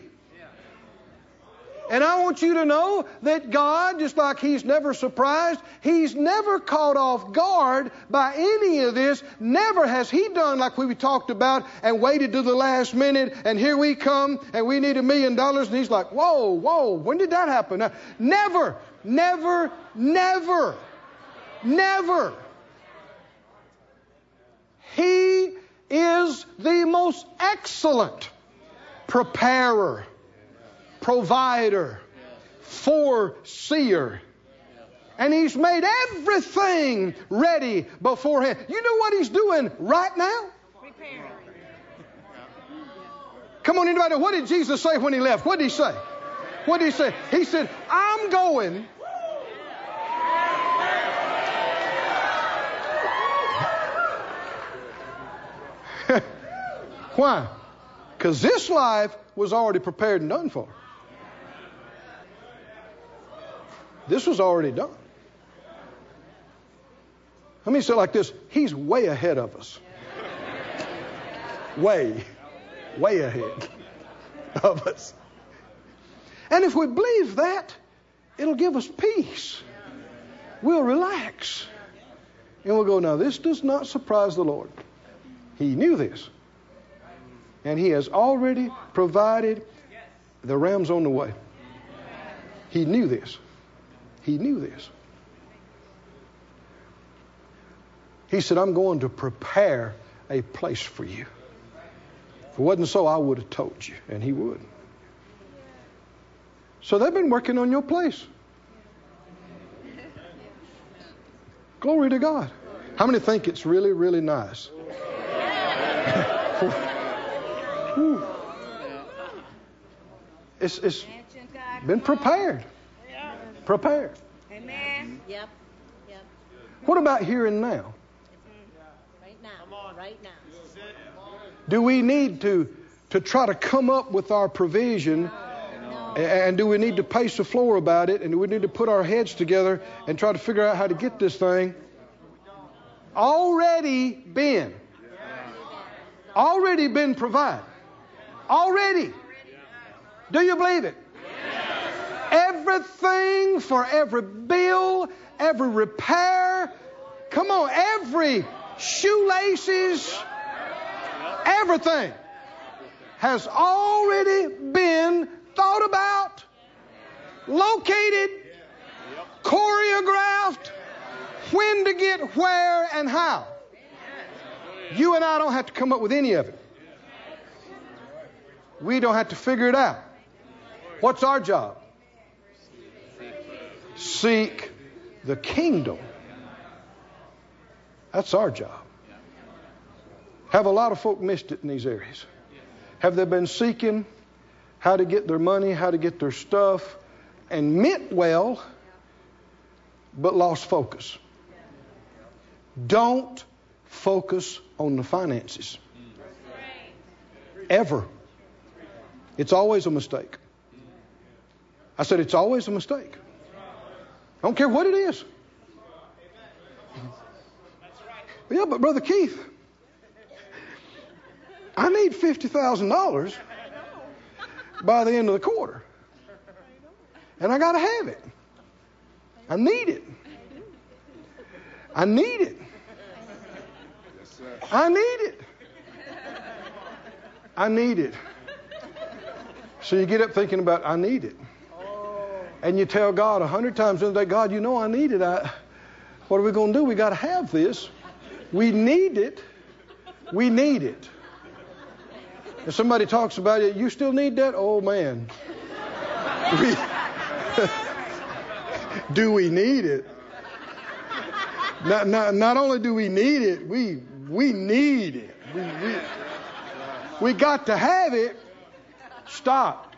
And 1.90 2.02
I 2.02 2.22
want 2.22 2.40
you 2.40 2.54
to 2.54 2.64
know 2.64 3.06
that 3.22 3.50
God, 3.50 3.98
just 3.98 4.16
like 4.16 4.38
He's 4.38 4.64
never 4.64 4.94
surprised, 4.94 5.60
He's 5.82 6.14
never 6.14 6.58
caught 6.58 6.96
off 6.96 7.32
guard 7.32 7.92
by 8.08 8.34
any 8.36 8.80
of 8.80 8.94
this. 8.94 9.22
Never 9.38 9.86
has 9.86 10.10
He 10.10 10.28
done 10.30 10.58
like 10.58 10.78
we 10.78 10.94
talked 10.94 11.30
about 11.30 11.66
and 11.82 12.00
waited 12.00 12.32
to 12.32 12.42
the 12.42 12.54
last 12.54 12.94
minute 12.94 13.34
and 13.44 13.58
here 13.58 13.76
we 13.76 13.94
come 13.94 14.40
and 14.54 14.66
we 14.66 14.80
need 14.80 14.96
a 14.96 15.02
million 15.02 15.34
dollars 15.34 15.68
and 15.68 15.76
He's 15.76 15.90
like, 15.90 16.10
whoa, 16.10 16.52
whoa, 16.52 16.94
when 16.94 17.18
did 17.18 17.30
that 17.30 17.48
happen? 17.48 17.90
Never, 18.18 18.76
never, 19.04 19.70
never, 19.94 20.76
never. 21.62 22.32
He 24.94 25.50
is 25.90 26.46
the 26.58 26.84
most 26.86 27.26
excellent 27.38 28.30
preparer 29.06 30.06
provider, 31.04 32.00
foreseer. 32.62 34.22
And 35.18 35.34
he's 35.34 35.54
made 35.54 35.84
everything 35.84 37.14
ready 37.28 37.86
beforehand. 38.00 38.58
You 38.70 38.82
know 38.82 38.96
what 38.96 39.12
he's 39.12 39.28
doing 39.28 39.70
right 39.78 40.16
now? 40.16 40.46
Prepare. 40.80 41.30
Come 43.62 43.78
on, 43.78 43.86
anybody. 43.86 44.16
What 44.16 44.32
did 44.32 44.46
Jesus 44.46 44.80
say 44.82 44.96
when 44.96 45.12
he 45.12 45.20
left? 45.20 45.44
What 45.44 45.58
did 45.58 45.64
he 45.64 45.70
say? 45.70 45.94
What 46.64 46.78
did 46.78 46.86
he 46.86 46.90
say? 46.92 47.14
He 47.30 47.44
said, 47.44 47.68
I'm 47.90 48.30
going. 48.30 48.86
Why? 57.16 57.46
Because 58.16 58.40
this 58.40 58.70
life 58.70 59.14
was 59.36 59.52
already 59.52 59.80
prepared 59.80 60.22
and 60.22 60.30
done 60.30 60.48
for. 60.48 60.66
This 64.08 64.26
was 64.26 64.40
already 64.40 64.70
done. 64.70 64.90
Let 67.64 67.72
me 67.72 67.80
say 67.80 67.94
like 67.94 68.12
this 68.12 68.32
He's 68.48 68.74
way 68.74 69.06
ahead 69.06 69.38
of 69.38 69.56
us. 69.56 69.78
Way, 71.76 72.22
way 72.98 73.20
ahead 73.20 73.68
of 74.62 74.86
us. 74.86 75.14
And 76.50 76.64
if 76.64 76.74
we 76.74 76.86
believe 76.86 77.36
that, 77.36 77.74
it'll 78.38 78.54
give 78.54 78.76
us 78.76 78.86
peace. 78.86 79.60
We'll 80.62 80.82
relax. 80.82 81.66
And 82.64 82.74
we'll 82.74 82.84
go, 82.84 82.98
now, 82.98 83.16
this 83.16 83.38
does 83.38 83.62
not 83.62 83.86
surprise 83.86 84.36
the 84.36 84.44
Lord. 84.44 84.70
He 85.58 85.74
knew 85.74 85.96
this. 85.96 86.28
And 87.64 87.78
He 87.78 87.90
has 87.90 88.08
already 88.08 88.70
provided 88.92 89.64
the 90.42 90.56
rams 90.56 90.90
on 90.90 91.02
the 91.02 91.10
way. 91.10 91.32
He 92.70 92.84
knew 92.84 93.06
this. 93.06 93.38
He 94.24 94.38
knew 94.38 94.58
this. 94.58 94.88
He 98.28 98.40
said, 98.40 98.56
I'm 98.58 98.72
going 98.72 99.00
to 99.00 99.08
prepare 99.08 99.94
a 100.30 100.40
place 100.42 100.80
for 100.82 101.04
you. 101.04 101.26
If 102.50 102.58
it 102.58 102.62
wasn't 102.62 102.88
so, 102.88 103.06
I 103.06 103.16
would 103.16 103.38
have 103.38 103.50
told 103.50 103.86
you, 103.86 103.94
and 104.08 104.22
he 104.22 104.32
would. 104.32 104.60
So 106.80 106.98
they've 106.98 107.12
been 107.12 107.28
working 107.28 107.58
on 107.58 107.70
your 107.70 107.82
place. 107.82 108.24
Glory 111.80 112.08
to 112.10 112.18
God. 112.18 112.50
How 112.96 113.06
many 113.06 113.18
think 113.18 113.46
it's 113.46 113.66
really, 113.66 113.92
really 113.92 114.22
nice? 114.22 114.70
it's, 120.60 120.78
it's 120.78 121.04
been 121.86 122.00
prepared 122.00 122.64
prepared. 123.66 124.12
Amen. 124.50 125.20
Yep. 125.28 125.48
Yep. 126.08 126.24
What 126.86 126.98
about 126.98 127.22
here 127.22 127.46
and 127.46 127.60
now? 127.60 127.68
Mm-hmm. 127.68 129.22
Right 129.22 129.42
now. 129.42 129.94
Right 129.96 130.22
now. 130.22 130.30
Do 131.68 131.80
we 131.82 132.02
need 132.02 132.42
to 132.42 132.68
to 133.10 133.20
try 133.20 133.46
to 133.46 133.54
come 133.54 133.90
up 133.90 134.12
with 134.12 134.30
our 134.30 134.48
provision? 134.48 135.24
No. 135.24 136.14
And 136.16 136.58
do 136.58 136.66
we 136.66 136.78
need 136.78 136.96
to 136.96 137.04
pace 137.04 137.36
the 137.36 137.44
floor 137.44 137.76
about 137.76 138.10
it? 138.10 138.22
And 138.22 138.32
do 138.32 138.38
we 138.38 138.46
need 138.46 138.62
to 138.62 138.68
put 138.68 138.88
our 138.88 139.02
heads 139.02 139.34
together 139.34 139.80
and 140.06 140.18
try 140.18 140.32
to 140.32 140.38
figure 140.38 140.66
out 140.66 140.76
how 140.76 140.86
to 140.86 140.94
get 140.94 141.18
this 141.18 141.36
thing? 141.36 141.74
Already 143.16 144.10
been. 144.12 144.74
Already 146.34 146.88
been 146.88 147.14
provided. 147.14 147.64
Already. 148.50 149.12
Do 150.30 150.40
you 150.40 150.56
believe 150.56 150.84
it? 150.84 150.96
Everything 152.74 153.60
for 153.60 153.86
every 153.86 154.22
bill, 154.22 155.08
every 155.38 155.68
repair. 155.68 156.72
Come 157.30 157.50
on, 157.50 157.70
every 157.72 158.44
shoelaces, 158.78 160.18
everything 161.44 162.12
has 163.18 163.46
already 163.46 164.54
been 164.72 165.28
thought 165.54 165.84
about, 165.84 166.44
located, 167.46 168.30
choreographed, 169.44 170.70
when 171.52 171.84
to 171.84 171.94
get 171.94 172.36
where 172.36 172.88
and 172.92 173.08
how. 173.08 173.46
You 174.96 175.14
and 175.14 175.24
I 175.24 175.38
don't 175.38 175.52
have 175.52 175.66
to 175.66 175.72
come 175.72 175.92
up 175.92 176.00
with 176.00 176.12
any 176.12 176.32
of 176.32 176.48
it. 176.48 176.58
We 178.80 178.98
don't 178.98 179.14
have 179.14 179.28
to 179.28 179.36
figure 179.36 179.68
it 179.68 179.76
out. 179.76 179.98
What's 181.00 181.22
our 181.22 181.38
job? 181.38 181.78
Seek 183.96 184.70
the 185.24 185.36
kingdom. 185.36 185.98
That's 188.12 188.34
our 188.34 188.50
job. 188.50 188.80
Have 190.50 190.66
a 190.66 190.70
lot 190.70 190.92
of 190.92 191.00
folk 191.00 191.20
missed 191.20 191.50
it 191.50 191.60
in 191.62 191.68
these 191.68 191.86
areas? 191.86 192.24
Have 193.00 193.16
they 193.16 193.24
been 193.24 193.46
seeking 193.46 194.06
how 194.78 194.96
to 194.96 195.04
get 195.04 195.26
their 195.26 195.38
money, 195.38 195.72
how 195.72 195.90
to 195.90 195.98
get 195.98 196.20
their 196.20 196.30
stuff, 196.30 196.96
and 197.50 197.76
meant 197.76 198.12
well, 198.12 198.62
but 200.16 200.34
lost 200.34 200.66
focus? 200.66 201.18
Don't 202.86 203.44
focus 203.84 204.60
on 204.78 204.96
the 204.96 205.02
finances. 205.02 205.78
Ever. 207.68 208.06
It's 209.36 209.52
always 209.52 209.86
a 209.86 209.90
mistake. 209.90 210.36
I 211.98 212.02
said 212.02 212.20
it's 212.20 212.34
always 212.34 212.68
a 212.68 212.70
mistake. 212.70 213.16
I 214.44 214.46
don't 214.46 214.56
care 214.56 214.68
what 214.68 214.86
it 214.86 214.92
is. 214.92 215.24
Yeah, 218.50 218.66
but 218.68 218.78
Brother 218.78 219.00
Keith, 219.00 219.42
I 221.78 221.88
need 221.88 222.12
$50,000 222.12 223.34
by 224.82 225.04
the 225.04 225.12
end 225.12 225.30
of 225.30 225.32
the 225.32 225.40
quarter. 225.40 225.82
And 227.40 227.50
I 227.50 227.58
got 227.58 227.72
to 227.72 227.78
have 227.78 228.08
it. 228.08 228.22
I 229.48 229.56
need 229.56 229.88
it. 229.88 230.04
I 231.96 232.04
need 232.04 232.42
it. 232.42 232.58
I 234.70 234.88
need 234.90 235.00
it. 235.00 235.40
I 237.56 237.68
need 237.70 237.98
it. 237.98 238.14
So 239.80 239.96
you 239.96 240.04
get 240.04 240.20
up 240.20 240.32
thinking 240.32 240.58
about, 240.58 240.82
I 240.84 240.96
need 240.96 241.24
it 241.24 241.36
and 242.64 242.78
you 242.78 242.86
tell 242.86 243.12
God 243.12 243.42
a 243.42 243.46
hundred 243.46 243.76
times 243.76 244.02
in 244.02 244.14
the 244.14 244.20
day, 244.20 244.24
God, 244.24 244.50
you 244.50 244.58
know 244.58 244.78
I 244.78 244.88
need 244.88 245.12
it. 245.12 245.20
I, 245.20 245.50
what 246.28 246.38
are 246.38 246.42
we 246.42 246.50
going 246.50 246.72
to 246.72 246.78
do? 246.78 246.84
We 246.84 246.94
got 246.94 247.10
to 247.10 247.14
have 247.14 247.52
this. 247.52 247.90
We 248.52 248.72
need 248.72 249.18
it. 249.18 249.44
We 250.32 250.48
need 250.48 250.82
it. 250.82 251.10
If 252.66 252.74
somebody 252.74 253.04
talks 253.04 253.36
about 253.36 253.60
it, 253.60 253.76
you 253.76 253.90
still 253.90 254.12
need 254.12 254.36
that? 254.36 254.54
Oh 254.56 254.80
man. 254.80 255.28
We, 256.60 256.76
do 259.14 259.32
we 259.32 259.48
need 259.48 259.86
it? 259.86 260.06
Not, 261.84 262.06
not, 262.06 262.34
not 262.34 262.56
only 262.58 262.78
do 262.78 262.92
we 262.92 263.08
need 263.08 263.42
it, 263.42 263.66
we, 263.66 264.02
we 264.28 264.52
need 264.52 265.16
it. 265.16 265.36
We, 265.54 265.62
we, 265.62 265.96
we 267.20 267.32
got 267.32 267.66
to 267.66 267.76
have 267.76 268.12
it. 268.12 268.36
Stop. 269.26 269.96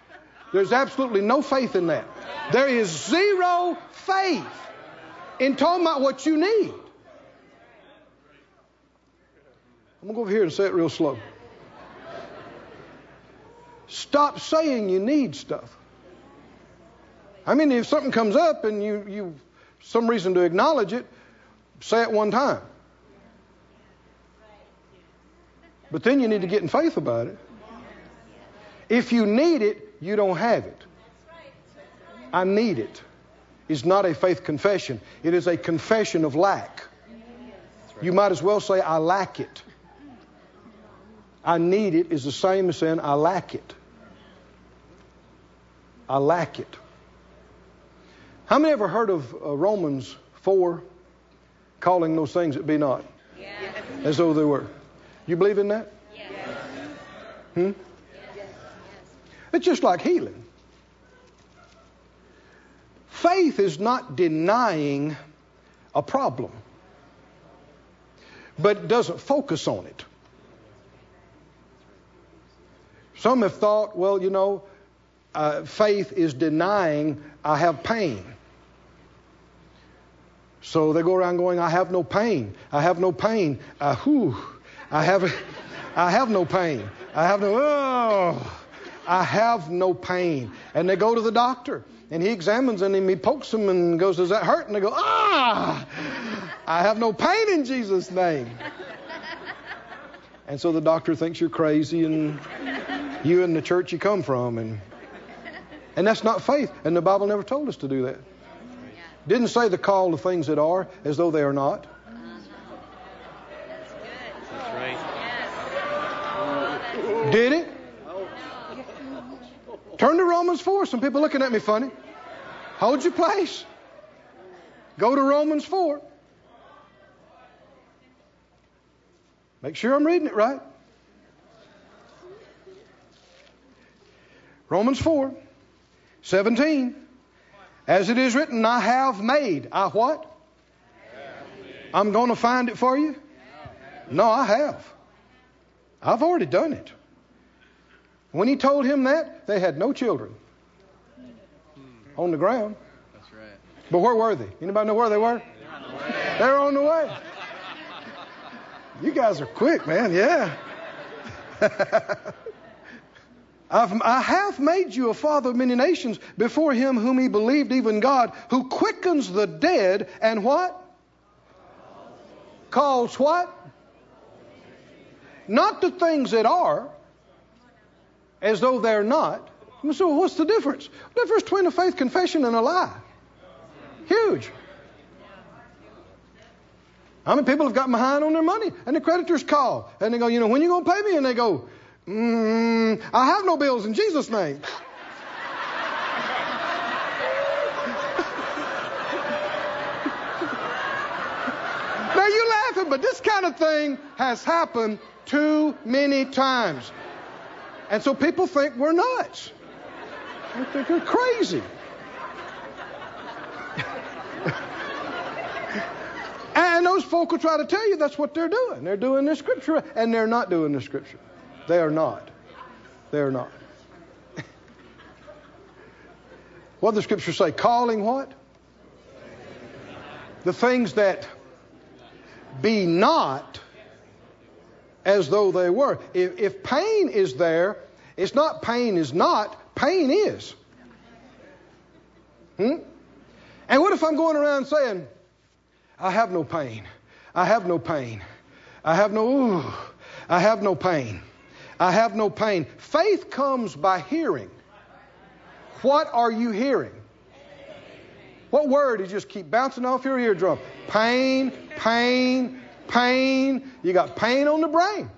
There's 0.53 0.73
absolutely 0.73 1.21
no 1.21 1.43
faith 1.43 1.75
in 1.75 1.89
that. 1.89 2.07
There 2.53 2.69
is 2.69 2.89
zero 2.89 3.77
faith 3.91 4.47
in 5.41 5.57
talking 5.57 5.85
about 5.85 6.01
what 6.01 6.27
you 6.27 6.37
need. 6.37 6.73
I'm 10.01 10.09
going 10.09 10.09
to 10.09 10.15
go 10.15 10.21
over 10.21 10.31
here 10.31 10.43
and 10.43 10.53
say 10.53 10.67
it 10.67 10.73
real 10.73 10.89
slow. 10.89 11.19
Stop 13.89 14.41
saying 14.41 14.89
you 14.89 15.01
need 15.01 15.35
stuff. 15.35 15.77
I 17.47 17.55
mean, 17.55 17.73
if 17.73 17.87
something 17.87 18.13
comes 18.13 18.37
up 18.37 18.65
and 18.65 18.83
you, 18.83 19.05
you 19.09 19.35
some 19.81 20.09
reason 20.09 20.35
to 20.35 20.41
acknowledge 20.41 20.93
it, 20.93 21.07
say 21.81 22.03
it 22.03 22.11
one 22.11 22.31
time. 22.31 22.61
But 25.91 26.03
then 26.03 26.21
you 26.21 26.29
need 26.29 26.41
to 26.41 26.47
get 26.49 26.63
in 26.63 26.69
faith 26.69 26.97
about 26.97 27.29
it. 27.29 27.39
If 28.89 29.13
you 29.13 29.27
need 29.27 29.63
it, 29.63 29.95
you 30.01 30.17
don't 30.17 30.37
have 30.37 30.65
it. 30.65 30.86
I 32.37 32.45
need 32.45 32.79
it 32.79 33.03
is 33.67 33.87
not 33.87 34.05
a 34.05 34.15
faith 34.15 34.45
confession, 34.45 35.01
it 35.23 35.33
is 35.33 35.47
a 35.47 35.57
confession 35.57 36.27
of 36.27 36.35
lack. 36.35 36.85
You 38.03 38.13
might 38.13 38.31
as 38.31 38.43
well 38.43 38.61
say, 38.61 38.79
I 38.79 38.99
lack 38.99 39.41
it. 39.41 39.63
I 41.43 41.57
need 41.57 41.95
it 41.95 42.13
is 42.13 42.25
the 42.25 42.33
same 42.33 42.69
as 42.69 42.77
saying, 42.77 43.01
I 43.01 43.15
lack 43.15 43.55
it. 43.55 43.75
I 46.11 46.19
lack 46.19 46.61
it. 46.61 46.77
How 48.45 48.59
many 48.59 48.73
ever 48.73 48.87
heard 48.87 49.09
of 49.09 49.33
uh, 49.33 49.57
Romans 49.57 50.15
4 50.43 50.83
calling 51.81 52.15
those 52.17 52.35
things 52.35 52.55
that 52.57 52.67
be 52.67 52.77
not 52.77 53.03
Yes. 53.41 53.75
as 54.05 54.17
though 54.19 54.35
they 54.35 54.45
were? 54.45 54.67
You 55.27 55.37
believe 55.37 55.57
in 55.57 55.69
that? 55.69 55.91
Yes. 56.15 56.27
Hmm? 57.55 57.71
It's 59.55 59.65
just 59.65 59.83
like 59.83 60.03
healing. 60.03 60.46
Faith 63.17 63.61
is 63.61 63.79
not 63.79 64.15
denying 64.15 65.17
a 65.95 66.03
problem, 66.03 66.53
but 68.59 68.89
doesn't 68.89 69.19
focus 69.19 69.67
on 69.67 69.87
it. 69.87 70.05
Some 73.17 73.41
have 73.41 73.55
thought, 73.55 73.97
well, 73.97 74.21
you 74.21 74.29
know, 74.29 74.65
uh, 75.35 75.65
faith 75.65 76.13
is 76.13 76.35
denying 76.35 77.25
I 77.43 77.57
have 77.57 77.83
pain. 77.83 78.23
So 80.61 80.93
they 80.93 81.01
go 81.01 81.15
around 81.15 81.39
going, 81.39 81.59
I 81.59 81.71
have 81.71 81.91
no 81.91 82.03
pain. 82.05 82.55
I 82.71 82.83
have 82.83 82.99
no 82.99 83.13
pain. 83.13 83.61
Uh, 83.81 83.97
whew, 83.97 84.37
I 84.91 85.03
have, 85.05 85.35
I 85.97 86.11
have 86.11 86.29
no 86.29 86.45
pain. 86.45 86.87
I 87.15 87.27
have 87.27 87.41
no, 87.41 87.55
oh, 87.57 88.61
I 89.07 89.23
have 89.23 89.71
no 89.71 89.95
pain. 89.95 90.53
And 90.75 90.87
they 90.87 90.97
go 90.97 91.15
to 91.15 91.23
the 91.23 91.33
doctor 91.33 91.83
and 92.11 92.23
he 92.23 92.31
examines 92.31 92.81
them 92.81 92.95
and 92.95 93.09
he 93.09 93.17
pokes 93.17 93.51
them 93.51 93.69
and 93.69 93.99
goes, 93.99 94.17
Does 94.17 94.29
that 94.29 94.45
hurt? 94.45 94.67
And 94.67 94.75
they 94.75 94.81
go, 94.81 94.93
Ah, 94.95 95.87
I 96.67 96.83
have 96.83 96.99
no 96.99 97.13
pain 97.13 97.53
in 97.53 97.65
Jesus' 97.65 98.11
name. 98.11 98.51
And 100.49 100.61
so 100.61 100.71
the 100.71 100.81
doctor 100.81 101.17
thinks 101.17 101.41
you're 101.41 101.51
crazy 101.51 102.05
and 102.05 102.39
you 103.25 103.43
and 103.43 103.57
the 103.57 103.63
church 103.63 103.93
you 103.93 103.99
come 103.99 104.23
from. 104.23 104.59
And, 104.59 104.81
and 105.97 106.07
that's 106.07 106.23
not 106.23 106.43
faith. 106.43 106.71
And 106.85 106.97
the 106.97 107.03
Bible 107.03 107.27
never 107.27 107.43
told 107.43 107.69
us 107.69 107.77
to 107.79 107.89
do 107.89 108.03
that. 108.03 108.19
Didn't 109.27 109.49
say 109.49 109.69
the 109.69 109.79
call 109.79 110.13
to 110.13 110.17
things 110.17 110.47
that 110.47 110.61
are 110.61 110.87
as 111.05 111.17
though 111.17 111.33
they 111.33 111.43
are 111.43 111.53
not. 111.53 111.89
That's 114.53 114.75
right. 114.75 114.97
Did 117.33 117.53
it? 117.53 117.76
Turn 119.99 120.19
to 120.19 120.25
Romans 120.25 120.61
4. 120.61 120.87
Some 120.87 121.01
people 121.01 121.21
looking 121.21 121.43
at 121.43 121.51
me 121.51 121.59
funny. 121.59 121.91
Hold 122.79 123.03
your 123.03 123.13
place. 123.13 123.65
Go 124.99 125.15
to 125.15 125.23
Romans 125.23 125.65
4. 125.65 126.01
Make 129.63 129.77
sure 129.77 129.95
I'm 129.95 130.07
reading 130.07 130.29
it 130.29 130.35
right. 130.35 130.61
Romans 134.69 135.01
4, 135.01 135.33
17. 136.23 136.95
As 137.87 138.09
it 138.09 138.19
is 138.19 138.35
written, 138.35 138.65
I 138.65 138.81
have 138.81 139.23
made. 139.23 139.69
I 139.71 139.89
what? 139.89 140.33
I'm 141.95 142.13
going 142.13 142.29
to 142.29 142.37
find 142.37 142.69
it 142.69 142.77
for 142.77 142.99
you? 142.99 143.15
No, 144.11 144.29
I 144.29 144.45
have. 144.45 144.93
I've 146.03 146.23
already 146.23 146.47
done 146.47 146.73
it. 146.73 146.93
When 148.37 148.49
he 148.49 148.57
told 148.57 148.85
him 148.85 149.05
that, 149.05 149.47
they 149.47 149.59
had 149.59 149.79
no 149.79 149.95
children 149.95 150.35
on 152.19 152.33
the 152.33 152.37
ground. 152.37 152.77
That's 153.15 153.33
right. 153.33 153.59
But 153.91 154.01
where 154.01 154.15
were 154.15 154.35
they? 154.35 154.49
Anybody 154.61 154.89
know 154.89 154.93
where 154.93 155.09
they 155.09 155.17
were? 155.17 155.41
They're 156.39 156.59
on 156.59 156.75
the 156.75 156.83
way. 156.83 157.17
You 159.01 159.13
guys 159.13 159.41
are 159.41 159.47
quick, 159.47 159.87
man. 159.87 160.13
Yeah. 160.13 160.55
I've, 163.71 164.03
I 164.03 164.21
have 164.21 164.61
made 164.61 164.95
you 164.95 165.09
a 165.09 165.15
father 165.15 165.49
of 165.49 165.57
many 165.57 165.75
nations 165.75 166.21
before 166.37 166.75
him 166.75 166.99
whom 166.99 167.19
he 167.19 167.29
believed, 167.29 167.73
even 167.73 168.01
God, 168.01 168.35
who 168.51 168.69
quickens 168.69 169.33
the 169.33 169.47
dead 169.47 170.11
and 170.21 170.45
what? 170.45 170.79
Calls 172.71 173.19
what? 173.19 173.51
Not 175.49 175.81
the 175.81 175.91
things 175.91 176.33
that 176.33 176.45
are, 176.45 176.91
as 178.41 178.61
though 178.61 178.81
they're 178.81 179.05
not. 179.05 179.49
So 179.93 180.09
what's 180.09 180.35
the 180.35 180.45
difference? 180.45 180.89
The 181.15 181.21
difference 181.21 181.43
between 181.45 181.67
a 181.67 181.71
faith 181.71 181.97
confession 181.97 182.45
and 182.45 182.57
a 182.57 182.61
lie. 182.61 182.93
Huge. 184.07 184.51
How 187.25 187.35
many 187.35 187.47
people 187.47 187.67
have 187.67 187.75
got 187.75 187.91
behind 187.91 188.23
on 188.23 188.33
their 188.33 188.43
money 188.43 188.71
and 188.87 188.95
the 188.95 189.01
creditors 189.01 189.43
call 189.43 189.91
and 190.01 190.15
they 190.15 190.19
go, 190.19 190.29
you 190.29 190.39
know, 190.39 190.47
when 190.47 190.61
are 190.61 190.65
you 190.65 190.71
going 190.71 190.85
to 190.85 190.91
pay 190.91 191.03
me? 191.03 191.17
And 191.17 191.27
they 191.27 191.35
go, 191.35 191.69
mm, 192.07 193.03
I 193.13 193.27
have 193.27 193.45
no 193.45 193.57
bills 193.57 193.85
in 193.85 193.95
Jesus' 193.95 194.31
name. 194.31 194.61
now 202.15 202.27
you're 202.29 202.49
laughing, 202.49 202.89
but 202.91 203.03
this 203.03 203.21
kind 203.21 203.45
of 203.45 203.57
thing 203.57 203.99
has 204.19 204.45
happened 204.45 205.01
too 205.25 205.77
many 205.85 206.27
times. 206.27 206.93
And 207.91 208.03
so 208.03 208.15
people 208.15 208.47
think 208.47 208.77
we're 208.77 208.93
nuts. 208.93 209.53
They 210.57 210.65
think 210.65 210.89
we're 210.89 211.01
crazy. 211.01 211.63
And 216.57 216.87
those 216.87 217.05
folk 217.05 217.31
will 217.33 217.39
try 217.39 217.59
to 217.59 217.67
tell 217.67 217.87
you 217.87 217.99
that's 217.99 218.17
what 218.17 218.33
they're 218.33 218.49
doing. 218.49 218.83
They're 218.83 218.97
doing 218.97 219.27
the 219.27 219.37
scripture, 219.37 219.85
and 219.95 220.13
they're 220.13 220.27
not 220.27 220.49
doing 220.49 220.73
the 220.73 220.81
scripture. 220.81 221.19
They 221.69 221.79
are 221.79 221.91
not. 221.91 222.31
They 223.11 223.19
are 223.19 223.31
not. 223.31 223.51
what 226.81 226.93
does 226.93 226.97
the 226.97 227.03
scripture 227.03 227.35
say? 227.35 227.53
Calling 227.53 228.05
what? 228.05 228.33
The 230.45 230.53
things 230.55 230.95
that 230.95 231.29
be 232.63 232.87
not 232.87 233.61
as 235.07 235.31
though 235.31 235.53
they 235.53 235.71
were. 235.71 235.99
If, 236.13 236.39
if 236.39 236.63
pain 236.63 237.09
is 237.09 237.35
there, 237.35 237.79
it's 238.17 238.35
not 238.35 238.61
pain 238.61 238.99
is 238.99 239.15
not, 239.15 239.75
pain 239.75 240.11
is. 240.11 240.55
Hmm? 242.59 242.79
And 243.69 243.81
what 243.83 243.93
if 243.93 244.03
I'm 244.03 244.17
going 244.17 244.37
around 244.37 244.67
saying, 244.67 245.07
I 245.99 246.11
have 246.11 246.33
no 246.33 246.45
pain. 246.45 246.85
I 247.35 247.45
have 247.45 247.67
no 247.67 247.79
pain. 247.79 248.21
I 248.85 248.95
have 248.95 249.13
no, 249.13 249.29
ooh, 249.29 249.65
I 250.29 250.41
have 250.41 250.63
no 250.63 250.75
pain. 250.75 251.23
I 251.79 251.93
have 251.93 252.17
no 252.17 252.29
pain. 252.29 252.67
Faith 252.79 253.31
comes 253.31 253.77
by 253.77 254.01
hearing. 254.01 254.51
What 255.83 256.09
are 256.13 256.33
you 256.33 256.51
hearing? 256.51 256.93
What 258.51 258.69
word 258.69 259.01
you 259.01 259.07
just 259.07 259.29
keep 259.29 259.51
bouncing 259.51 259.85
off 259.85 260.05
your 260.05 260.19
eardrum? 260.19 260.59
Pain, 260.89 261.53
pain, 261.77 262.63
pain. 262.89 263.71
You 263.83 263.93
got 263.93 264.17
pain 264.17 264.49
on 264.49 264.61
the 264.61 264.69
brain. 264.69 265.11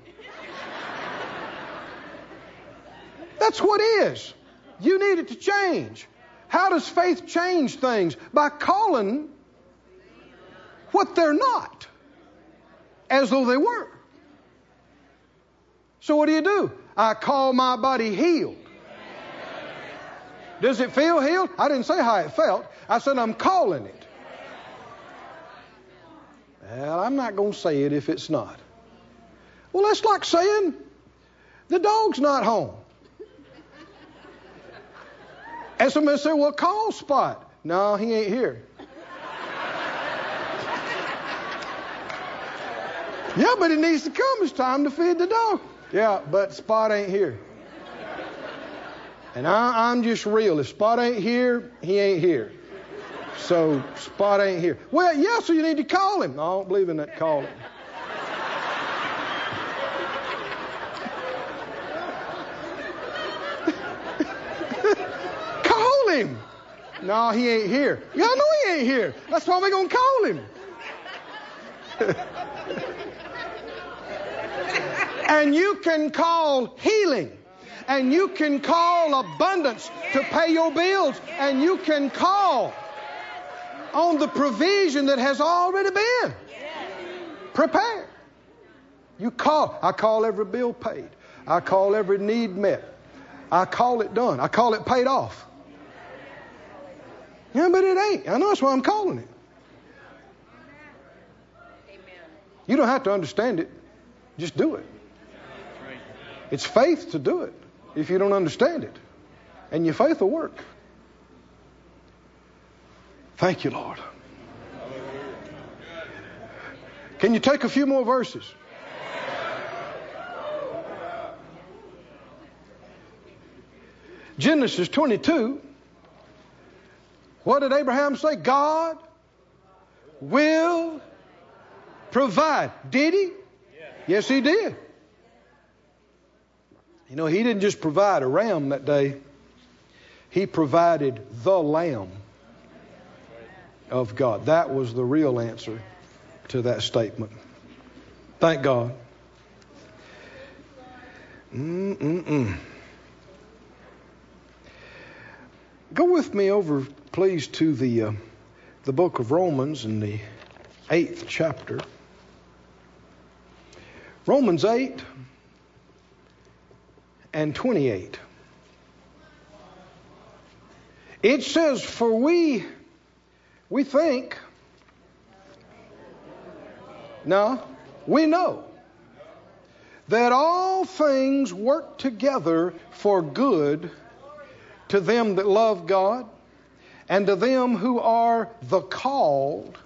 That's 3.38 3.60
what 3.60 3.80
is. 3.80 4.34
You 4.80 4.98
need 4.98 5.20
it 5.20 5.28
to 5.28 5.34
change. 5.34 6.06
How 6.48 6.70
does 6.70 6.88
faith 6.88 7.26
change 7.26 7.76
things? 7.76 8.16
By 8.32 8.48
calling 8.48 9.28
what 10.92 11.14
they're 11.14 11.34
not 11.34 11.86
as 13.10 13.30
though 13.30 13.44
they 13.44 13.56
were. 13.56 13.88
So 16.00 16.16
what 16.16 16.26
do 16.26 16.32
you 16.32 16.42
do? 16.42 16.72
I 16.96 17.14
call 17.14 17.52
my 17.52 17.76
body 17.76 18.14
healed. 18.14 18.56
Does 20.60 20.80
it 20.80 20.92
feel 20.92 21.20
healed? 21.20 21.50
I 21.58 21.68
didn't 21.68 21.84
say 21.84 21.98
how 21.98 22.16
it 22.16 22.32
felt. 22.32 22.66
I 22.88 22.98
said 22.98 23.18
I'm 23.18 23.34
calling 23.34 23.86
it. 23.86 23.97
Well, 26.70 27.00
I'm 27.00 27.16
not 27.16 27.34
going 27.36 27.52
to 27.52 27.58
say 27.58 27.82
it 27.84 27.92
if 27.92 28.08
it's 28.08 28.28
not. 28.28 28.58
Well, 29.72 29.86
that's 29.86 30.04
like 30.04 30.24
saying 30.24 30.74
the 31.68 31.78
dog's 31.78 32.18
not 32.18 32.44
home. 32.44 32.74
And 35.78 35.92
somebody 35.92 36.18
say, 36.18 36.32
well, 36.32 36.52
call 36.52 36.92
Spot. 36.92 37.50
No, 37.64 37.96
he 37.96 38.12
ain't 38.12 38.28
here. 38.28 38.62
Yeah, 43.36 43.54
but 43.58 43.70
it 43.70 43.78
needs 43.78 44.02
to 44.02 44.10
come. 44.10 44.38
It's 44.40 44.52
time 44.52 44.82
to 44.84 44.90
feed 44.90 45.18
the 45.18 45.26
dog. 45.26 45.60
Yeah, 45.92 46.20
but 46.28 46.54
Spot 46.54 46.90
ain't 46.90 47.08
here. 47.08 47.38
And 49.36 49.46
I, 49.46 49.90
I'm 49.90 50.02
just 50.02 50.26
real. 50.26 50.58
If 50.58 50.68
Spot 50.68 50.98
ain't 50.98 51.22
here, 51.22 51.70
he 51.80 51.98
ain't 52.00 52.20
here. 52.20 52.50
So 53.38 53.82
Spot 53.96 54.40
ain't 54.40 54.60
here. 54.60 54.78
Well, 54.90 55.14
yeah, 55.14 55.38
so 55.40 55.52
you 55.52 55.62
need 55.62 55.76
to 55.78 55.84
call 55.84 56.22
him. 56.22 56.36
No, 56.36 56.42
I 56.42 56.46
don't 56.58 56.68
believe 56.68 56.88
in 56.88 56.96
that 56.98 57.16
calling. 57.16 57.46
call 65.64 66.08
him. 66.10 66.38
No, 67.02 67.30
he 67.30 67.48
ain't 67.48 67.68
here. 67.68 68.02
Yeah, 68.14 68.24
I 68.24 68.34
know 68.34 68.44
he 68.64 68.70
ain't 68.80 68.86
here. 68.86 69.14
That's 69.30 69.46
why 69.46 69.60
we're 69.60 69.70
going 69.70 69.88
to 69.88 69.96
call 69.96 70.24
him. 70.24 70.44
and 75.28 75.54
you 75.54 75.76
can 75.76 76.10
call 76.10 76.76
healing 76.78 77.30
and 77.88 78.12
you 78.12 78.28
can 78.28 78.60
call 78.60 79.20
abundance 79.20 79.90
to 80.12 80.22
pay 80.24 80.52
your 80.52 80.70
bills, 80.70 81.18
and 81.38 81.62
you 81.62 81.78
can 81.78 82.10
call 82.10 82.74
on 83.94 84.18
the 84.18 84.28
provision 84.28 85.06
that 85.06 85.18
has 85.18 85.40
already 85.40 85.90
been 85.90 86.34
prepared. 87.54 88.08
You 89.18 89.30
call. 89.30 89.78
I 89.82 89.92
call 89.92 90.24
every 90.24 90.44
bill 90.44 90.72
paid. 90.72 91.08
I 91.46 91.60
call 91.60 91.96
every 91.96 92.18
need 92.18 92.56
met. 92.56 92.94
I 93.50 93.64
call 93.64 94.00
it 94.00 94.14
done. 94.14 94.38
I 94.38 94.48
call 94.48 94.74
it 94.74 94.84
paid 94.86 95.06
off. 95.06 95.46
Yeah, 97.54 97.68
but 97.70 97.82
it 97.82 97.96
ain't. 97.98 98.28
I 98.28 98.38
know 98.38 98.48
that's 98.48 98.62
why 98.62 98.72
I'm 98.72 98.82
calling 98.82 99.18
it. 99.18 99.28
You 102.66 102.76
don't 102.76 102.88
have 102.88 103.02
to 103.04 103.12
understand 103.12 103.58
it. 103.58 103.70
Just 104.38 104.56
do 104.56 104.74
it. 104.76 104.84
It's 106.50 106.64
faith 106.64 107.10
to 107.12 107.18
do 107.18 107.42
it 107.42 107.54
if 107.96 108.10
you 108.10 108.18
don't 108.18 108.32
understand 108.32 108.84
it. 108.84 108.94
And 109.72 109.84
your 109.84 109.94
faith 109.94 110.20
will 110.20 110.30
work. 110.30 110.62
Thank 113.38 113.62
you, 113.62 113.70
Lord. 113.70 113.98
Can 117.20 117.34
you 117.34 117.40
take 117.40 117.62
a 117.62 117.68
few 117.68 117.86
more 117.86 118.04
verses? 118.04 118.52
Genesis 124.38 124.88
22. 124.88 125.60
What 127.44 127.60
did 127.60 127.72
Abraham 127.72 128.16
say? 128.16 128.34
God 128.34 128.98
will 130.20 131.00
provide. 132.10 132.72
Did 132.90 133.14
he? 133.14 133.30
Yes, 134.08 134.26
he 134.26 134.40
did. 134.40 134.74
You 137.08 137.14
know, 137.14 137.26
he 137.26 137.44
didn't 137.44 137.60
just 137.60 137.80
provide 137.80 138.24
a 138.24 138.26
ram 138.26 138.70
that 138.70 138.84
day, 138.84 139.16
he 140.28 140.46
provided 140.46 141.24
the 141.44 141.56
lamb 141.56 142.10
of 143.90 144.14
God. 144.14 144.46
That 144.46 144.72
was 144.72 144.94
the 144.94 145.04
real 145.04 145.40
answer 145.40 145.80
to 146.48 146.62
that 146.62 146.82
statement. 146.82 147.32
Thank 148.40 148.62
God. 148.62 148.94
Mm-mm-mm. 151.54 152.56
Go 155.94 156.12
with 156.12 156.34
me 156.34 156.50
over, 156.50 156.86
please, 157.12 157.46
to 157.48 157.74
the 157.74 158.02
uh, 158.02 158.12
the 158.84 158.92
book 158.92 159.18
of 159.18 159.32
Romans 159.32 159.84
in 159.84 160.00
the 160.00 160.20
eighth 160.90 161.24
chapter. 161.26 161.80
Romans 164.26 164.64
eight 164.66 165.02
and 167.32 167.54
twenty-eight. 167.54 168.18
It 171.22 171.42
says, 171.42 171.82
"For 171.82 172.12
we 172.12 172.64
we 173.70 173.84
think." 173.84 174.38
No, 177.24 177.62
we 178.06 178.26
know 178.26 178.64
that 180.08 180.32
all 180.32 180.84
things 180.84 181.52
work 181.52 181.98
together 181.98 182.72
for 182.90 183.20
good 183.20 183.90
to 184.88 185.00
them 185.00 185.34
that 185.36 185.46
love 185.46 185.86
God 185.86 186.26
and 187.08 187.26
to 187.26 187.36
them 187.36 187.76
who 187.76 188.00
are 188.00 188.48
the 188.62 188.80
called 188.80 189.78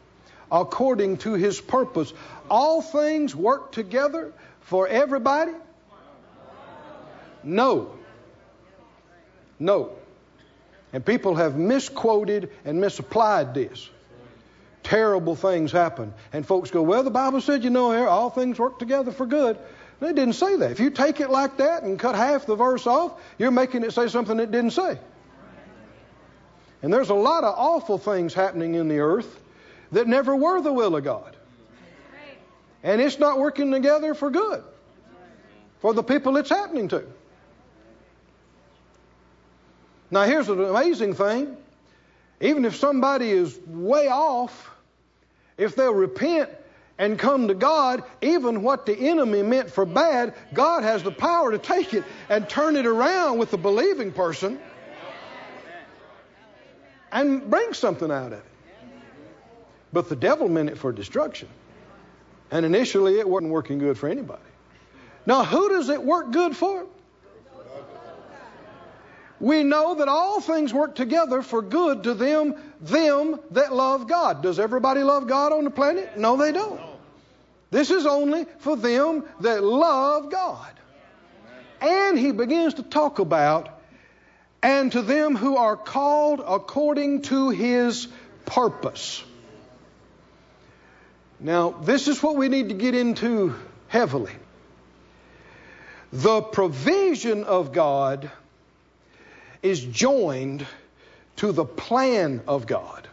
according 0.51 1.17
to 1.19 1.35
his 1.35 1.61
purpose. 1.61 2.13
All 2.51 2.83
things 2.83 3.35
work 3.35 3.73
together 3.73 4.33
for 4.61 4.87
everybody? 4.87 5.53
No. 7.43 7.97
No. 9.59 9.93
And 10.93 11.05
people 11.05 11.37
have 11.37 11.57
misquoted 11.57 12.51
and 12.65 12.81
misapplied 12.81 13.55
this. 13.55 13.89
Terrible 14.83 15.37
things 15.37 15.73
happen. 15.73 16.13
And 16.33 16.47
folks 16.47 16.71
go, 16.71 16.83
well, 16.83 17.03
the 17.03 17.11
Bible 17.11 17.41
said, 17.41 17.65
you 17.65 17.71
know, 17.71 17.93
here 17.93 18.07
all 18.07 18.31
things 18.31 18.59
work 18.59 18.79
together 18.79 19.13
for 19.13 19.27
good. 19.27 19.57
They 20.01 20.13
didn't 20.13 20.35
say 20.35 20.57
that. 20.57 20.73
If 20.73 20.81
you 20.81 20.91
take 20.91 21.21
it 21.21 21.31
like 21.31 21.59
that 21.59 21.85
and 21.85 21.99
cut 21.99 22.17
half 22.17 22.45
the 22.47 22.57
verse 22.57 22.87
off, 22.87 23.13
you're 23.39 23.53
making 23.53 23.85
it 23.85 23.93
say 23.93 24.09
something 24.09 24.39
it 24.41 24.51
didn't 24.51 24.73
say. 24.73 24.99
And 26.83 26.93
there's 26.93 27.11
a 27.11 27.15
lot 27.15 27.45
of 27.45 27.55
awful 27.57 27.97
things 27.97 28.35
happening 28.35 28.75
in 28.75 28.89
the 28.89 28.99
earth 28.99 29.41
that 29.93 30.09
never 30.09 30.35
were 30.35 30.61
the 30.61 30.73
will 30.73 30.97
of 30.97 31.05
God. 31.05 31.37
And 32.83 33.01
it's 33.01 33.21
not 33.21 33.39
working 33.39 33.71
together 33.71 34.15
for 34.15 34.31
good 34.31 34.65
for 35.83 35.93
the 35.93 36.03
people 36.03 36.37
it's 36.37 36.49
happening 36.49 36.89
to. 36.89 37.05
Now, 40.13 40.25
here's 40.25 40.51
an 40.51 40.63
amazing 40.63 41.15
thing. 41.15 41.57
Even 42.43 42.67
if 42.67 42.77
somebody 42.77 43.31
is 43.31 43.59
way 43.67 44.09
off, 44.09 44.71
if 45.57 45.75
they'll 45.75 45.95
repent 45.95 46.51
and 46.99 47.19
come 47.19 47.49
to 47.49 47.55
God, 47.55 48.05
even 48.21 48.63
what 48.63 48.85
the 48.85 48.95
enemy 48.95 49.43
meant 49.43 49.71
for 49.71 49.87
bad, 49.87 50.35
God 50.53 50.83
has 50.83 51.03
the 51.03 51.11
power 51.11 51.51
to 51.51 51.59
take 51.59 51.95
it 51.95 52.05
and 52.29 52.47
turn 52.47 52.77
it 52.77 52.85
around 52.85 53.39
with 53.39 53.51
the 53.51 53.57
believing 53.57 54.13
person 54.13 54.61
and 57.11 57.49
bring 57.49 57.73
something 57.73 58.11
out 58.11 58.35
of 58.35 58.41
it. 58.41 58.45
But 59.95 60.11
the 60.11 60.17
devil 60.17 60.47
meant 60.47 60.69
it 60.69 60.77
for 60.77 60.93
destruction. 60.93 61.49
And 62.51 62.67
initially, 62.67 63.19
it 63.19 63.27
wasn't 63.27 63.51
working 63.51 63.79
good 63.79 63.97
for 63.97 64.11
anybody. 64.11 64.43
Now, 65.25 65.43
who 65.43 65.71
does 65.71 65.89
it 65.89 66.03
work 66.03 66.33
good 66.33 66.55
for? 66.55 66.85
We 69.43 69.65
know 69.65 69.97
that 69.97 70.07
all 70.07 70.41
things 70.41 70.73
work 70.73 70.95
together 70.95 71.43
for 71.43 71.63
good 71.63 72.05
to 72.05 72.15
them, 72.15 72.55
them 72.81 73.41
that 73.51 73.75
love 73.75 74.07
God. 74.07 74.41
Does 74.41 74.61
everybody 74.61 75.03
love 75.03 75.27
God 75.27 75.53
on 75.53 75.65
the 75.65 75.71
planet? 75.71 76.17
No, 76.17 76.37
they 76.37 76.53
don't. 76.53 76.81
This 77.73 77.91
is 77.91 78.07
only 78.07 78.47
for 78.59 78.77
them 78.77 79.25
that 79.41 79.65
love 79.65 80.31
God. 80.31 80.71
And 81.81 82.17
he 82.17 82.31
begins 82.31 82.75
to 82.75 82.85
talk 82.85 83.19
about, 83.19 83.69
and 84.63 84.93
to 84.93 85.03
them 85.03 85.35
who 85.35 85.57
are 85.57 85.77
called 85.77 86.41
according 86.47 87.23
to 87.23 87.51
his 87.51 88.07
purpose. 88.47 89.25
Now, 91.41 91.71
this 91.71 92.07
is 92.07 92.23
what 92.23 92.37
we 92.37 92.49
need 92.49 92.69
to 92.69 92.77
get 92.77 92.95
into 92.95 93.57
heavily. 93.89 94.35
The 96.13 96.43
provision 96.43 97.43
of 97.43 97.73
God 97.73 98.31
is 99.63 99.81
joined 99.85 100.67
to 101.37 101.53
the 101.53 101.65
plan 101.65 102.43
of 102.47 102.67
God. 102.67 103.09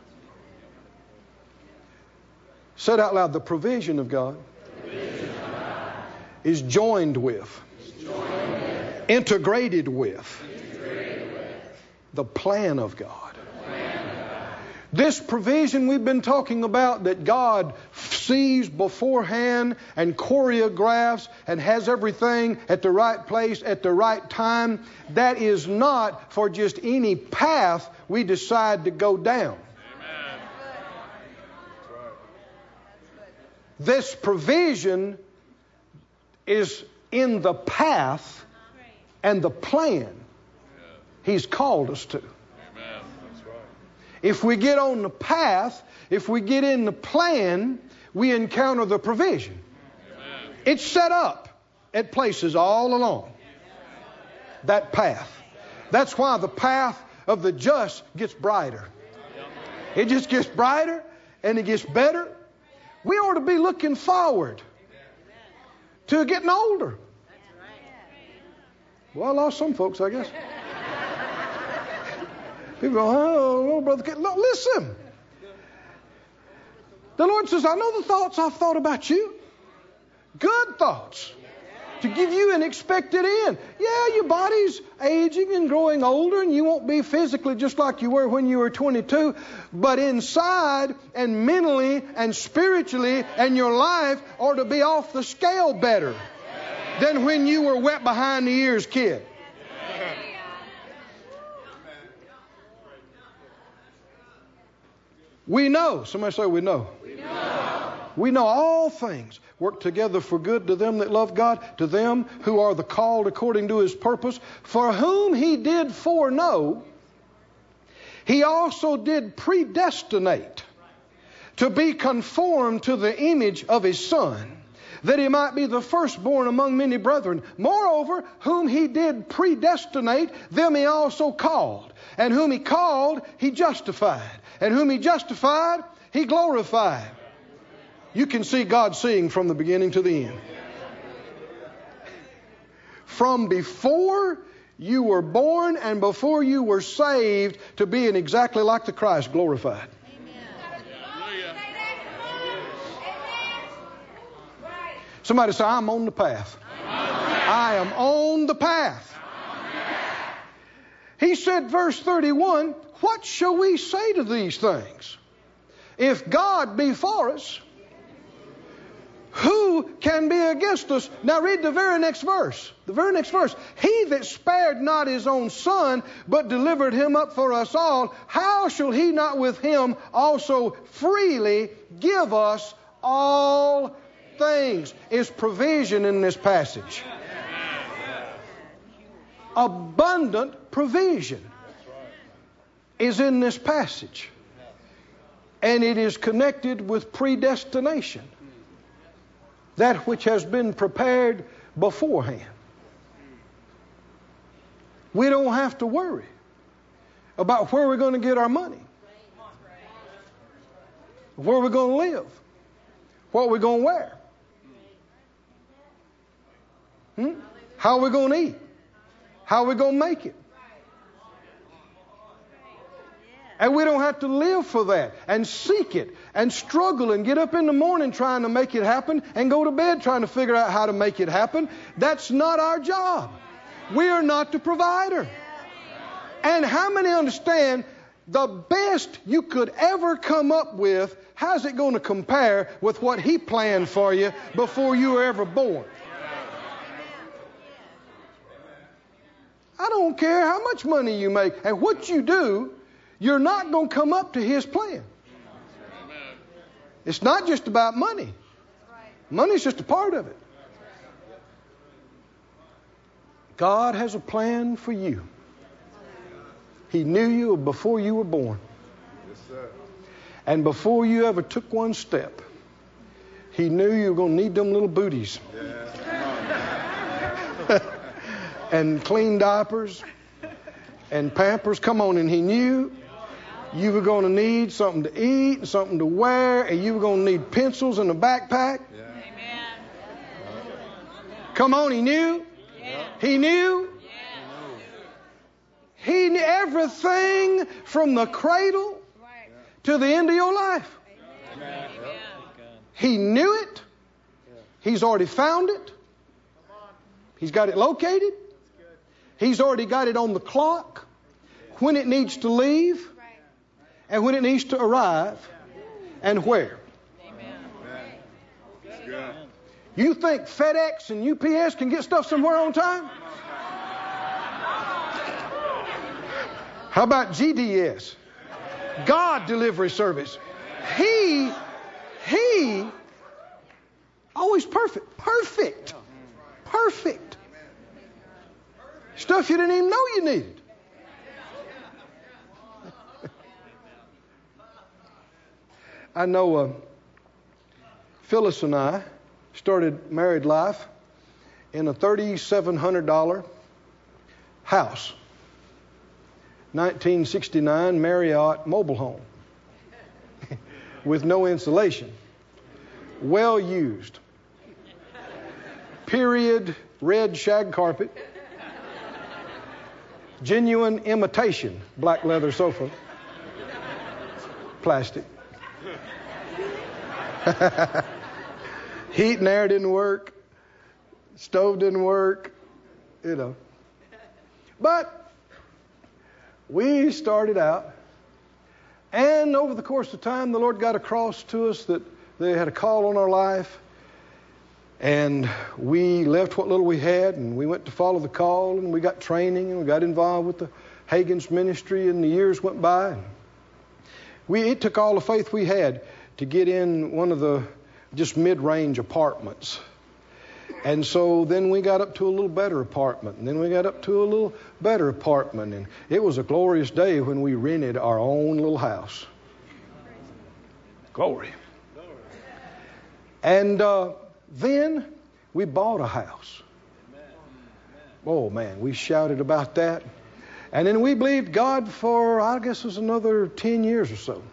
Said 2.75 2.99
out 2.99 3.13
loud, 3.13 3.33
the 3.33 3.39
provision 3.39 3.99
of 3.99 4.07
God, 4.07 4.37
provision 4.81 5.29
of 5.29 5.51
God. 5.51 5.93
is 6.43 6.61
joined 6.61 7.17
with, 7.17 7.61
joined 7.99 8.51
with. 8.53 9.09
integrated 9.09 9.87
with, 9.87 10.43
integrated 10.53 11.33
with. 11.33 11.81
the 12.13 12.23
plan 12.23 12.79
of 12.79 12.95
God. 12.95 13.35
This 14.91 15.19
provision 15.19 15.87
we've 15.87 16.03
been 16.03 16.21
talking 16.21 16.63
about 16.63 17.03
that 17.03 17.23
God 17.23 17.73
sees 17.93 18.67
beforehand 18.67 19.75
and 19.95 20.17
choreographs 20.17 21.27
and 21.45 21.61
has 21.61 21.87
everything 21.87 22.57
at 22.67 22.81
the 22.81 22.89
right 22.89 23.25
place 23.27 23.61
at 23.63 23.83
the 23.83 23.91
right 23.91 24.27
time, 24.29 24.83
that 25.11 25.41
is 25.41 25.67
not 25.67 26.33
for 26.33 26.49
just 26.49 26.79
any 26.81 27.15
path 27.15 27.87
we 28.07 28.23
decide 28.23 28.85
to 28.85 28.91
go 28.91 29.15
down. 29.15 29.57
This 33.79 34.13
provision 34.13 35.17
is 36.47 36.83
in 37.11 37.41
the 37.41 37.53
path 37.53 38.45
and 39.23 39.41
the 39.41 39.49
plan 39.49 40.13
He's 41.23 41.45
called 41.45 41.89
us 41.89 42.05
to. 42.05 42.23
If 44.21 44.43
we 44.43 44.57
get 44.57 44.77
on 44.77 45.01
the 45.01 45.09
path, 45.09 45.81
if 46.09 46.27
we 46.27 46.41
get 46.41 46.63
in 46.63 46.85
the 46.85 46.91
plan, 46.91 47.79
we 48.13 48.31
encounter 48.31 48.85
the 48.85 48.99
provision. 48.99 49.59
Amen. 50.13 50.55
It's 50.65 50.83
set 50.83 51.11
up 51.11 51.49
at 51.93 52.11
places 52.11 52.55
all 52.55 52.93
along 52.93 53.31
that 54.65 54.91
path. 54.91 55.31
That's 55.91 56.17
why 56.17 56.37
the 56.37 56.47
path 56.47 57.01
of 57.27 57.41
the 57.41 57.51
just 57.51 58.03
gets 58.15 58.33
brighter. 58.33 58.87
It 59.95 60.07
just 60.07 60.29
gets 60.29 60.47
brighter 60.47 61.03
and 61.43 61.57
it 61.57 61.65
gets 61.65 61.83
better. 61.83 62.35
We 63.03 63.17
ought 63.17 63.35
to 63.35 63.41
be 63.41 63.57
looking 63.57 63.95
forward 63.95 64.61
to 66.07 66.25
getting 66.25 66.49
older. 66.49 66.97
Well, 69.13 69.29
I 69.29 69.31
lost 69.31 69.57
some 69.57 69.73
folks, 69.73 70.01
I 70.01 70.09
guess. 70.09 70.29
People 72.79 72.95
go, 72.95 73.09
oh, 73.09 73.71
oh 73.73 73.81
brother. 73.81 74.15
No, 74.15 74.35
listen. 74.35 74.95
The 77.17 77.27
Lord 77.27 77.49
says, 77.49 77.65
I 77.65 77.75
know 77.75 77.99
the 77.99 78.07
thoughts 78.07 78.39
I've 78.39 78.53
thought 78.53 78.77
about 78.77 79.09
you. 79.09 79.35
Good 80.37 80.79
thoughts. 80.79 81.33
To 82.01 82.07
give 82.07 82.31
you 82.31 82.55
an 82.55 82.63
expected 82.63 83.25
end. 83.25 83.57
Yeah, 83.77 84.15
your 84.15 84.23
body's 84.23 84.79
aging 85.01 85.53
and 85.53 85.67
growing 85.67 86.01
older, 86.01 86.41
and 86.41 86.53
you 86.53 86.63
won't 86.63 86.87
be 86.87 87.01
physically 87.01 87.55
just 87.55 87.77
like 87.77 88.01
you 88.01 88.09
were 88.09 88.25
when 88.25 88.47
you 88.47 88.59
were 88.59 88.69
22. 88.69 89.35
But 89.73 89.99
inside 89.99 90.95
and 91.13 91.45
mentally 91.45 92.01
and 92.15 92.33
spiritually 92.33 93.25
and 93.35 93.57
your 93.57 93.73
life 93.73 94.21
ought 94.37 94.55
to 94.55 94.63
be 94.63 94.81
off 94.81 95.11
the 95.11 95.23
scale 95.23 95.73
better 95.73 96.15
than 97.01 97.25
when 97.25 97.47
you 97.47 97.63
were 97.63 97.77
wet 97.77 98.05
behind 98.05 98.47
the 98.47 98.51
ears 98.51 98.85
kid. 98.85 99.25
We 105.49 105.67
know. 105.67 106.03
Somebody 106.05 106.33
say 106.33 106.45
we 106.45 106.61
know. 106.61 106.87
We 107.03 107.15
know. 107.15 107.93
We 108.15 108.31
know 108.31 108.45
all 108.45 108.89
things 108.89 109.39
work 109.59 109.79
together 109.79 110.21
for 110.21 110.37
good 110.37 110.67
to 110.67 110.75
them 110.75 110.99
that 110.99 111.11
love 111.11 111.33
God, 111.33 111.59
to 111.79 111.87
them 111.87 112.25
who 112.41 112.59
are 112.59 112.75
the 112.75 112.83
called 112.83 113.27
according 113.27 113.67
to 113.69 113.79
his 113.79 113.95
purpose, 113.95 114.39
for 114.63 114.93
whom 114.93 115.33
he 115.33 115.57
did 115.57 115.91
foreknow, 115.91 116.83
he 118.25 118.43
also 118.43 118.95
did 118.95 119.35
predestinate 119.35 120.63
to 121.57 121.69
be 121.69 121.93
conformed 121.93 122.83
to 122.83 122.95
the 122.95 123.19
image 123.19 123.65
of 123.65 123.83
his 123.83 124.05
son, 124.05 124.58
that 125.03 125.19
he 125.19 125.27
might 125.27 125.55
be 125.55 125.65
the 125.65 125.81
firstborn 125.81 126.47
among 126.47 126.77
many 126.77 126.97
brethren. 126.97 127.43
Moreover, 127.57 128.23
whom 128.39 128.67
he 128.67 128.87
did 128.87 129.29
predestinate, 129.29 130.29
them 130.51 130.75
he 130.75 130.85
also 130.85 131.31
called. 131.31 131.93
And 132.17 132.33
whom 132.33 132.51
he 132.51 132.59
called, 132.59 133.21
he 133.37 133.51
justified. 133.51 134.39
And 134.61 134.73
whom 134.73 134.89
he 134.89 134.97
justified, 134.97 135.83
he 136.11 136.25
glorified. 136.25 137.11
You 138.13 138.25
can 138.25 138.43
see 138.43 138.63
God 138.63 138.95
seeing 138.95 139.29
from 139.29 139.47
the 139.47 139.55
beginning 139.55 139.91
to 139.91 140.01
the 140.01 140.25
end. 140.25 140.39
From 143.05 143.47
before 143.47 144.39
you 144.77 145.03
were 145.03 145.21
born 145.21 145.77
and 145.77 145.99
before 145.99 146.41
you 146.41 146.63
were 146.63 146.81
saved 146.81 147.59
to 147.77 147.85
being 147.85 148.15
exactly 148.15 148.63
like 148.63 148.85
the 148.85 148.93
Christ 148.93 149.31
glorified. 149.31 149.89
Somebody 155.29 155.51
say, 155.51 155.63
I'm 155.63 155.91
on 155.91 156.05
the 156.05 156.11
path. 156.11 156.57
I 156.87 157.75
am 157.75 157.93
on 157.93 158.47
the 158.47 158.55
path. 158.55 159.15
He 161.19 161.35
said, 161.35 161.69
verse 161.69 161.99
31, 161.99 162.71
What 163.01 163.23
shall 163.23 163.55
we 163.55 163.77
say 163.77 164.13
to 164.13 164.23
these 164.23 164.57
things? 164.57 165.17
If 165.99 166.27
God 166.27 166.75
be 166.75 166.93
for 166.93 167.29
us, 167.29 167.59
who 169.33 169.91
can 169.99 170.29
be 170.29 170.39
against 170.39 170.89
us? 170.89 171.07
Now 171.21 171.41
read 171.41 171.61
the 171.61 171.71
very 171.73 171.99
next 171.99 172.23
verse. 172.23 172.73
The 172.87 172.93
very 172.93 173.13
next 173.13 173.29
verse. 173.29 173.55
He 173.79 174.05
that 174.05 174.25
spared 174.25 174.81
not 174.81 175.05
his 175.05 175.27
own 175.27 175.51
son, 175.51 176.01
but 176.27 176.47
delivered 176.47 176.95
him 176.95 177.15
up 177.15 177.33
for 177.33 177.53
us 177.53 177.75
all, 177.75 178.15
how 178.25 178.67
shall 178.69 178.89
he 178.89 179.11
not 179.11 179.37
with 179.37 179.59
him 179.59 179.95
also 180.11 180.71
freely 180.93 181.69
give 181.99 182.33
us 182.33 182.73
all 183.03 183.95
things? 184.39 184.93
Is 185.11 185.29
provision 185.29 186.05
in 186.05 186.21
this 186.21 186.35
passage. 186.35 187.03
Abundant 189.55 190.71
provision 190.71 191.43
is 192.97 193.19
in 193.19 193.39
this 193.39 193.57
passage. 193.57 194.29
And 195.61 195.83
it 195.83 195.97
is 195.97 196.17
connected 196.17 196.87
with 196.87 197.11
predestination 197.11 198.23
that 199.75 200.07
which 200.07 200.23
has 200.25 200.45
been 200.45 200.73
prepared 200.73 201.45
beforehand. 201.77 202.41
We 205.13 205.29
don't 205.29 205.53
have 205.53 205.77
to 205.79 205.85
worry 205.85 206.25
about 207.37 207.71
where 207.71 207.87
we're 207.87 207.97
going 207.97 208.13
to 208.13 208.19
get 208.19 208.37
our 208.37 208.49
money, 208.49 208.79
where 211.35 211.59
we're 211.59 211.69
going 211.69 211.91
to 211.91 212.17
live, 212.17 212.27
what 213.31 213.49
we're 213.49 213.57
going 213.57 213.79
to 213.79 213.85
wear, 213.85 214.18
hmm? 217.19 217.39
how 217.77 218.01
we're 218.01 218.09
going 218.09 218.31
to 218.31 218.37
eat, 218.37 218.55
how 219.43 219.63
are 219.63 219.67
we're 219.67 219.75
going 219.75 219.99
to 219.99 220.05
make 220.05 220.25
it. 220.25 220.35
And 223.61 223.75
we 223.75 223.83
don't 223.83 223.99
have 223.99 224.19
to 224.19 224.27
live 224.27 224.65
for 224.65 224.85
that 224.85 225.13
and 225.27 225.45
seek 225.45 225.93
it 225.93 226.15
and 226.33 226.51
struggle 226.51 227.11
and 227.11 227.25
get 227.25 227.37
up 227.37 227.53
in 227.53 227.65
the 227.65 227.73
morning 227.73 228.13
trying 228.13 228.43
to 228.43 228.49
make 228.49 228.73
it 228.73 228.83
happen 228.83 229.21
and 229.35 229.51
go 229.51 229.65
to 229.65 229.71
bed 229.71 230.01
trying 230.01 230.21
to 230.21 230.27
figure 230.27 230.55
out 230.55 230.71
how 230.71 230.85
to 230.85 230.93
make 230.93 231.19
it 231.19 231.27
happen. 231.27 231.67
That's 231.97 232.31
not 232.31 232.61
our 232.61 232.79
job. 232.79 233.31
We 233.93 234.07
are 234.07 234.21
not 234.21 234.53
the 234.53 234.59
provider. 234.59 235.27
And 236.41 236.63
how 236.63 236.89
many 236.89 237.09
understand 237.09 237.83
the 238.29 238.47
best 238.47 239.19
you 239.25 239.41
could 239.41 239.73
ever 239.77 240.15
come 240.15 240.53
up 240.53 240.75
with, 240.75 241.17
how's 241.35 241.65
it 241.65 241.75
going 241.75 241.95
to 241.95 241.99
compare 241.99 242.69
with 242.79 243.01
what 243.01 243.19
He 243.19 243.37
planned 243.37 243.89
for 243.89 244.13
you 244.13 244.31
before 244.55 244.95
you 244.95 245.13
were 245.13 245.23
ever 245.23 245.43
born? 245.43 245.83
I 249.79 249.87
don't 249.89 250.17
care 250.17 250.41
how 250.41 250.61
much 250.61 250.85
money 250.85 251.19
you 251.19 251.29
make 251.29 251.53
and 251.63 251.79
what 251.81 252.09
you 252.09 252.21
do 252.21 252.73
you're 253.19 253.39
not 253.39 253.69
going 253.71 253.89
to 253.89 253.95
come 253.95 254.13
up 254.13 254.33
to 254.33 254.41
His 254.41 254.65
plan. 254.65 255.03
It's 257.05 257.21
not 257.21 257.47
just 257.47 257.67
about 257.67 257.95
money. 257.97 258.33
Money's 259.29 259.63
just 259.63 259.79
a 259.79 259.83
part 259.83 260.13
of 260.13 260.27
it. 260.27 260.37
God 263.57 263.95
has 263.95 264.15
a 264.15 264.19
plan 264.19 264.77
for 264.77 264.93
you. 264.93 265.27
He 266.89 267.03
knew 267.03 267.27
you 267.27 267.57
before 267.57 267.99
you 267.99 268.15
were 268.15 268.23
born. 268.23 268.57
And 270.47 270.63
before 270.63 271.05
you 271.05 271.25
ever 271.25 271.41
took 271.41 271.71
one 271.71 271.93
step, 271.93 272.41
He 273.51 273.69
knew 273.69 273.91
you 273.91 274.09
were 274.09 274.15
going 274.15 274.37
to 274.37 274.43
need 274.43 274.55
them 274.55 274.71
little 274.71 274.87
booties. 274.87 275.39
and 278.71 279.03
clean 279.03 279.37
diapers 279.37 280.03
and 281.11 281.33
pampers. 281.33 281.79
Come 281.79 282.01
on, 282.01 282.17
and 282.17 282.29
He 282.29 282.41
knew 282.41 282.91
you 283.73 283.91
were 283.91 284.01
going 284.01 284.23
to 284.23 284.29
need 284.29 284.71
something 284.71 285.03
to 285.03 285.13
eat 285.13 285.59
and 285.59 285.67
something 285.67 285.99
to 285.99 286.05
wear, 286.05 286.63
and 286.63 286.83
you 286.83 286.95
were 286.95 286.99
going 286.99 287.25
to 287.25 287.31
need 287.31 287.51
pencils 287.51 287.99
and 287.99 288.09
a 288.09 288.13
backpack. 288.13 288.79
Yeah. 288.95 289.01
Amen. 289.01 289.73
Come 291.53 291.73
on, 291.73 291.91
he 291.91 292.01
knew. 292.01 292.45
Yeah. 292.79 293.05
He 293.21 293.37
knew. 293.37 293.89
Yeah. 294.01 294.09
He 295.97 296.29
knew 296.29 296.39
everything 296.39 297.65
from 297.85 298.15
the 298.15 298.25
cradle 298.25 298.99
right. 299.21 299.51
to 299.83 299.97
the 299.97 300.07
end 300.07 300.29
of 300.29 300.35
your 300.35 300.53
life. 300.53 300.89
Amen. 301.55 301.89
He 302.93 303.17
knew 303.17 303.61
it. 303.61 303.81
He's 304.81 305.03
already 305.03 305.25
found 305.25 305.69
it. 305.69 305.91
He's 307.37 307.51
got 307.51 307.69
it 307.69 307.77
located. 307.77 308.33
He's 309.39 309.61
already 309.61 309.85
got 309.85 310.07
it 310.07 310.17
on 310.17 310.33
the 310.33 310.39
clock 310.39 311.07
when 311.79 311.95
it 311.95 312.07
needs 312.07 312.37
to 312.37 312.49
leave 312.49 313.07
and 314.09 314.23
when 314.23 314.35
it 314.35 314.43
needs 314.43 314.65
to 314.65 314.79
arrive 314.79 315.37
and 316.21 316.45
where. 316.45 316.77
You 319.95 320.13
think 320.13 320.43
FedEx 320.43 321.09
and 321.09 321.27
UPS 321.27 321.75
can 321.75 321.89
get 321.89 322.03
stuff 322.03 322.27
somewhere 322.27 322.57
on 322.57 322.73
time? 322.73 323.09
How 326.91 327.03
about 327.03 327.31
GDS? 327.31 328.15
God 329.05 329.45
Delivery 329.45 329.89
Service. 329.89 330.37
He, 330.97 331.51
He, 332.27 332.85
always 334.35 334.65
perfect. 334.65 335.17
Perfect. 335.17 335.93
Perfect. 336.65 337.37
Stuff 339.19 339.49
you 339.49 339.57
didn't 339.57 339.75
even 339.75 339.89
know 339.89 340.05
you 340.15 340.23
needed. 340.23 340.61
I 346.15 346.25
know 346.25 346.55
uh, 346.55 346.69
Phyllis 348.23 348.63
and 348.63 348.73
I 348.73 349.03
started 349.53 350.09
married 350.09 350.45
life 350.45 350.87
in 351.73 351.89
a 351.89 351.93
$3,700 351.93 353.43
house, 354.63 355.13
1969 356.71 358.01
Marlette 358.01 358.65
mobile 358.65 358.95
home 358.95 359.21
with 361.03 361.25
no 361.25 361.45
insulation, 361.45 362.11
well 363.21 363.59
used, 363.59 364.17
period 366.05 366.73
red 367.01 367.35
shag 367.35 367.73
carpet, 367.73 368.15
Genuine 370.43 370.99
imitation 370.99 371.81
black 371.97 372.23
leather 372.23 372.51
sofa. 372.51 372.89
Plastic. 374.81 375.25
Heat 379.11 379.39
and 379.39 379.47
air 379.47 379.67
didn't 379.67 379.89
work. 379.89 380.33
Stove 381.35 381.79
didn't 381.79 382.03
work. 382.03 382.53
You 383.23 383.35
know. 383.35 383.55
But 384.79 385.31
we 386.69 387.11
started 387.11 387.57
out, 387.57 387.93
and 389.11 389.55
over 389.55 389.73
the 389.73 389.81
course 389.81 390.13
of 390.13 390.21
time, 390.21 390.53
the 390.53 390.59
Lord 390.59 390.79
got 390.79 390.95
across 390.95 391.43
to 391.43 391.69
us 391.69 391.83
that 391.85 392.01
they 392.39 392.53
had 392.53 392.69
a 392.69 392.71
call 392.71 393.07
on 393.07 393.17
our 393.17 393.29
life. 393.29 393.79
And 394.99 395.49
we 395.77 396.25
left 396.25 396.57
what 396.57 396.67
little 396.67 396.85
we 396.85 396.99
had 396.99 397.35
and 397.35 397.55
we 397.55 397.65
went 397.65 397.85
to 397.85 397.91
follow 397.91 398.19
the 398.19 398.27
call 398.27 398.77
and 398.77 398.91
we 398.91 398.99
got 398.99 399.21
training 399.21 399.71
and 399.71 399.79
we 399.79 399.85
got 399.85 400.03
involved 400.03 400.47
with 400.47 400.57
the 400.57 400.69
Hagin's 401.05 401.49
ministry 401.49 402.09
and 402.09 402.23
the 402.23 402.27
years 402.27 402.61
went 402.61 402.81
by. 402.81 403.17
We, 404.47 404.61
it 404.63 404.81
took 404.81 404.97
all 404.97 405.15
the 405.15 405.21
faith 405.21 405.53
we 405.53 405.65
had 405.65 406.01
to 406.37 406.45
get 406.45 406.67
in 406.67 407.11
one 407.11 407.31
of 407.31 407.39
the 407.39 407.63
just 408.13 408.35
mid 408.35 408.59
range 408.59 408.99
apartments. 408.99 409.79
And 410.83 411.05
so 411.05 411.45
then 411.45 411.69
we 411.69 411.81
got 411.81 412.01
up 412.01 412.15
to 412.15 412.27
a 412.27 412.29
little 412.29 412.49
better 412.49 412.79
apartment, 412.79 413.37
and 413.37 413.47
then 413.47 413.59
we 413.59 413.69
got 413.69 413.85
up 413.85 414.03
to 414.03 414.23
a 414.23 414.25
little 414.25 414.53
better 414.79 415.09
apartment, 415.09 415.73
and 415.73 415.87
it 416.09 416.23
was 416.23 416.37
a 416.37 416.43
glorious 416.43 416.89
day 416.89 417.19
when 417.21 417.41
we 417.41 417.55
rented 417.55 417.97
our 417.97 418.19
own 418.19 418.57
little 418.57 418.77
house. 418.77 419.25
Glory. 421.11 421.49
And 423.43 423.81
uh, 423.81 424.13
then 424.51 425.05
we 425.53 425.65
bought 425.65 426.01
a 426.01 426.07
house. 426.07 426.61
Oh 428.25 428.49
man, 428.49 428.79
we 428.79 428.93
shouted 428.93 429.39
about 429.39 429.75
that. 429.75 430.03
And 430.71 430.85
then 430.85 431.01
we 431.01 431.15
believed 431.15 431.51
God 431.51 431.89
for, 431.89 432.41
I 432.41 432.59
guess 432.59 432.79
it 432.79 432.85
was 432.85 432.97
another 432.97 433.47
10 433.47 433.83
years 433.83 434.11
or 434.11 434.17
so. 434.17 434.43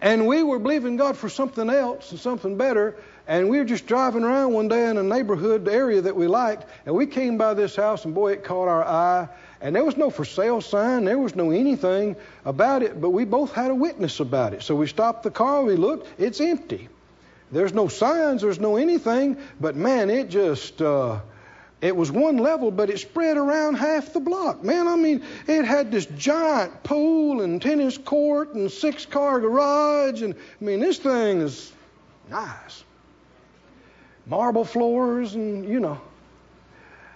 And 0.00 0.26
we 0.26 0.42
were 0.42 0.58
believing 0.58 0.96
God 0.96 1.16
for 1.16 1.28
something 1.28 1.68
else 1.68 2.10
and 2.10 2.20
something 2.20 2.56
better. 2.56 2.96
And 3.26 3.50
we 3.50 3.58
were 3.58 3.64
just 3.64 3.86
driving 3.86 4.22
around 4.22 4.52
one 4.52 4.68
day 4.68 4.88
in 4.88 4.96
a 4.98 5.02
neighborhood 5.02 5.68
area 5.68 6.00
that 6.02 6.14
we 6.14 6.28
liked. 6.28 6.66
And 6.86 6.94
we 6.94 7.06
came 7.06 7.38
by 7.38 7.54
this 7.54 7.74
house, 7.74 8.04
and 8.04 8.14
boy, 8.14 8.32
it 8.32 8.44
caught 8.44 8.68
our 8.68 8.84
eye. 8.84 9.28
And 9.60 9.74
there 9.74 9.84
was 9.84 9.96
no 9.96 10.10
for 10.10 10.24
sale 10.24 10.60
sign, 10.60 11.04
there 11.04 11.18
was 11.18 11.34
no 11.34 11.50
anything 11.50 12.14
about 12.44 12.82
it, 12.82 13.00
but 13.00 13.10
we 13.10 13.24
both 13.24 13.52
had 13.52 13.70
a 13.70 13.74
witness 13.74 14.20
about 14.20 14.52
it. 14.52 14.62
So 14.62 14.76
we 14.76 14.86
stopped 14.86 15.22
the 15.22 15.30
car, 15.30 15.62
we 15.62 15.76
looked, 15.76 16.08
it's 16.20 16.40
empty. 16.40 16.88
There's 17.52 17.72
no 17.72 17.88
signs, 17.88 18.42
there's 18.42 18.58
no 18.58 18.76
anything, 18.76 19.36
but 19.60 19.76
man, 19.76 20.10
it 20.10 20.30
just, 20.30 20.82
uh, 20.82 21.20
it 21.80 21.94
was 21.94 22.10
one 22.10 22.38
level, 22.38 22.70
but 22.70 22.90
it 22.90 22.98
spread 22.98 23.36
around 23.36 23.74
half 23.74 24.12
the 24.12 24.20
block. 24.20 24.64
Man, 24.64 24.88
I 24.88 24.96
mean, 24.96 25.22
it 25.46 25.64
had 25.64 25.92
this 25.92 26.06
giant 26.06 26.82
pool 26.82 27.42
and 27.42 27.62
tennis 27.62 27.98
court 27.98 28.54
and 28.54 28.70
six 28.70 29.06
car 29.06 29.40
garage, 29.40 30.22
and 30.22 30.34
I 30.34 30.64
mean, 30.64 30.80
this 30.80 30.98
thing 30.98 31.42
is 31.42 31.72
nice. 32.28 32.82
Marble 34.26 34.64
floors, 34.64 35.34
and 35.34 35.68
you 35.68 35.78
know. 35.78 36.00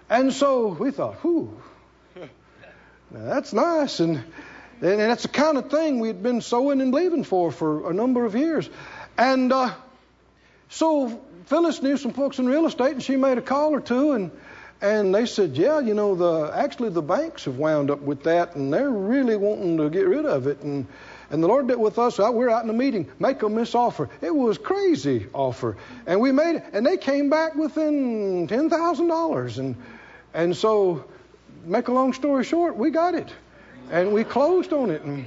And 0.09 0.33
so 0.33 0.69
we 0.69 0.91
thought, 0.93 1.15
whew, 1.23 1.61
that's 3.11 3.53
nice. 3.53 3.99
And, 4.01 4.17
and 4.81 5.01
that's 5.01 5.23
the 5.23 5.29
kind 5.29 5.59
of 5.59 5.71
thing 5.71 5.99
we'd 6.01 6.23
been 6.23 6.41
sowing 6.41 6.81
and 6.81 6.93
believing 6.93 7.25
for 7.25 7.51
for 7.51 7.91
a 7.91 7.95
number 7.95 8.25
of 8.25 8.37
years. 8.37 8.69
And, 9.19 9.53
uh, 9.53 9.73
so 10.71 11.21
Phyllis 11.47 11.83
knew 11.83 11.97
some 11.97 12.13
folks 12.13 12.39
in 12.39 12.47
real 12.47 12.65
estate, 12.65 12.93
and 12.93 13.03
she 13.03 13.17
made 13.17 13.39
a 13.39 13.43
call 13.43 13.75
or 13.75 13.81
two, 13.81 14.13
and 14.13 14.31
and 14.81 15.15
they 15.15 15.27
said, 15.27 15.57
yeah, 15.57 15.81
you 15.81 15.93
know, 15.93 16.15
the 16.15 16.57
actually 16.57 16.89
the 16.89 17.03
banks 17.03 17.45
have 17.45 17.59
wound 17.59 17.91
up 17.91 18.01
with 18.01 18.23
that, 18.23 18.55
and 18.55 18.73
they're 18.73 18.89
really 18.89 19.37
wanting 19.37 19.77
to 19.77 19.91
get 19.91 20.07
rid 20.07 20.25
of 20.25 20.47
it. 20.47 20.63
And 20.63 20.87
and 21.31 21.43
the 21.43 21.49
Lord 21.49 21.67
did 21.67 21.79
with 21.79 21.99
us. 21.99 22.19
Uh, 22.19 22.31
we're 22.33 22.49
out 22.49 22.65
in 22.65 22.71
a 22.71 22.73
meeting, 22.73 23.11
make 23.19 23.41
them 23.41 23.57
this 23.57 23.75
offer. 23.75 24.09
It 24.23 24.35
was 24.35 24.59
crazy 24.59 25.27
offer, 25.33 25.77
and 26.07 26.21
we 26.21 26.31
made 26.31 26.57
it, 26.57 26.65
and 26.73 26.87
they 26.87 26.97
came 26.97 27.31
back 27.31 27.57
within 27.57 28.47
ten 28.47 28.71
thousand 28.71 29.09
dollars, 29.09 29.59
and 29.59 29.75
and 30.33 30.57
so 30.57 31.05
make 31.65 31.89
a 31.89 31.93
long 31.93 32.13
story 32.13 32.45
short, 32.45 32.77
we 32.77 32.91
got 32.91 33.17
it, 33.17 33.29
and 33.91 34.13
we 34.13 34.23
closed 34.23 34.73
on 34.73 34.91
it, 34.91 35.03
and 35.03 35.27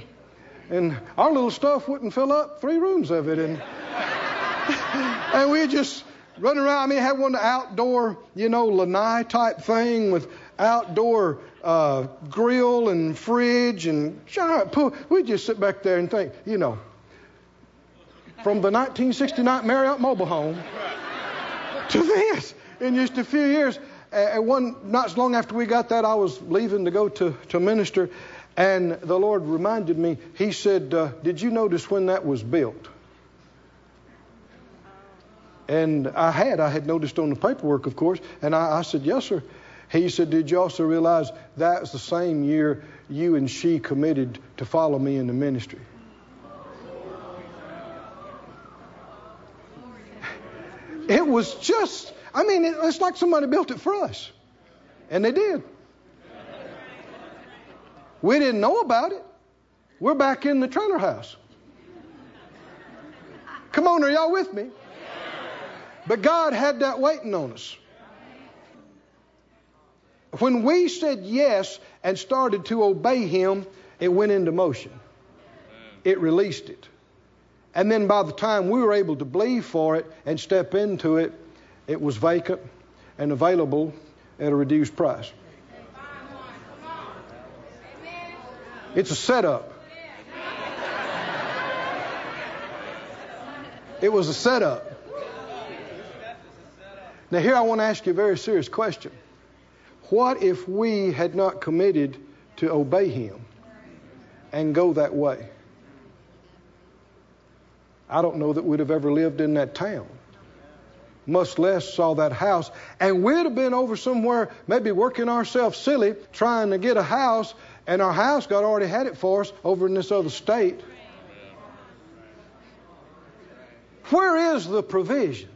and 0.70 0.96
our 1.18 1.30
little 1.30 1.50
stuff 1.50 1.86
wouldn't 1.86 2.14
fill 2.14 2.32
up 2.32 2.62
three 2.62 2.78
rooms 2.78 3.10
of 3.10 3.28
it, 3.28 3.38
and. 3.38 3.62
and 5.34 5.50
we 5.50 5.66
just 5.66 6.04
run 6.38 6.58
around. 6.58 6.82
I 6.82 6.86
mean, 6.86 6.98
had 6.98 7.18
one 7.18 7.34
outdoor, 7.36 8.18
you 8.34 8.48
know, 8.48 8.66
lanai 8.66 9.24
type 9.24 9.62
thing 9.62 10.10
with 10.10 10.28
outdoor 10.58 11.38
uh, 11.62 12.06
grill 12.28 12.90
and 12.90 13.16
fridge 13.16 13.86
and 13.86 14.24
giant 14.26 14.72
pool. 14.72 14.94
We 15.08 15.22
just 15.22 15.46
sit 15.46 15.58
back 15.58 15.82
there 15.82 15.98
and 15.98 16.10
think, 16.10 16.32
you 16.46 16.58
know, 16.58 16.78
from 18.42 18.60
the 18.60 18.70
1969 18.70 19.66
Marlette 19.66 20.00
mobile 20.00 20.26
home 20.26 20.58
to 21.88 21.98
this 21.98 22.54
in 22.80 22.94
just 22.94 23.18
a 23.18 23.24
few 23.24 23.44
years. 23.44 23.78
And 24.12 24.46
one, 24.46 24.76
not 24.84 25.10
so 25.10 25.20
long 25.20 25.34
after 25.34 25.54
we 25.54 25.66
got 25.66 25.88
that, 25.88 26.04
I 26.04 26.14
was 26.14 26.40
leaving 26.42 26.84
to 26.84 26.92
go 26.92 27.08
to, 27.08 27.36
to 27.48 27.58
minister, 27.58 28.10
and 28.56 28.92
the 28.92 29.18
Lord 29.18 29.44
reminded 29.44 29.98
me. 29.98 30.18
He 30.34 30.52
said, 30.52 30.94
uh, 30.94 31.08
"Did 31.24 31.40
you 31.40 31.50
notice 31.50 31.90
when 31.90 32.06
that 32.06 32.24
was 32.24 32.40
built?" 32.40 32.88
And 35.68 36.08
I 36.08 36.30
had, 36.30 36.60
I 36.60 36.68
had 36.68 36.86
noticed 36.86 37.18
on 37.18 37.30
the 37.30 37.36
paperwork, 37.36 37.86
of 37.86 37.96
course, 37.96 38.20
and 38.42 38.54
I, 38.54 38.78
I 38.78 38.82
said, 38.82 39.02
Yes, 39.02 39.24
sir. 39.24 39.42
He 39.90 40.08
said, 40.08 40.30
Did 40.30 40.50
you 40.50 40.60
also 40.60 40.84
realize 40.84 41.30
that's 41.56 41.92
the 41.92 41.98
same 41.98 42.44
year 42.44 42.84
you 43.08 43.36
and 43.36 43.50
she 43.50 43.78
committed 43.78 44.38
to 44.58 44.64
follow 44.64 44.98
me 44.98 45.16
in 45.16 45.26
the 45.26 45.32
ministry? 45.32 45.80
It 51.06 51.26
was 51.26 51.54
just, 51.56 52.12
I 52.34 52.44
mean, 52.44 52.64
it, 52.64 52.74
it's 52.82 53.00
like 53.00 53.16
somebody 53.16 53.46
built 53.46 53.70
it 53.70 53.80
for 53.80 53.94
us. 54.04 54.30
And 55.10 55.24
they 55.24 55.32
did. 55.32 55.62
We 58.22 58.38
didn't 58.38 58.60
know 58.60 58.80
about 58.80 59.12
it. 59.12 59.22
We're 60.00 60.14
back 60.14 60.46
in 60.46 60.60
the 60.60 60.68
trailer 60.68 60.98
house. 60.98 61.36
Come 63.72 63.86
on, 63.86 64.02
are 64.02 64.10
y'all 64.10 64.32
with 64.32 64.52
me? 64.54 64.70
But 66.06 66.22
God 66.22 66.52
had 66.52 66.80
that 66.80 66.98
waiting 66.98 67.34
on 67.34 67.52
us. 67.52 67.76
When 70.38 70.64
we 70.64 70.88
said 70.88 71.20
yes 71.22 71.78
and 72.02 72.18
started 72.18 72.66
to 72.66 72.82
obey 72.84 73.26
Him, 73.26 73.66
it 74.00 74.08
went 74.08 74.32
into 74.32 74.52
motion. 74.52 74.92
It 76.02 76.18
released 76.20 76.68
it. 76.68 76.88
And 77.74 77.90
then 77.90 78.06
by 78.06 78.22
the 78.22 78.32
time 78.32 78.68
we 78.68 78.80
were 78.80 78.92
able 78.92 79.16
to 79.16 79.24
believe 79.24 79.64
for 79.64 79.96
it 79.96 80.06
and 80.26 80.38
step 80.38 80.74
into 80.74 81.16
it, 81.16 81.32
it 81.86 82.00
was 82.00 82.16
vacant 82.16 82.60
and 83.18 83.32
available 83.32 83.94
at 84.38 84.52
a 84.52 84.54
reduced 84.54 84.96
price. 84.96 85.30
It's 88.94 89.10
a 89.10 89.16
setup. 89.16 89.72
It 94.00 94.12
was 94.12 94.28
a 94.28 94.34
setup. 94.34 94.93
Now, 97.34 97.40
here 97.40 97.56
I 97.56 97.62
want 97.62 97.80
to 97.80 97.84
ask 97.84 98.06
you 98.06 98.12
a 98.12 98.14
very 98.14 98.38
serious 98.38 98.68
question. 98.68 99.10
What 100.08 100.40
if 100.40 100.68
we 100.68 101.10
had 101.10 101.34
not 101.34 101.60
committed 101.60 102.16
to 102.58 102.70
obey 102.70 103.08
Him 103.08 103.44
and 104.52 104.72
go 104.72 104.92
that 104.92 105.12
way? 105.12 105.48
I 108.08 108.22
don't 108.22 108.36
know 108.36 108.52
that 108.52 108.64
we'd 108.64 108.78
have 108.78 108.92
ever 108.92 109.12
lived 109.12 109.40
in 109.40 109.54
that 109.54 109.74
town, 109.74 110.06
much 111.26 111.58
less 111.58 111.92
saw 111.92 112.14
that 112.14 112.30
house. 112.30 112.70
And 113.00 113.24
we'd 113.24 113.46
have 113.46 113.56
been 113.56 113.74
over 113.74 113.96
somewhere, 113.96 114.52
maybe 114.68 114.92
working 114.92 115.28
ourselves 115.28 115.76
silly, 115.76 116.14
trying 116.32 116.70
to 116.70 116.78
get 116.78 116.96
a 116.96 117.02
house, 117.02 117.52
and 117.88 118.00
our 118.00 118.12
house, 118.12 118.46
God 118.46 118.62
already 118.62 118.86
had 118.86 119.08
it 119.08 119.16
for 119.16 119.40
us 119.40 119.52
over 119.64 119.88
in 119.88 119.94
this 119.94 120.12
other 120.12 120.30
state. 120.30 120.80
Where 124.10 124.54
is 124.54 124.68
the 124.68 124.84
provision? 124.84 125.48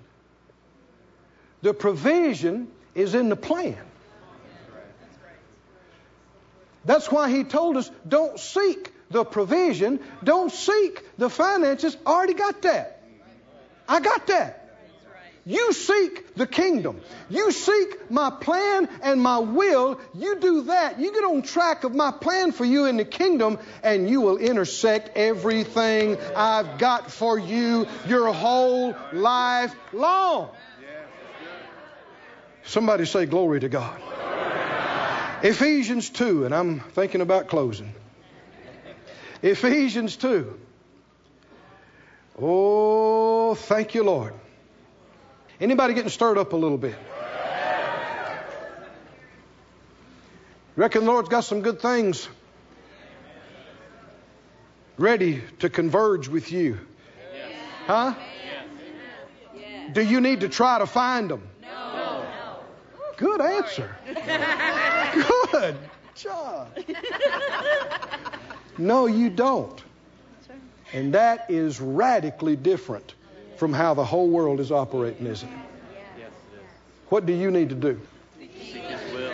The 1.62 1.74
provision 1.74 2.68
is 2.94 3.14
in 3.14 3.28
the 3.28 3.36
plan. 3.36 3.76
That's 6.84 7.10
why 7.10 7.30
he 7.30 7.44
told 7.44 7.76
us 7.76 7.90
don't 8.06 8.38
seek 8.38 8.92
the 9.10 9.24
provision, 9.24 10.00
don't 10.22 10.52
seek 10.52 11.04
the 11.18 11.28
finances. 11.28 11.96
Already 12.06 12.34
got 12.34 12.62
that. 12.62 13.02
I 13.88 14.00
got 14.00 14.26
that. 14.28 14.68
You 15.48 15.72
seek 15.72 16.34
the 16.34 16.46
kingdom. 16.46 17.00
You 17.30 17.52
seek 17.52 18.10
my 18.10 18.28
plan 18.28 18.86
and 19.02 19.18
my 19.18 19.38
will. 19.38 19.98
You 20.14 20.38
do 20.40 20.62
that. 20.64 21.00
You 21.00 21.10
get 21.10 21.24
on 21.24 21.40
track 21.40 21.84
of 21.84 21.94
my 21.94 22.10
plan 22.10 22.52
for 22.52 22.66
you 22.66 22.84
in 22.84 22.98
the 22.98 23.06
kingdom, 23.06 23.58
and 23.82 24.10
you 24.10 24.20
will 24.20 24.36
intersect 24.36 25.16
everything 25.16 26.18
I've 26.36 26.76
got 26.76 27.10
for 27.10 27.38
you 27.38 27.86
your 28.06 28.30
whole 28.30 28.94
life 29.14 29.74
long. 29.94 30.50
Somebody 32.68 33.06
say, 33.06 33.24
Glory 33.24 33.60
to 33.60 33.68
God. 33.70 33.98
Ephesians 35.42 36.10
2, 36.10 36.44
and 36.44 36.54
I'm 36.54 36.80
thinking 36.80 37.22
about 37.22 37.48
closing. 37.48 37.94
Ephesians 39.40 40.16
2. 40.16 40.58
Oh, 42.38 43.54
thank 43.54 43.94
you, 43.94 44.04
Lord. 44.04 44.34
Anybody 45.58 45.94
getting 45.94 46.10
stirred 46.10 46.36
up 46.36 46.52
a 46.52 46.56
little 46.56 46.76
bit? 46.76 46.94
Reckon 50.76 51.06
the 51.06 51.10
Lord's 51.10 51.30
got 51.30 51.44
some 51.44 51.62
good 51.62 51.80
things 51.80 52.28
ready 54.98 55.42
to 55.60 55.70
converge 55.70 56.28
with 56.28 56.52
you. 56.52 56.78
Huh? 57.86 58.14
Do 59.92 60.02
you 60.02 60.20
need 60.20 60.40
to 60.40 60.50
try 60.50 60.78
to 60.78 60.86
find 60.86 61.30
them? 61.30 61.48
Good 63.18 63.40
answer. 63.40 63.96
Good 65.52 65.76
job. 66.14 66.68
No, 68.78 69.06
you 69.06 69.28
don't. 69.28 69.82
And 70.92 71.14
that 71.14 71.50
is 71.50 71.80
radically 71.80 72.56
different 72.56 73.14
from 73.56 73.72
how 73.72 73.94
the 73.94 74.04
whole 74.04 74.28
world 74.28 74.60
is 74.60 74.70
operating, 74.70 75.26
isn't 75.26 75.48
it? 75.48 75.58
What 77.08 77.26
do 77.26 77.32
you 77.32 77.50
need 77.50 77.70
to 77.70 77.74
do? 77.74 78.00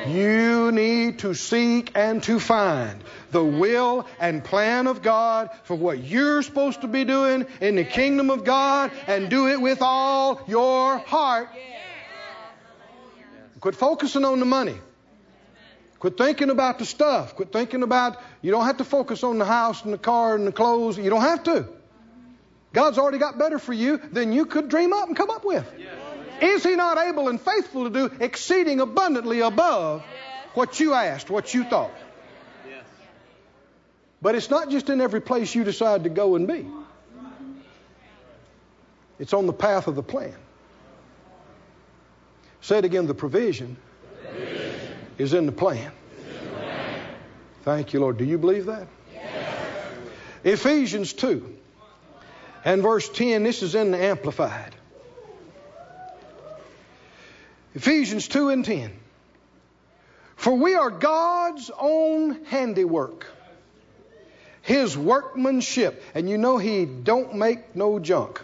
You 0.06 0.72
need 0.72 1.20
to 1.20 1.34
seek 1.34 1.92
and 1.94 2.22
to 2.24 2.40
find 2.40 3.02
the 3.32 3.44
will 3.44 4.06
and 4.20 4.44
plan 4.44 4.86
of 4.86 5.02
God 5.02 5.50
for 5.64 5.74
what 5.74 6.04
you're 6.04 6.42
supposed 6.42 6.82
to 6.82 6.88
be 6.88 7.04
doing 7.04 7.46
in 7.60 7.76
the 7.76 7.84
kingdom 7.84 8.30
of 8.30 8.44
God 8.44 8.90
and 9.06 9.28
do 9.28 9.48
it 9.48 9.60
with 9.60 9.82
all 9.82 10.42
your 10.46 10.98
heart. 10.98 11.48
Quit 13.64 13.76
focusing 13.76 14.26
on 14.26 14.40
the 14.40 14.44
money. 14.44 14.76
Quit 15.98 16.18
thinking 16.18 16.50
about 16.50 16.78
the 16.78 16.84
stuff. 16.84 17.34
Quit 17.34 17.50
thinking 17.50 17.82
about, 17.82 18.20
you 18.42 18.50
don't 18.50 18.66
have 18.66 18.76
to 18.76 18.84
focus 18.84 19.24
on 19.24 19.38
the 19.38 19.46
house 19.46 19.82
and 19.84 19.94
the 19.94 19.96
car 19.96 20.34
and 20.34 20.46
the 20.46 20.52
clothes. 20.52 20.98
You 20.98 21.08
don't 21.08 21.22
have 21.22 21.44
to. 21.44 21.66
God's 22.74 22.98
already 22.98 23.16
got 23.16 23.38
better 23.38 23.58
for 23.58 23.72
you 23.72 23.96
than 23.96 24.34
you 24.34 24.44
could 24.44 24.68
dream 24.68 24.92
up 24.92 25.08
and 25.08 25.16
come 25.16 25.30
up 25.30 25.46
with. 25.46 25.66
Is 26.42 26.62
He 26.62 26.76
not 26.76 26.98
able 26.98 27.30
and 27.30 27.40
faithful 27.40 27.84
to 27.84 27.90
do 27.90 28.14
exceeding 28.20 28.80
abundantly 28.80 29.40
above 29.40 30.02
what 30.52 30.78
you 30.78 30.92
asked, 30.92 31.30
what 31.30 31.54
you 31.54 31.64
thought? 31.64 31.94
Yes. 32.68 32.84
But 34.20 34.34
it's 34.34 34.50
not 34.50 34.68
just 34.68 34.90
in 34.90 35.00
every 35.00 35.22
place 35.22 35.54
you 35.54 35.64
decide 35.64 36.04
to 36.04 36.10
go 36.10 36.36
and 36.36 36.46
be. 36.46 36.66
It's 39.18 39.32
on 39.32 39.46
the 39.46 39.54
path 39.54 39.86
of 39.86 39.94
the 39.94 40.02
plan. 40.02 40.34
Say 42.64 42.78
it 42.78 42.86
again 42.86 43.06
the 43.06 43.12
provision, 43.12 43.76
is 45.18 45.34
in 45.34 45.44
the 45.44 45.52
plan. 45.52 45.92
Thank 47.62 47.92
you, 47.92 48.00
Lord. 48.00 48.16
Do 48.16 48.24
you 48.24 48.38
believe 48.38 48.64
that? 48.66 48.86
Yes. 49.12 49.68
Ephesians 50.44 51.12
2 51.12 51.54
and 52.64 52.82
verse 52.82 53.06
10, 53.10 53.42
this 53.42 53.62
is 53.62 53.74
in 53.74 53.90
the 53.90 54.02
Amplified. 54.02 54.74
Ephesians 57.74 58.28
2 58.28 58.48
and 58.48 58.64
10. 58.64 58.92
For 60.36 60.54
we 60.54 60.74
are 60.74 60.88
God's 60.88 61.70
own 61.78 62.46
handiwork, 62.46 63.26
His 64.62 64.96
workmanship. 64.96 66.02
And 66.14 66.30
you 66.30 66.38
know 66.38 66.56
He 66.56 66.86
don't 66.86 67.34
make 67.34 67.76
no 67.76 67.98
junk. 67.98 68.40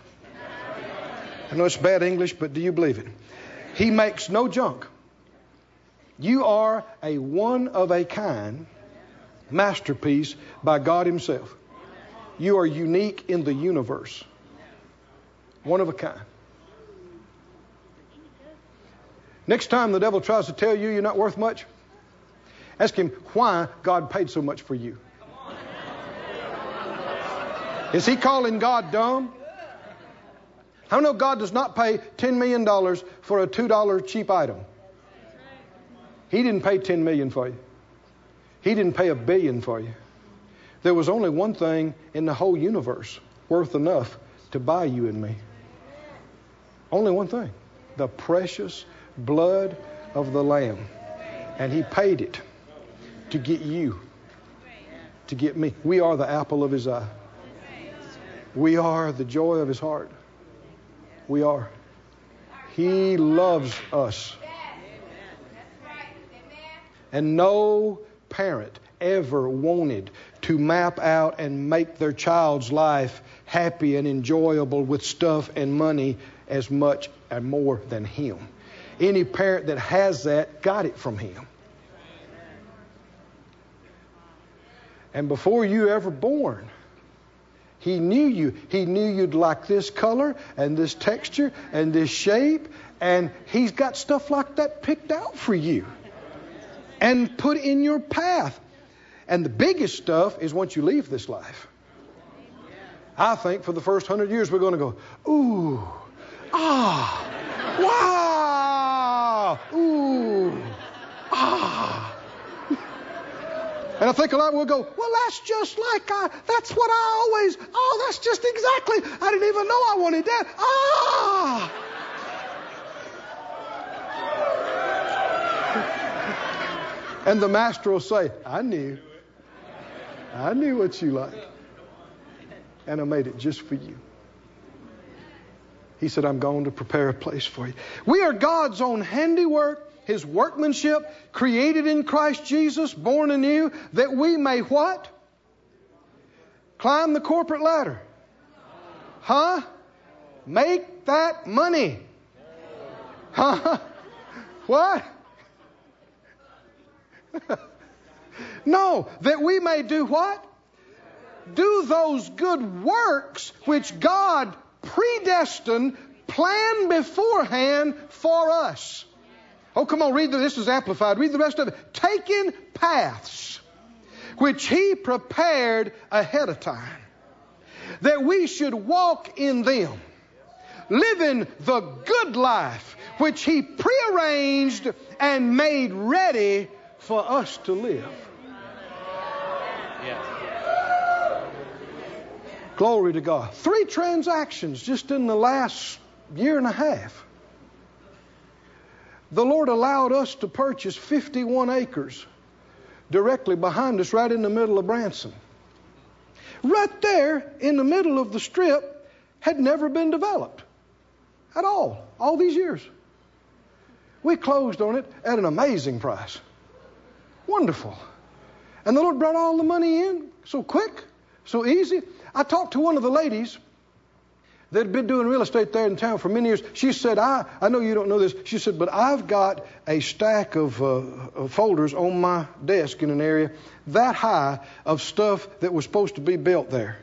I 1.51 1.57
know 1.57 1.65
it's 1.65 1.79
bad 1.79 2.03
English, 2.03 2.35
but 2.35 2.53
do 2.53 2.61
you 2.61 2.73
believe 2.73 2.99
it? 2.99 3.07
He 3.81 3.91
makes 3.91 4.29
no 4.29 4.47
junk. 4.47 4.87
You 6.19 6.45
are 6.45 6.85
a 7.03 7.17
one 7.17 7.69
of 7.69 7.91
a 7.91 8.05
kind 8.05 8.67
masterpiece 9.51 10.35
by 10.63 10.79
God 10.79 11.07
Himself. 11.07 11.57
You 12.39 12.59
are 12.59 12.67
unique 12.67 13.25
in 13.29 13.43
the 13.43 13.55
universe. 13.55 14.23
One 15.65 15.81
of 15.81 15.89
a 15.89 15.95
kind. 15.95 16.21
Next 19.47 19.69
time 19.69 19.93
the 19.93 19.99
devil 19.99 20.21
tries 20.21 20.45
to 20.45 20.53
tell 20.53 20.77
you 20.77 20.91
you're 20.91 21.01
not 21.01 21.17
worth 21.17 21.39
much, 21.39 21.65
ask 22.79 22.95
him 22.95 23.09
why 23.33 23.69
God 23.83 24.11
paid 24.11 24.29
so 24.29 24.43
much 24.43 24.61
for 24.61 24.75
you. 24.75 24.99
Is 27.95 28.05
he 28.05 28.17
calling 28.17 28.59
God 28.59 28.93
dumb? 28.93 29.33
How 30.91 30.99
know 30.99 31.13
God 31.13 31.39
does 31.39 31.53
not 31.53 31.77
pay 31.77 31.99
$10 32.19 32.35
million 32.35 32.67
for 33.23 33.45
a 33.45 33.47
$2 33.47 34.07
cheap 34.09 34.29
item? 34.29 34.59
He 36.31 36.43
didn't 36.43 36.65
pay 36.65 36.79
10 36.79 37.05
million 37.05 37.31
for 37.31 37.47
you. 37.47 37.57
He 38.63 38.75
didn't 38.75 38.95
pay 38.97 39.09
a 39.09 39.15
billion 39.15 39.61
for 39.61 39.79
you. 39.79 39.95
There 40.83 40.93
was 40.93 41.09
only 41.09 41.31
one 41.31 41.55
thing 41.55 41.95
in 42.13 42.27
the 42.27 42.35
whole 42.35 42.57
universe 42.57 43.21
worth 43.49 43.77
enough 43.77 44.19
to 44.51 44.59
buy 44.59 44.85
you 44.85 45.07
and 45.07 45.23
me. 45.23 45.37
Only 46.91 47.13
one 47.13 47.29
thing. 47.29 47.51
The 47.97 48.09
precious 48.09 48.85
blood 49.17 49.77
of 50.15 50.33
the 50.33 50.43
Lamb. 50.43 50.85
And 51.59 51.73
He 51.73 51.85
paid 51.85 52.21
it 52.21 52.41
to 53.31 53.39
get 53.39 53.61
you, 53.61 54.01
to 55.29 55.37
get 55.37 55.57
me. 55.57 55.73
We 55.85 56.01
are 56.01 56.17
the 56.17 56.29
apple 56.29 56.65
of 56.65 56.73
His 56.73 56.89
eye. 56.89 57.09
We 58.57 58.77
are 58.77 59.13
the 59.13 59.25
joy 59.25 59.59
of 59.59 59.69
His 59.69 59.79
heart. 59.79 60.11
We 61.31 61.45
are. 61.45 61.71
He 62.75 63.17
loves 63.17 63.73
us. 63.93 64.37
And 67.13 67.37
no 67.37 68.01
parent 68.29 68.81
ever 69.01 69.49
wanted 69.49 70.11
to 70.43 70.59
map 70.59 70.99
out 70.99 71.37
and 71.39 71.71
make 71.71 71.99
their 71.99 72.13
child's 72.13 72.73
life 72.73 73.23
happy 73.45 73.95
and 73.95 74.09
enjoyable 74.09 74.83
with 74.83 75.05
stuff 75.05 75.51
and 75.55 75.73
money 75.73 76.19
as 76.49 76.69
much 76.69 77.09
and 77.31 77.45
more 77.45 77.81
than 77.89 78.05
him. 78.05 78.49
Any 78.99 79.23
parent 79.23 79.69
that 79.69 79.79
has 79.79 80.25
that 80.25 80.63
got 80.63 80.85
it 80.85 80.99
from 80.99 81.17
him. 81.17 81.47
And 85.15 85.29
before 85.29 85.65
you 85.65 85.91
ever 85.91 86.11
born, 86.11 86.70
he 87.81 87.99
knew 87.99 88.27
you. 88.27 88.55
He 88.69 88.85
knew 88.85 89.11
you'd 89.11 89.35
like 89.35 89.67
this 89.67 89.91
color 89.91 90.37
and 90.57 90.77
this 90.77 90.95
texture 90.95 91.51
and 91.73 91.93
this 91.93 92.11
shape, 92.11 92.69
and 93.01 93.31
he's 93.47 93.73
got 93.73 93.97
stuff 93.97 94.31
like 94.31 94.57
that 94.57 94.83
picked 94.83 95.11
out 95.11 95.37
for 95.37 95.55
you 95.55 95.87
and 97.01 97.37
put 97.37 97.57
in 97.57 97.83
your 97.83 97.99
path. 97.99 98.61
And 99.27 99.45
the 99.45 99.51
biggest 99.51 99.97
stuff 99.97 100.43
is 100.43 100.53
once 100.53 100.77
you 100.77 100.83
leave 100.83 101.09
this 101.09 101.29
life. 101.29 101.69
I 103.17 103.35
think 103.35 103.65
for 103.65 103.73
the 103.73 103.81
first 103.81 104.07
hundred 104.07 104.31
years 104.31 104.51
we're 104.51 104.59
going 104.59 104.73
to 104.73 104.79
go, 104.79 104.97
ooh, 105.27 105.83
ah, 106.53 107.27
wow, 107.81 109.59
ooh, 109.77 110.63
ah. 111.33 112.10
And 114.01 114.09
I 114.09 114.13
think 114.13 114.33
a 114.33 114.39
lot 114.39 114.55
will 114.55 114.65
go, 114.65 114.79
well, 114.97 115.11
that's 115.25 115.41
just 115.41 115.79
like 115.79 116.11
I, 116.11 116.31
that's 116.47 116.71
what 116.73 116.91
I 116.91 117.29
always, 117.29 117.59
oh, 117.75 118.05
that's 118.07 118.19
just 118.19 118.43
exactly, 118.47 118.97
I 119.21 119.31
didn't 119.31 119.47
even 119.47 119.69
know 119.69 119.75
I 119.75 119.97
wanted 119.99 120.25
that. 120.25 120.45
Ah! 120.59 121.71
And 127.27 127.41
the 127.43 127.49
master 127.49 127.91
will 127.91 128.01
say, 128.01 128.31
I 128.47 128.63
knew. 128.63 128.97
I 130.35 130.55
knew 130.55 130.79
what 130.79 131.03
you 131.03 131.11
like. 131.11 131.35
And 132.87 133.03
I 133.03 133.05
made 133.05 133.27
it 133.27 133.37
just 133.37 133.61
for 133.61 133.75
you. 133.75 133.99
He 136.01 136.09
said, 136.09 136.25
I'm 136.25 136.39
going 136.39 136.65
to 136.65 136.71
prepare 136.71 137.11
a 137.11 137.15
place 137.15 137.45
for 137.45 137.67
you. 137.67 137.75
We 138.07 138.23
are 138.23 138.33
God's 138.33 138.81
own 138.81 139.03
handiwork, 139.03 139.90
His 140.11 140.27
workmanship, 140.27 141.09
created 141.31 141.87
in 141.87 142.03
Christ 142.03 142.45
Jesus, 142.45 142.93
born 142.93 143.31
anew, 143.31 143.71
that 143.93 144.13
we 144.13 144.37
may 144.37 144.59
what? 144.59 145.07
Climb 146.79 147.13
the 147.13 147.21
corporate 147.21 147.61
ladder. 147.61 148.03
Huh? 149.21 149.61
Make 150.47 151.05
that 151.05 151.47
money. 151.47 152.01
Huh? 153.31 153.79
What? 154.67 155.05
no, 158.65 159.09
that 159.23 159.41
we 159.43 159.59
may 159.59 159.83
do 159.83 160.05
what? 160.05 160.45
Do 161.55 161.85
those 161.87 162.29
good 162.31 162.85
works 162.85 163.53
which 163.65 163.99
God 163.99 164.55
predestined, 164.83 165.97
planned 166.29 166.89
beforehand 166.89 167.97
for 168.11 168.51
us. 168.51 169.05
Oh, 169.81 169.87
come 169.87 170.03
on, 170.03 170.13
read 170.13 170.31
the, 170.31 170.37
this 170.37 170.59
is 170.59 170.69
amplified. 170.69 171.19
Read 171.19 171.33
the 171.33 171.39
rest 171.39 171.59
of 171.59 171.69
it. 171.69 171.95
Taking 171.95 172.53
paths 172.75 173.61
which 174.37 174.69
He 174.69 174.95
prepared 174.95 175.95
ahead 176.13 176.51
of 176.51 176.61
time, 176.61 176.99
that 178.03 178.23
we 178.23 178.47
should 178.47 178.75
walk 178.75 179.39
in 179.39 179.63
them, 179.63 179.99
living 180.91 181.47
the 181.61 181.81
good 181.81 182.37
life 182.37 182.95
which 183.17 183.43
He 183.43 183.63
prearranged 183.63 184.93
and 185.19 185.57
made 185.57 185.95
ready 185.95 186.69
for 186.99 187.27
us 187.27 187.57
to 187.65 187.73
live. 187.73 188.05
Glory 192.77 193.15
to 193.15 193.23
God. 193.23 193.55
Three 193.55 193.87
transactions 193.87 194.83
just 194.83 195.11
in 195.11 195.27
the 195.27 195.35
last 195.35 195.99
year 196.37 196.59
and 196.59 196.67
a 196.67 196.71
half. 196.71 197.25
The 199.33 199.45
Lord 199.45 199.69
allowed 199.69 200.13
us 200.13 200.35
to 200.37 200.49
purchase 200.49 200.97
51 200.97 201.71
acres 201.71 202.27
directly 203.11 203.57
behind 203.57 204.01
us, 204.01 204.13
right 204.13 204.31
in 204.31 204.43
the 204.43 204.49
middle 204.49 204.79
of 204.79 204.87
Branson. 204.87 205.33
Right 206.63 207.01
there 207.01 207.53
in 207.61 207.77
the 207.77 207.85
middle 207.85 208.19
of 208.19 208.33
the 208.33 208.41
strip 208.41 209.09
had 209.41 209.59
never 209.59 209.89
been 209.89 210.11
developed 210.11 210.63
at 211.55 211.65
all, 211.65 212.07
all 212.19 212.37
these 212.37 212.55
years. 212.55 212.83
We 214.23 214.37
closed 214.37 214.81
on 214.81 214.97
it 214.97 215.11
at 215.25 215.39
an 215.39 215.45
amazing 215.45 216.01
price. 216.01 216.39
Wonderful. 217.47 217.97
And 218.85 218.97
the 218.97 219.01
Lord 219.01 219.19
brought 219.19 219.37
all 219.37 219.57
the 219.57 219.63
money 219.63 220.03
in 220.03 220.29
so 220.45 220.63
quick, 220.63 221.05
so 221.45 221.65
easy. 221.65 222.03
I 222.35 222.43
talked 222.43 222.73
to 222.73 222.81
one 222.81 222.97
of 222.97 223.03
the 223.03 223.11
ladies 223.11 223.59
had 224.79 224.93
been 224.93 225.07
doing 225.07 225.27
real 225.27 225.43
estate 225.43 225.73
there 225.73 225.87
in 225.87 225.97
town 225.97 226.19
for 226.19 226.29
many 226.29 226.49
years. 226.49 226.63
She 226.75 226.93
said, 226.93 227.19
I, 227.19 227.45
I 227.61 227.69
know 227.69 227.81
you 227.81 227.95
don't 227.95 228.09
know 228.09 228.19
this. 228.19 228.35
She 228.45 228.59
said, 228.59 228.79
but 228.79 228.93
I've 228.93 229.27
got 229.27 229.67
a 229.87 230.01
stack 230.01 230.55
of, 230.55 230.81
uh, 230.81 230.87
of 230.87 231.53
folders 231.53 231.93
on 231.93 232.21
my 232.21 232.47
desk 232.65 233.03
in 233.03 233.11
an 233.11 233.21
area 233.21 233.51
that 233.89 234.15
high 234.15 234.61
of 234.87 235.03
stuff 235.03 235.49
that 235.61 235.73
was 235.73 235.85
supposed 235.85 236.15
to 236.15 236.21
be 236.21 236.37
built 236.37 236.71
there 236.71 236.99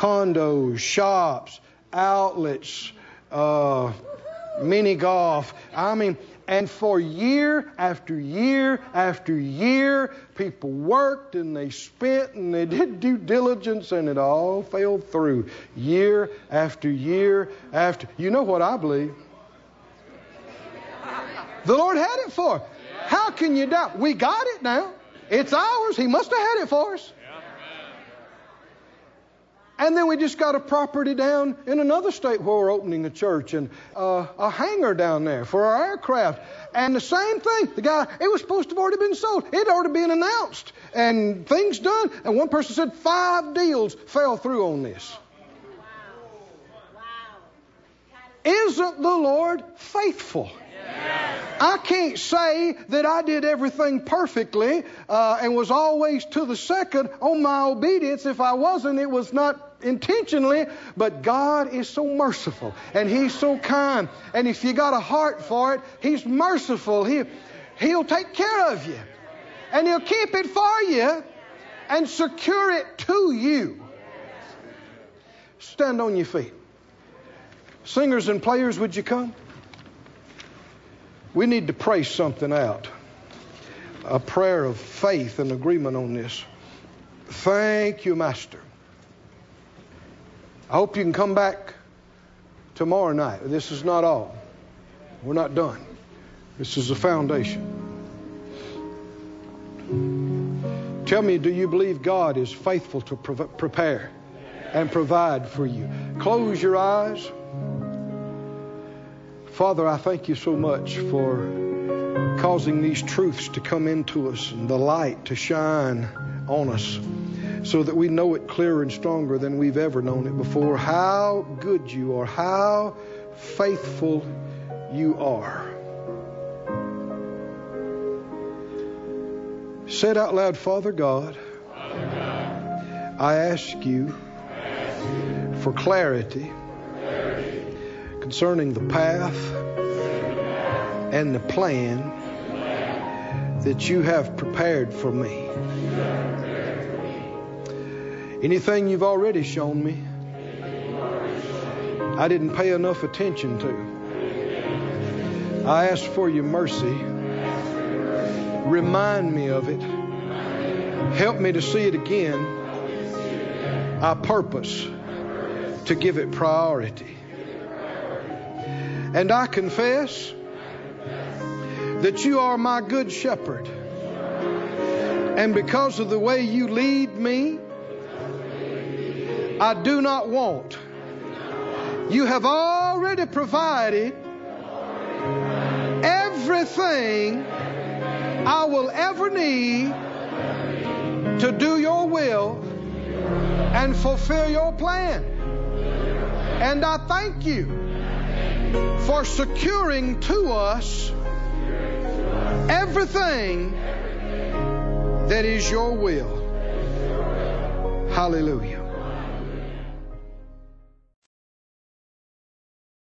condos, 0.00 0.78
shops, 0.78 1.60
outlets, 1.92 2.90
uh, 3.30 3.92
mini 4.62 4.94
golf. 4.94 5.52
I 5.76 5.94
mean, 5.94 6.16
and 6.50 6.68
for 6.68 6.98
year 6.98 7.72
after 7.78 8.18
year 8.18 8.80
after 8.92 9.38
year, 9.38 10.12
people 10.34 10.70
worked 10.70 11.36
and 11.36 11.56
they 11.56 11.70
spent 11.70 12.34
and 12.34 12.52
they 12.52 12.66
did 12.66 12.98
due 12.98 13.16
diligence 13.16 13.92
and 13.92 14.08
it 14.08 14.18
all 14.18 14.64
fell 14.64 14.98
through. 14.98 15.48
Year 15.76 16.28
after 16.50 16.90
year 16.90 17.50
after. 17.72 18.08
You 18.16 18.32
know 18.32 18.42
what 18.42 18.62
I 18.62 18.76
believe? 18.76 19.14
The 21.66 21.76
Lord 21.76 21.96
had 21.96 22.16
it 22.26 22.32
for. 22.32 22.60
How 23.04 23.30
can 23.30 23.54
you 23.54 23.66
doubt? 23.66 23.96
We 23.96 24.14
got 24.14 24.44
it 24.48 24.60
now. 24.60 24.92
It's 25.30 25.52
ours. 25.52 25.96
He 25.96 26.08
must 26.08 26.30
have 26.30 26.38
had 26.40 26.64
it 26.64 26.68
for 26.68 26.94
us. 26.94 27.12
And 29.80 29.96
then 29.96 30.08
we 30.08 30.18
just 30.18 30.36
got 30.36 30.54
a 30.54 30.60
property 30.60 31.14
down 31.14 31.56
in 31.66 31.80
another 31.80 32.10
state 32.10 32.42
where 32.42 32.54
we're 32.54 32.70
opening 32.70 33.06
a 33.06 33.10
church 33.10 33.54
and 33.54 33.70
uh, 33.96 34.26
a 34.38 34.50
hangar 34.50 34.92
down 34.92 35.24
there 35.24 35.46
for 35.46 35.64
our 35.64 35.92
aircraft. 35.92 36.42
And 36.74 36.94
the 36.94 37.00
same 37.00 37.40
thing, 37.40 37.72
the 37.74 37.80
guy, 37.80 38.06
it 38.20 38.30
was 38.30 38.42
supposed 38.42 38.68
to 38.68 38.74
have 38.74 38.78
already 38.78 38.98
been 38.98 39.14
sold. 39.14 39.46
It 39.46 39.54
had 39.54 39.68
already 39.68 39.94
been 39.94 40.10
announced 40.10 40.74
and 40.94 41.46
things 41.46 41.78
done. 41.78 42.10
And 42.26 42.36
one 42.36 42.50
person 42.50 42.74
said 42.74 42.92
five 42.92 43.54
deals 43.54 43.94
fell 43.94 44.36
through 44.36 44.70
on 44.70 44.82
this. 44.82 45.16
Wow. 45.78 45.84
Wow. 46.94 47.02
Isn't 48.44 49.00
the 49.00 49.16
Lord 49.16 49.64
faithful? 49.76 50.50
I 51.58 51.78
can't 51.78 52.18
say 52.18 52.76
that 52.90 53.06
I 53.06 53.22
did 53.22 53.46
everything 53.46 54.02
perfectly 54.02 54.82
uh, 55.08 55.38
and 55.42 55.54
was 55.54 55.70
always 55.70 56.26
to 56.26 56.44
the 56.44 56.56
second 56.56 57.08
on 57.20 57.42
my 57.42 57.62
obedience. 57.62 58.26
If 58.26 58.40
I 58.40 58.54
wasn't, 58.54 58.98
it 58.98 59.10
was 59.10 59.32
not 59.32 59.69
intentionally, 59.82 60.66
but 60.96 61.22
God 61.22 61.72
is 61.72 61.88
so 61.88 62.04
merciful 62.04 62.74
and 62.94 63.08
He's 63.08 63.34
so 63.34 63.58
kind. 63.58 64.08
And 64.34 64.48
if 64.48 64.64
you 64.64 64.72
got 64.72 64.94
a 64.94 65.00
heart 65.00 65.42
for 65.42 65.74
it, 65.74 65.80
He's 66.00 66.24
merciful. 66.24 67.04
He, 67.04 67.22
he'll 67.78 68.04
take 68.04 68.34
care 68.34 68.72
of 68.72 68.86
you. 68.86 68.98
And 69.72 69.86
He'll 69.86 70.00
keep 70.00 70.34
it 70.34 70.46
for 70.46 70.82
you 70.82 71.24
and 71.88 72.08
secure 72.08 72.72
it 72.72 72.98
to 72.98 73.32
you. 73.32 73.82
Stand 75.58 76.00
on 76.00 76.16
your 76.16 76.26
feet. 76.26 76.54
Singers 77.84 78.28
and 78.28 78.42
players, 78.42 78.78
would 78.78 78.94
you 78.94 79.02
come? 79.02 79.34
We 81.34 81.46
need 81.46 81.68
to 81.68 81.72
pray 81.72 82.02
something 82.02 82.52
out. 82.52 82.88
A 84.04 84.18
prayer 84.18 84.64
of 84.64 84.78
faith 84.78 85.38
and 85.38 85.52
agreement 85.52 85.96
on 85.96 86.14
this. 86.14 86.44
Thank 87.26 88.04
you, 88.04 88.16
Master. 88.16 88.60
I 90.70 90.74
hope 90.74 90.96
you 90.96 91.02
can 91.02 91.12
come 91.12 91.34
back 91.34 91.74
tomorrow 92.76 93.12
night. 93.12 93.40
This 93.42 93.72
is 93.72 93.82
not 93.82 94.04
all. 94.04 94.36
We're 95.24 95.34
not 95.34 95.56
done. 95.56 95.84
This 96.58 96.76
is 96.76 96.86
the 96.88 96.94
foundation. 96.94 97.76
Tell 101.06 101.22
me, 101.22 101.38
do 101.38 101.50
you 101.50 101.66
believe 101.66 102.02
God 102.02 102.36
is 102.36 102.52
faithful 102.52 103.00
to 103.00 103.16
prepare 103.16 104.12
and 104.72 104.92
provide 104.92 105.48
for 105.48 105.66
you? 105.66 105.90
Close 106.20 106.62
your 106.62 106.76
eyes. 106.76 107.28
Father, 109.54 109.88
I 109.88 109.96
thank 109.96 110.28
you 110.28 110.36
so 110.36 110.54
much 110.54 110.98
for 110.98 112.36
causing 112.38 112.80
these 112.80 113.02
truths 113.02 113.48
to 113.48 113.60
come 113.60 113.88
into 113.88 114.28
us 114.28 114.52
and 114.52 114.68
the 114.68 114.78
light 114.78 115.24
to 115.24 115.34
shine 115.34 116.08
on 116.46 116.68
us 116.68 117.00
so 117.62 117.82
that 117.82 117.96
we 117.96 118.08
know 118.08 118.34
it 118.34 118.48
clearer 118.48 118.82
and 118.82 118.92
stronger 118.92 119.38
than 119.38 119.58
we've 119.58 119.76
ever 119.76 120.02
known 120.02 120.26
it 120.26 120.36
before. 120.36 120.76
How 120.76 121.46
good 121.60 121.90
you 121.90 122.18
are, 122.18 122.26
how 122.26 122.96
faithful 123.36 124.26
you 124.92 125.16
are. 125.18 125.68
Said 129.86 130.16
out 130.16 130.34
loud, 130.34 130.56
Father 130.56 130.92
God, 130.92 131.36
Father 131.74 132.06
God 132.06 133.16
I 133.20 133.34
ask 133.34 133.84
you 133.84 134.16
I 134.48 134.52
ask 134.52 135.04
you 135.04 135.54
for 135.60 135.72
clarity 135.72 136.50
clarity 136.94 137.76
concerning 138.20 138.72
the 138.72 138.80
path 138.80 139.36
and 141.12 141.34
the 141.34 141.40
plan 141.40 141.98
that 143.62 143.88
you 143.88 144.00
have 144.02 144.36
prepared 144.36 144.94
for 144.94 145.12
me. 145.12 145.48
Anything 148.42 148.88
you've 148.88 149.02
already 149.02 149.42
shown 149.42 149.84
me, 149.84 150.02
I 152.18 152.26
didn't 152.26 152.56
pay 152.56 152.72
enough 152.72 153.02
attention 153.02 153.58
to. 153.58 155.66
I 155.68 155.88
ask 155.88 156.02
for 156.02 156.26
your 156.28 156.44
mercy. 156.44 156.98
Remind 158.66 159.34
me 159.34 159.50
of 159.50 159.68
it. 159.68 159.82
Help 161.18 161.38
me 161.38 161.52
to 161.52 161.60
see 161.60 161.80
it 161.80 161.94
again. 161.94 162.56
I 164.02 164.14
purpose 164.14 164.86
to 165.84 165.94
give 165.94 166.16
it 166.16 166.32
priority. 166.32 167.14
And 169.12 169.30
I 169.30 169.48
confess 169.48 170.32
that 172.00 172.24
you 172.24 172.40
are 172.40 172.56
my 172.56 172.80
good 172.80 173.12
shepherd. 173.12 173.68
And 175.36 175.54
because 175.54 176.00
of 176.00 176.08
the 176.08 176.18
way 176.18 176.40
you 176.40 176.68
lead 176.68 177.14
me, 177.14 177.59
I 179.60 179.74
do 179.74 180.00
not 180.00 180.28
want. 180.28 180.78
You 182.08 182.24
have 182.24 182.46
already 182.46 183.26
provided 183.26 184.14
everything 186.02 187.44
I 188.46 188.64
will 188.64 188.88
ever 188.90 189.28
need 189.28 189.92
to 191.40 191.52
do 191.52 191.78
your 191.78 192.08
will 192.08 192.62
and 193.74 193.94
fulfill 193.94 194.48
your 194.50 194.72
plan. 194.72 195.24
And 196.62 196.82
I 196.82 196.96
thank 197.06 197.44
you 197.44 197.66
for 199.06 199.26
securing 199.26 200.20
to 200.20 200.52
us 200.52 201.10
everything 202.70 203.72
that 205.28 205.44
is 205.44 205.70
your 205.70 205.92
will. 205.92 206.38
Hallelujah. 208.10 208.69